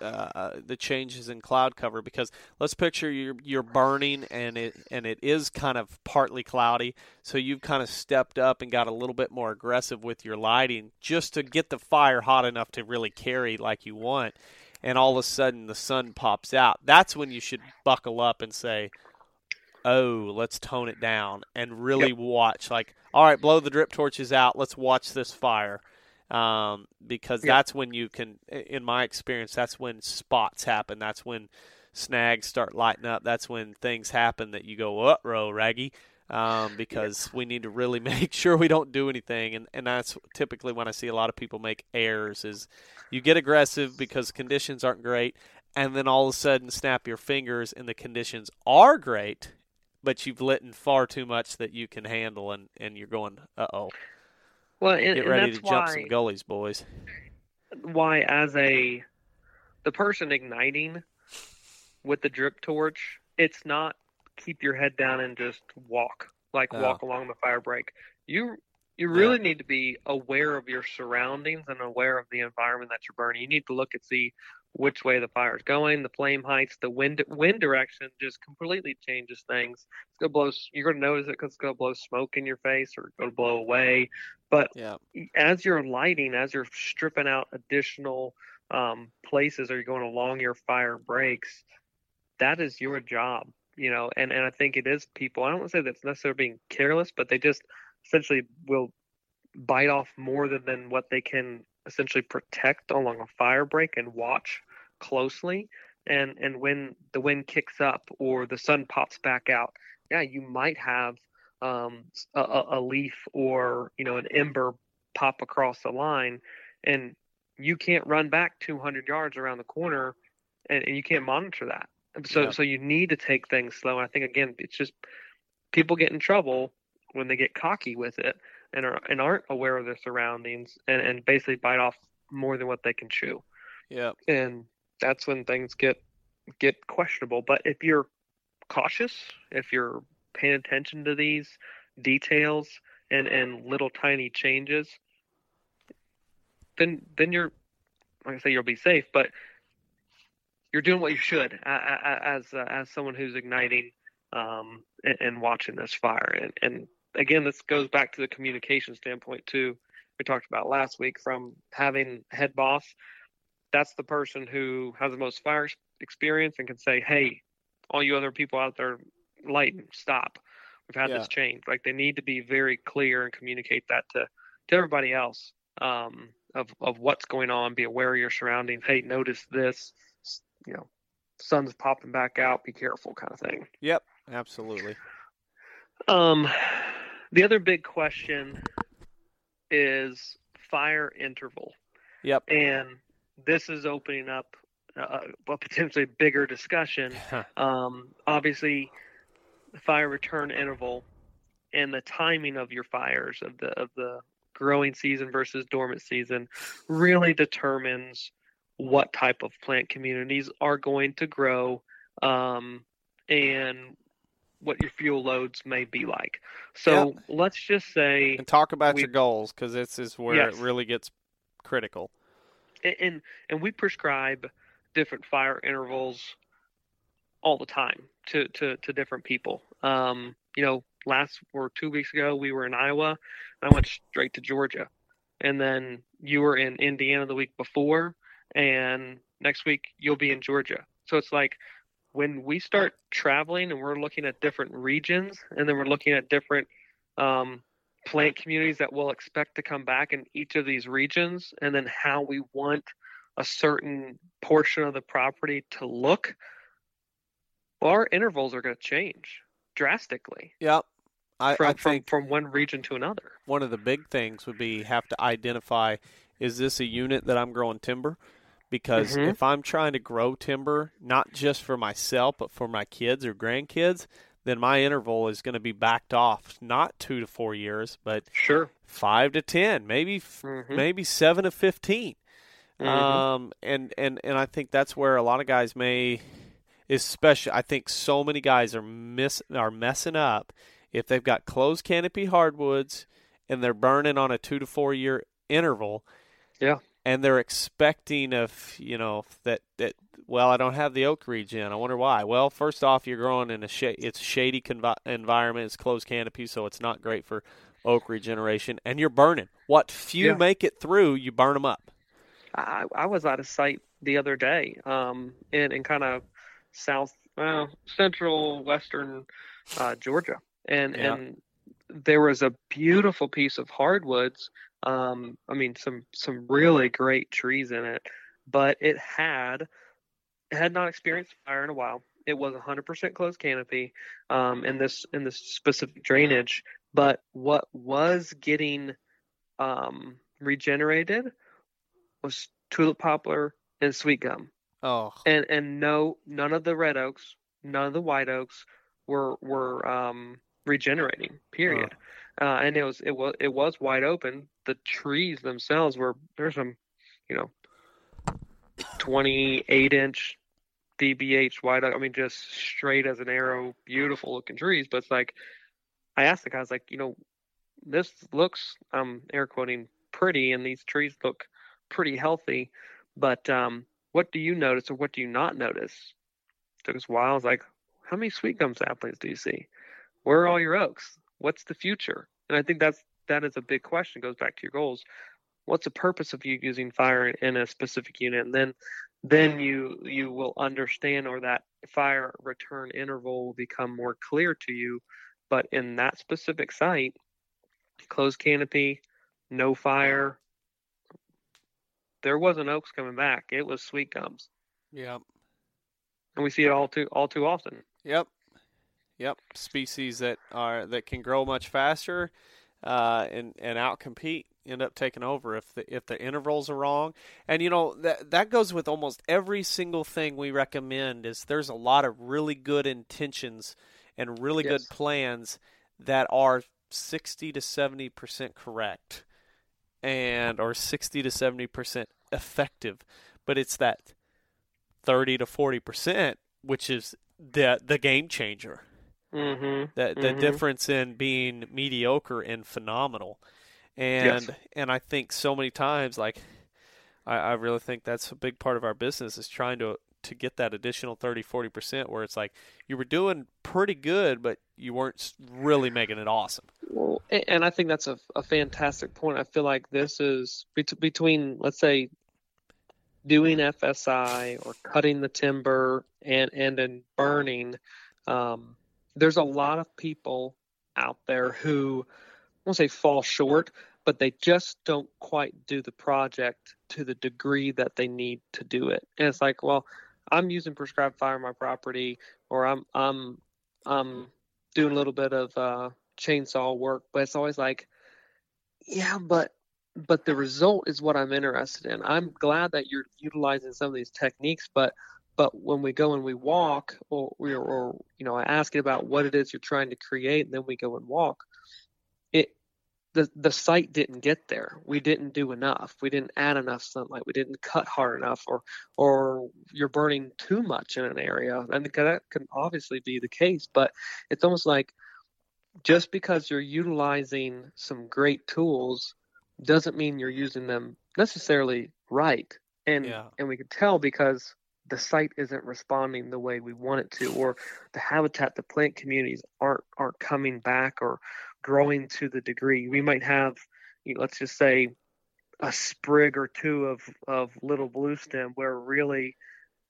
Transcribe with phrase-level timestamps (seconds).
[0.00, 2.30] uh, uh, the changes in cloud cover because
[2.60, 7.38] let's picture you're you're burning and it and it is kind of partly cloudy, so
[7.38, 10.92] you've kind of stepped up and got a little bit more aggressive with your lighting
[11.00, 14.34] just to get the fire hot enough to really carry like you want.
[14.80, 16.78] And all of a sudden the sun pops out.
[16.84, 18.90] That's when you should buckle up and say,
[19.84, 22.18] oh, let's tone it down and really yep.
[22.18, 22.70] watch.
[22.70, 24.58] Like, all right, blow the drip torches out.
[24.58, 25.80] Let's watch this fire.
[26.30, 27.52] Um, because yep.
[27.52, 30.98] that's when you can, in my experience, that's when spots happen.
[30.98, 31.48] That's when
[31.92, 33.24] snags start lighting up.
[33.24, 35.92] That's when things happen that you go, uh oh, raggy.
[36.30, 40.16] Um, because we need to really make sure we don't do anything, and and that's
[40.34, 42.46] typically when I see a lot of people make errors.
[42.46, 42.66] Is
[43.10, 45.36] you get aggressive because conditions aren't great,
[45.76, 49.52] and then all of a sudden snap your fingers and the conditions are great,
[50.04, 53.38] but you've lit in far too much that you can handle, and, and you're going,
[53.56, 53.90] uh oh.
[54.80, 56.84] Well, and, get ready to jump why, some gullies, boys.
[57.82, 59.02] Why, as a
[59.84, 61.02] the person igniting
[62.04, 63.96] with the drip torch, it's not
[64.36, 66.80] keep your head down and just walk like oh.
[66.80, 67.92] walk along the fire break.
[68.26, 68.56] You
[68.96, 69.42] you really yeah.
[69.42, 73.42] need to be aware of your surroundings and aware of the environment that you're burning.
[73.42, 74.32] You need to look and see
[74.74, 78.96] which way the fire is going, the flame heights, the wind wind direction just completely
[79.06, 79.86] changes things.
[79.86, 80.50] It's gonna blow.
[80.72, 83.30] You're gonna notice it because it's gonna blow smoke in your face or it's gonna
[83.30, 84.10] blow away.
[84.50, 84.96] But yeah.
[85.36, 88.34] as you're lighting, as you're stripping out additional
[88.72, 91.64] um, places, or you're going along your fire breaks,
[92.40, 93.46] that is your job.
[93.76, 95.44] You know, and and I think it is people.
[95.44, 97.62] I don't want to say that's necessarily being careless, but they just
[98.04, 98.92] essentially will
[99.54, 104.14] bite off more than, than what they can essentially protect along a fire break and
[104.14, 104.62] watch
[105.00, 105.68] closely.
[106.06, 109.74] And and when the wind kicks up or the sun pops back out,
[110.10, 111.16] yeah, you might have
[111.62, 114.74] um, a, a leaf or you know an ember
[115.14, 116.40] pop across the line,
[116.82, 117.16] and
[117.56, 120.14] you can't run back 200 yards around the corner,
[120.68, 121.88] and, and you can't monitor that.
[122.26, 122.50] So yeah.
[122.50, 123.98] so you need to take things slow.
[123.98, 124.92] And I think again, it's just
[125.72, 126.72] people get in trouble
[127.12, 128.36] when they get cocky with it
[128.72, 131.96] and are and aren't aware of their surroundings and, and basically bite off
[132.30, 133.42] more than what they can chew.
[133.88, 134.12] Yeah.
[134.28, 134.64] And
[135.04, 136.02] that's when things get
[136.58, 137.42] get questionable.
[137.46, 138.06] But if you're
[138.68, 139.14] cautious,
[139.50, 140.02] if you're
[140.32, 141.48] paying attention to these
[142.00, 142.68] details
[143.10, 144.88] and, and little tiny changes,
[146.78, 147.52] then then you're
[148.24, 149.26] like I say, you'll be safe, but
[150.72, 153.90] you're doing what you should as uh, as someone who's igniting
[154.32, 156.34] um, and, and, watching this fire.
[156.42, 159.76] And, and again, this goes back to the communication standpoint too.
[160.18, 162.84] We talked about last week from having head boss.
[163.74, 165.68] That's the person who has the most fire
[166.00, 167.42] experience and can say, "Hey,
[167.90, 168.98] all you other people out there,
[169.46, 170.38] lighten, stop.
[170.88, 171.18] We've had yeah.
[171.18, 174.26] this change." Like they need to be very clear and communicate that to
[174.68, 175.52] to everybody else
[175.82, 177.74] um, of of what's going on.
[177.74, 178.84] Be aware of your surroundings.
[178.86, 179.92] Hey, notice this
[180.66, 180.86] you know,
[181.38, 182.64] sun's popping back out.
[182.64, 183.66] Be careful, kind of thing.
[183.80, 184.02] Yep,
[184.32, 184.96] absolutely.
[186.08, 186.48] Um,
[187.32, 188.62] the other big question
[189.70, 190.36] is
[190.70, 191.72] fire interval.
[192.22, 192.44] Yep.
[192.48, 192.88] And
[193.46, 194.56] this is opening up
[194.96, 197.12] uh, a potentially bigger discussion.
[197.56, 198.90] um, obviously,
[199.72, 201.04] the fire return interval
[201.72, 204.20] and the timing of your fires of the of the
[204.54, 206.48] growing season versus dormant season
[206.88, 208.30] really determines
[208.76, 211.82] what type of plant communities are going to grow
[212.22, 212.84] um,
[213.28, 213.96] and
[214.60, 216.40] what your fuel loads may be like.
[216.74, 217.24] So yep.
[217.28, 220.54] let's just say and talk about we, your goals because this is where yes.
[220.54, 221.10] it really gets
[221.62, 222.10] critical.
[222.84, 224.48] And, and we prescribe
[224.94, 226.22] different fire intervals
[227.42, 229.62] all the time to to, to different people.
[229.82, 233.10] Um, you know, last or two weeks ago we were in Iowa,
[233.62, 234.88] and I went straight to Georgia,
[235.40, 238.14] and then you were in Indiana the week before
[238.54, 240.84] and next week you'll be in Georgia.
[241.06, 241.56] So it's like
[242.12, 246.28] when we start traveling and we're looking at different regions and then we're looking at
[246.28, 246.68] different
[247.18, 247.62] um,
[248.04, 251.86] plant communities that we'll expect to come back in each of these regions and then
[251.86, 252.84] how we want
[253.36, 256.34] a certain portion of the property to look,
[257.82, 259.40] our intervals are going to change
[259.74, 260.52] drastically.
[260.60, 260.84] Yep.
[261.40, 263.32] I, from, I from, from one region to another.
[263.46, 265.96] One of the big things would be have to identify
[266.38, 268.18] is this a unit that I'm growing timber?
[268.74, 269.28] because mm-hmm.
[269.28, 273.32] if I'm trying to grow timber, not just for myself, but for my kids or
[273.32, 274.08] grandkids,
[274.44, 278.24] then my interval is going to be backed off not two to four years, but
[278.32, 280.74] sure five to ten, maybe mm-hmm.
[280.74, 282.14] maybe seven to 15
[282.80, 282.86] mm-hmm.
[282.86, 286.20] Um, and and and I think that's where a lot of guys may,
[286.88, 290.52] especially I think so many guys are miss are messing up
[290.92, 293.06] if they've got closed canopy hardwoods
[293.48, 296.04] and they're burning on a two to four year interval.
[296.60, 299.94] Yeah and they're expecting of you know that that
[300.26, 301.72] well I don't have the oak regen.
[301.72, 302.24] I wonder why.
[302.24, 305.66] Well, first off, you're growing in a sh- it's shady convi- environment.
[305.66, 307.42] It's closed canopy, so it's not great for
[307.84, 308.80] oak regeneration.
[308.84, 309.48] And you're burning.
[309.66, 310.34] What few yeah.
[310.34, 311.90] make it through, you burn them up.
[312.54, 316.22] I, I was out of sight the other day, um, in in kind of
[316.72, 319.24] south, well, central western
[319.78, 320.36] uh, Georgia,
[320.68, 321.14] and yeah.
[321.14, 321.42] and
[321.88, 324.50] there was a beautiful piece of hardwoods
[324.84, 328.02] um, I mean, some some really great trees in it,
[328.50, 329.66] but it had
[330.50, 332.02] had not experienced fire in a while.
[332.26, 333.92] It was 100% closed canopy
[334.30, 336.62] um, in this in this specific drainage.
[336.94, 338.94] But what was getting
[339.58, 341.32] um, regenerated
[342.22, 344.50] was tulip poplar and sweet gum.
[344.82, 348.64] Oh, and and no, none of the red oaks, none of the white oaks
[349.06, 351.40] were were um, regenerating.
[351.52, 351.90] Period.
[351.92, 351.96] Oh
[352.40, 354.48] uh, and it was it was it was wide open.
[354.66, 356.76] The trees themselves were there's some,
[357.28, 357.50] you know,
[359.04, 360.38] 28 inch
[360.98, 361.84] DBH wide.
[361.84, 364.86] I mean, just straight as an arrow, beautiful looking trees.
[364.90, 365.34] But it's like,
[366.16, 367.16] I asked the guys like, you know,
[367.86, 371.48] this looks um air quoting pretty, and these trees look
[371.88, 372.70] pretty healthy.
[373.16, 375.92] But um, what do you notice, or what do you not notice?
[376.78, 377.32] It took us a while.
[377.32, 377.62] I was like,
[378.08, 379.66] how many sweet gum saplings do you see?
[380.22, 381.18] Where are all your oaks?
[381.38, 382.28] what's the future?
[382.48, 382.98] And I think that's
[383.28, 384.20] that is a big question.
[384.20, 385.04] It goes back to your goals.
[385.66, 388.44] What's the purpose of you using fire in a specific unit?
[388.44, 388.74] And then
[389.22, 394.72] then you you will understand or that fire return interval will become more clear to
[394.72, 395.00] you.
[395.48, 397.14] But in that specific site,
[398.08, 399.00] closed canopy,
[399.50, 400.38] no fire,
[402.22, 403.46] there wasn't oaks coming back.
[403.52, 404.48] It was sweet gums.
[404.92, 405.20] Yep.
[406.36, 407.82] And we see it all too all too often.
[408.04, 408.28] Yep.
[409.18, 412.32] Yep, species that are that can grow much faster
[412.82, 417.14] uh, and and outcompete end up taking over if the if the intervals are wrong.
[417.46, 421.26] And you know that that goes with almost every single thing we recommend.
[421.26, 423.76] Is there's a lot of really good intentions
[424.16, 424.72] and really yes.
[424.72, 425.58] good plans
[425.98, 429.24] that are sixty to seventy percent correct,
[430.02, 432.98] and or sixty to seventy percent effective,
[433.46, 434.14] but it's that
[435.02, 438.82] thirty to forty percent which is the the game changer.
[439.32, 439.90] Mm-hmm.
[439.94, 440.40] The the mm-hmm.
[440.40, 443.38] difference in being mediocre and phenomenal,
[443.96, 444.50] and yes.
[444.74, 446.38] and I think so many times like
[447.26, 450.34] I, I really think that's a big part of our business is trying to to
[450.34, 452.52] get that additional 30 40% where it's like
[452.88, 457.70] you were doing pretty good but you weren't really making it awesome well and i
[457.70, 460.66] think that's a, a fantastic point i feel like this is
[460.98, 462.08] between let's say
[463.26, 467.76] doing TSI or cutting the timber and and then burning
[468.26, 468.76] um,
[469.16, 470.54] there's a lot of people
[470.96, 472.33] out there who i
[472.64, 473.70] won't say fall short
[474.04, 478.64] but they just don't quite do the project to the degree that they need to
[478.64, 479.06] do it.
[479.18, 479.86] And it's like, well,
[480.30, 482.18] I'm using prescribed fire on my property,
[482.50, 483.38] or I'm I'm
[483.86, 484.26] I'm
[484.74, 487.88] doing a little bit of uh, chainsaw work, but it's always like,
[488.86, 489.54] yeah, but
[489.96, 492.02] but the result is what I'm interested in.
[492.02, 494.94] I'm glad that you're utilizing some of these techniques, but
[495.36, 499.06] but when we go and we walk, or, or you know, I ask it about
[499.06, 501.44] what it is you're trying to create, and then we go and walk
[503.14, 504.78] the the site didn't get there.
[504.84, 505.94] We didn't do enough.
[506.02, 507.22] We didn't add enough sunlight.
[507.26, 508.62] We didn't cut hard enough, or
[508.96, 513.68] or you're burning too much in an area, and that can obviously be the case.
[513.72, 513.92] But
[514.30, 514.92] it's almost like
[515.82, 519.14] just because you're utilizing some great tools
[519.62, 522.52] doesn't mean you're using them necessarily right.
[522.86, 523.26] And yeah.
[523.38, 524.54] and we can tell because
[524.90, 527.56] the site isn't responding the way we want it to, or
[527.92, 531.20] the habitat, the plant communities aren't aren't coming back, or
[531.64, 532.88] growing to the degree.
[532.88, 533.56] We might have,
[534.16, 534.90] let's just say,
[535.60, 539.36] a sprig or two of, of little blue stem where really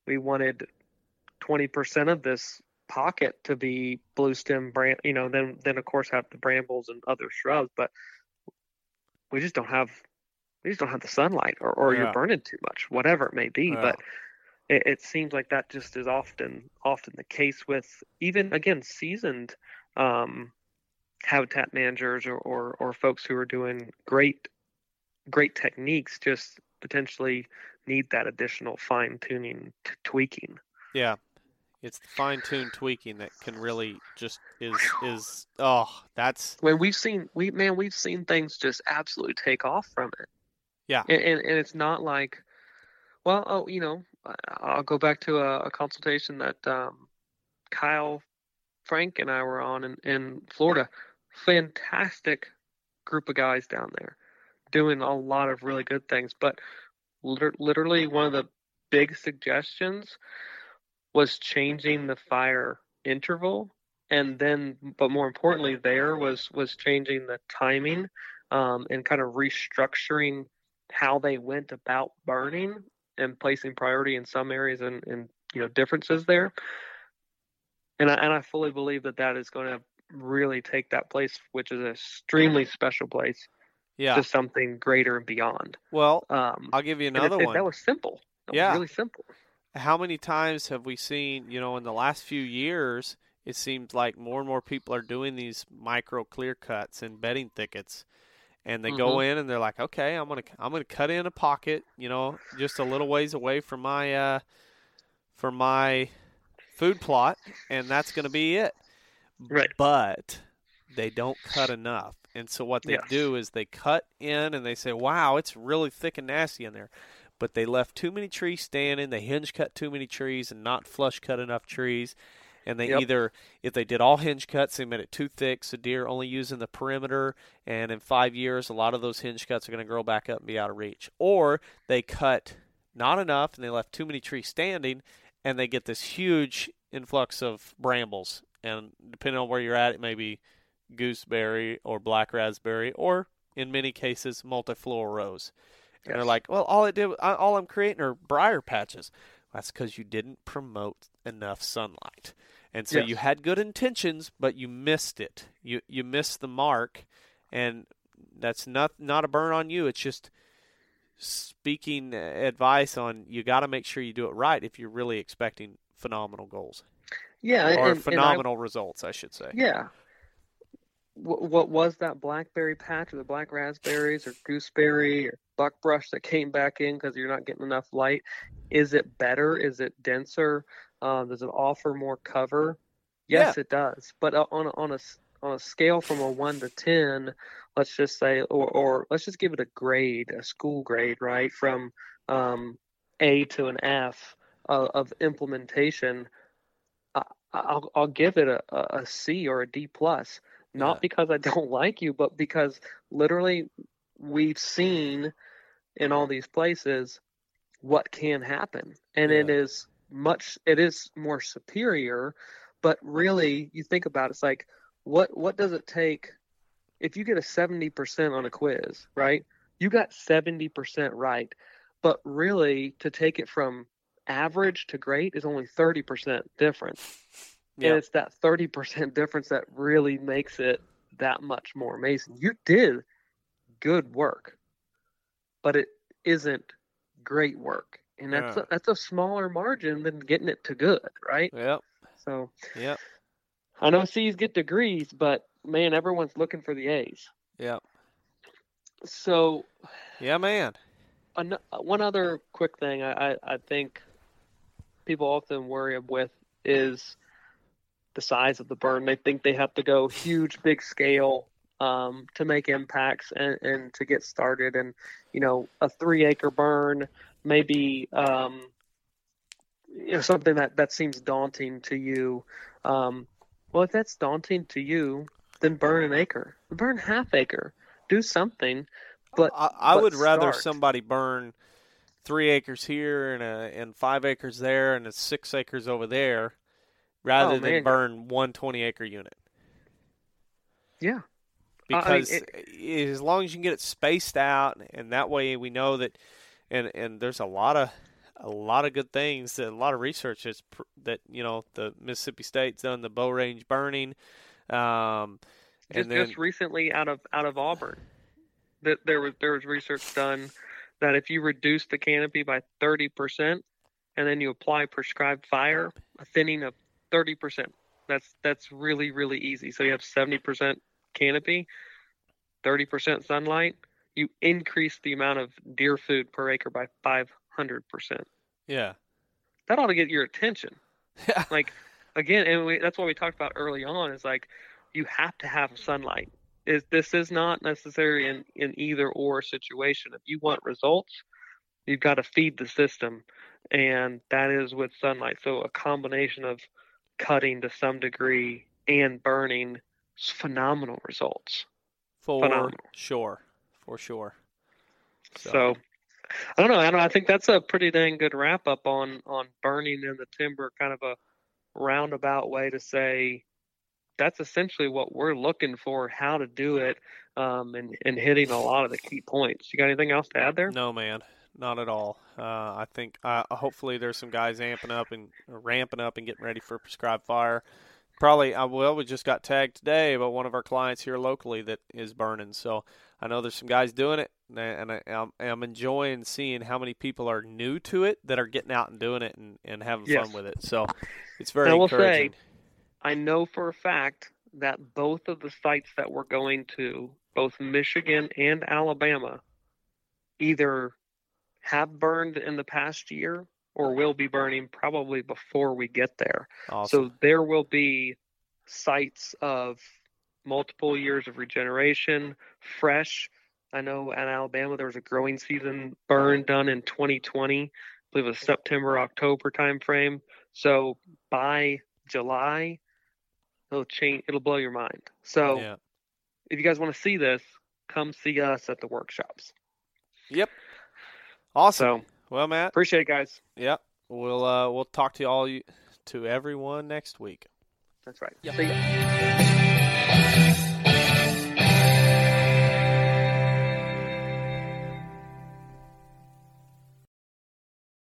[0.07, 0.67] we wanted
[1.43, 6.09] 20% of this pocket to be blue stem brand, you know, then, then of course
[6.11, 7.91] have the brambles and other shrubs, but
[9.33, 9.91] we just don't have,
[10.63, 12.05] we just don't have the sunlight or, or yeah.
[12.05, 13.69] you're burning too much, whatever it may be.
[13.75, 13.81] Yeah.
[13.81, 14.01] But
[14.69, 19.57] it, it, seems like that just is often, often the case with even again, seasoned,
[19.97, 20.53] um,
[21.25, 24.49] habitat managers or, or, or folks who are doing great
[25.31, 27.47] great techniques just potentially
[27.87, 30.59] need that additional fine tuning t- tweaking.
[30.95, 31.17] Yeah.
[31.83, 36.97] It's the fine tuned tweaking that can really just is is oh that's when we've
[36.97, 40.27] seen we man we've seen things just absolutely take off from it.
[40.89, 42.43] Yeah, and and, and it's not like,
[43.27, 44.03] well, oh, you know,
[44.49, 47.07] I'll go back to a, a consultation that um,
[47.71, 48.23] Kyle
[48.85, 50.89] Frank and I were on in, in Florida
[51.35, 52.47] fantastic
[53.05, 54.17] group of guys down there
[54.73, 56.35] doing a lot of really good things.
[56.39, 56.59] But
[57.23, 58.49] literally, one of the
[58.91, 60.19] big suggestions
[61.15, 63.75] was changing the fire interval
[64.11, 68.07] and then but more importantly there was was changing the timing
[68.51, 70.45] um, and kind of restructuring
[70.93, 72.75] how they went about burning
[73.19, 76.53] and placing priority in some areas and, and you know differences there
[77.99, 79.81] and I, and I fully believe that that is going to
[80.13, 83.49] really take that place, which is an extremely special place,
[83.97, 84.17] yeah.
[84.17, 85.77] to something greater and beyond.
[85.93, 87.55] Well, um, I'll give you another it, one.
[87.55, 88.21] that was simple.
[88.47, 89.25] That yeah, was really simple.
[89.75, 91.51] How many times have we seen?
[91.51, 95.03] You know, in the last few years, it seems like more and more people are
[95.03, 98.05] doing these micro clear cuts and bedding thickets
[98.67, 98.99] and they mm-hmm.
[98.99, 102.09] go in and they're like, okay, I'm gonna I'm gonna cut in a pocket, you
[102.09, 104.39] know, just a little ways away from my uh,
[105.37, 106.09] from my
[106.77, 108.75] food plot, and that's gonna be it.
[109.39, 109.71] Right.
[109.77, 110.41] But
[110.97, 112.17] they don't cut enough.
[112.35, 113.05] And so what they yes.
[113.09, 116.73] do is they cut in and they say, wow, it's really thick and nasty in
[116.73, 116.91] there.
[117.39, 119.11] But they left too many trees standing.
[119.11, 122.15] They hinge cut too many trees and not flush cut enough trees.
[122.67, 123.03] And they yep.
[123.03, 123.33] either,
[123.63, 126.59] if they did all hinge cuts, they made it too thick, so deer only using
[126.59, 127.35] the perimeter.
[127.67, 130.31] And in five years, a lot of those hinge cuts are going to grow back
[130.31, 131.11] up and be out of reach.
[131.19, 132.57] Or they cut
[132.95, 135.03] not enough and they left too many trees standing,
[135.45, 140.01] and they get this huge influx of brambles and depending on where you're at, it
[140.01, 140.41] may be
[140.97, 145.53] gooseberry or black raspberry, or in many cases, multiflora rose.
[145.55, 146.07] Yes.
[146.07, 149.13] And they're like, well, all it did, all I'm creating are briar patches.
[149.53, 152.35] That's because you didn't promote enough sunlight,
[152.73, 153.09] and so yes.
[153.09, 155.47] you had good intentions, but you missed it.
[155.63, 157.05] You you missed the mark,
[157.53, 157.87] and
[158.37, 159.87] that's not not a burn on you.
[159.87, 160.31] It's just
[161.17, 165.19] speaking advice on you got to make sure you do it right if you're really
[165.19, 166.83] expecting phenomenal goals.
[167.45, 169.51] Yeah, or and, phenomenal and I, results, I should say.
[169.53, 169.89] Yeah.
[171.13, 176.23] What, what was that blackberry patch or the black raspberries or gooseberry or buckbrush that
[176.23, 178.23] came back in because you're not getting enough light?
[178.71, 179.59] Is it better?
[179.59, 180.65] Is it denser?
[181.03, 182.79] Uh, does it offer more cover?
[183.29, 183.61] Yes, yeah.
[183.61, 184.15] it does.
[184.21, 184.99] But uh, on a, on a
[185.43, 187.35] on a scale from a one to ten,
[187.77, 191.53] let's just say, or, or let's just give it a grade, a school grade, right,
[191.53, 191.93] from
[192.27, 192.79] um,
[193.21, 194.35] A to an F
[194.71, 196.27] uh, of implementation
[197.55, 198.63] I'll I'll give it a,
[198.99, 200.41] a C or a D plus.
[200.75, 201.01] Not yeah.
[201.01, 203.71] because I don't like you, but because literally
[204.19, 205.33] we've seen
[205.97, 207.21] in all these places
[207.81, 209.41] what can happen, and Yeah.
[209.41, 210.59] it is much.
[210.67, 212.35] It is more superior,
[212.83, 214.67] but really, you think about it, it's like
[215.05, 216.33] what what does it take
[217.01, 219.45] if you get a seventy percent on a quiz, right?
[219.79, 221.53] You got seventy percent right,
[222.03, 223.87] but really to take it from
[224.27, 227.01] average to great is only thirty percent difference.
[227.77, 227.89] Yeah.
[227.89, 230.81] And it's that 30% difference that really makes it
[231.19, 232.37] that much more amazing.
[232.39, 233.03] You did
[233.81, 234.57] good work,
[235.61, 235.89] but it
[236.25, 236.65] isn't
[237.25, 237.99] great work.
[238.21, 238.63] And that's Yeah.
[238.63, 241.51] a, that's a smaller margin than getting it to good, right?
[241.53, 241.81] Yep.
[242.25, 243.01] So Yep.
[243.81, 247.29] I know C's get degrees, but man, everyone's looking for the A's.
[247.59, 247.83] Yep.
[249.05, 249.65] So
[250.21, 250.75] Yeah, man.
[251.37, 254.01] An- one other quick thing I, I, I think
[255.05, 256.31] people often worry with
[256.65, 257.17] is
[258.15, 259.05] the size of the burn.
[259.05, 261.47] They think they have to go huge, big scale
[261.81, 264.77] um, to make impacts and, and to get started.
[264.77, 264.95] And,
[265.33, 267.09] you know, a three acre burn,
[267.43, 268.63] maybe, um,
[269.89, 272.45] you know, something that, that seems daunting to you.
[272.85, 273.27] Um,
[273.73, 275.27] well, if that's daunting to you,
[275.61, 277.73] then burn an acre, burn half acre,
[278.09, 278.87] do something.
[279.37, 280.63] But I, I but would rather start.
[280.63, 281.53] somebody burn
[282.25, 286.55] three acres here and a, and five acres there and a six acres over there,
[287.23, 289.35] rather Oh, than burn one 20 acre unit.
[291.01, 291.21] Yeah.
[291.93, 292.43] I- I mean, Because
[293.13, 296.17] as long as you can get it spaced out, and that way we know that,
[296.71, 297.91] and and there's a lot of
[298.37, 301.65] a lot of good things, that, a lot of research that's pr- that you know
[301.75, 304.15] the Mississippi State's done the bow range burning,
[304.71, 305.39] um,
[305.93, 308.01] just, and then just recently out of out of Auburn,
[308.81, 310.51] that there was there was research done
[311.05, 313.63] that if you reduce the canopy by thirty percent,
[314.17, 316.73] and then you apply prescribed fire, a thinning of
[317.11, 317.75] thirty percent.
[318.09, 319.71] That's that's really really easy.
[319.71, 320.81] So you have seventy percent
[321.13, 321.67] canopy,
[322.63, 323.77] thirty percent sunlight.
[324.17, 328.27] You increase the amount of deer food per acre by five hundred percent.
[328.67, 328.95] yeah,
[329.69, 330.75] That ought to get your attention.
[331.29, 331.45] Yeah.
[331.51, 331.73] Like
[332.17, 334.49] again and we, that's what we talked about early on is like
[334.95, 336.33] you have to have sunlight
[336.67, 341.13] is this is not necessary in in either or situation if you want results
[341.87, 343.23] you've got to feed the system
[343.71, 346.59] and that is with sunlight so a combination of
[347.19, 349.77] cutting to some degree and burning
[350.19, 351.67] is phenomenal results
[352.25, 352.79] for Phenomenal.
[352.93, 353.41] sure,
[353.85, 354.35] for sure.
[355.37, 355.75] So,
[356.57, 356.79] I don't know.
[356.79, 357.01] I don't.
[357.01, 360.73] I think that's a pretty dang good wrap up on on burning in the timber.
[360.79, 361.17] Kind of a
[361.75, 363.45] roundabout way to say
[364.19, 366.09] that's essentially what we're looking for.
[366.09, 366.99] How to do it,
[367.37, 369.73] um, and and hitting a lot of the key points.
[369.73, 370.71] You got anything else to add there?
[370.71, 371.21] No, man,
[371.57, 372.19] not at all.
[372.39, 376.45] Uh, I think uh, hopefully there's some guys amping up and ramping up and getting
[376.45, 377.63] ready for prescribed fire.
[378.21, 378.95] Probably, I will.
[378.95, 382.53] we just got tagged today about one of our clients here locally that is burning.
[382.53, 382.85] So
[383.21, 386.61] I know there's some guys doing it, and, I, and I, I'm, I'm enjoying seeing
[386.61, 389.59] how many people are new to it that are getting out and doing it and,
[389.65, 390.25] and having Yes.
[390.27, 390.63] fun with it.
[390.63, 390.87] So
[391.41, 392.35] it's very I will say, encouraging.
[393.05, 397.61] I know for a fact that both of the sites that we're going to, both
[397.61, 399.41] Michigan and Alabama,
[400.39, 400.93] either
[401.61, 406.49] have burned in the past year or will be burning probably before we get there.
[406.71, 407.07] awesome.
[407.07, 408.17] So there will be
[408.67, 409.81] sites of
[410.45, 412.37] multiple years of regeneration,
[412.79, 413.31] fresh.
[413.73, 417.71] I know in Alabama there was a growing season burn done in 2020, I
[418.13, 420.21] believe it was September October timeframe.
[420.53, 420.97] So
[421.31, 422.79] by July,
[423.75, 424.25] it'll change.
[424.29, 425.03] It'll blow your mind.
[425.23, 425.77] So yeah.
[426.51, 427.43] if you guys want to see this,
[427.89, 429.53] come see us at the workshops.
[430.31, 430.49] Yep.
[431.55, 432.01] Awesome.
[432.01, 432.69] So well, Matt.
[432.69, 433.41] appreciate it, guys.
[433.57, 433.81] Yep.
[434.09, 435.63] We'll uh, we'll talk to you all you
[436.07, 437.47] to everyone next week.
[438.05, 438.37] That's right.
[438.43, 438.57] Yep.
[438.57, 439.61] See ya.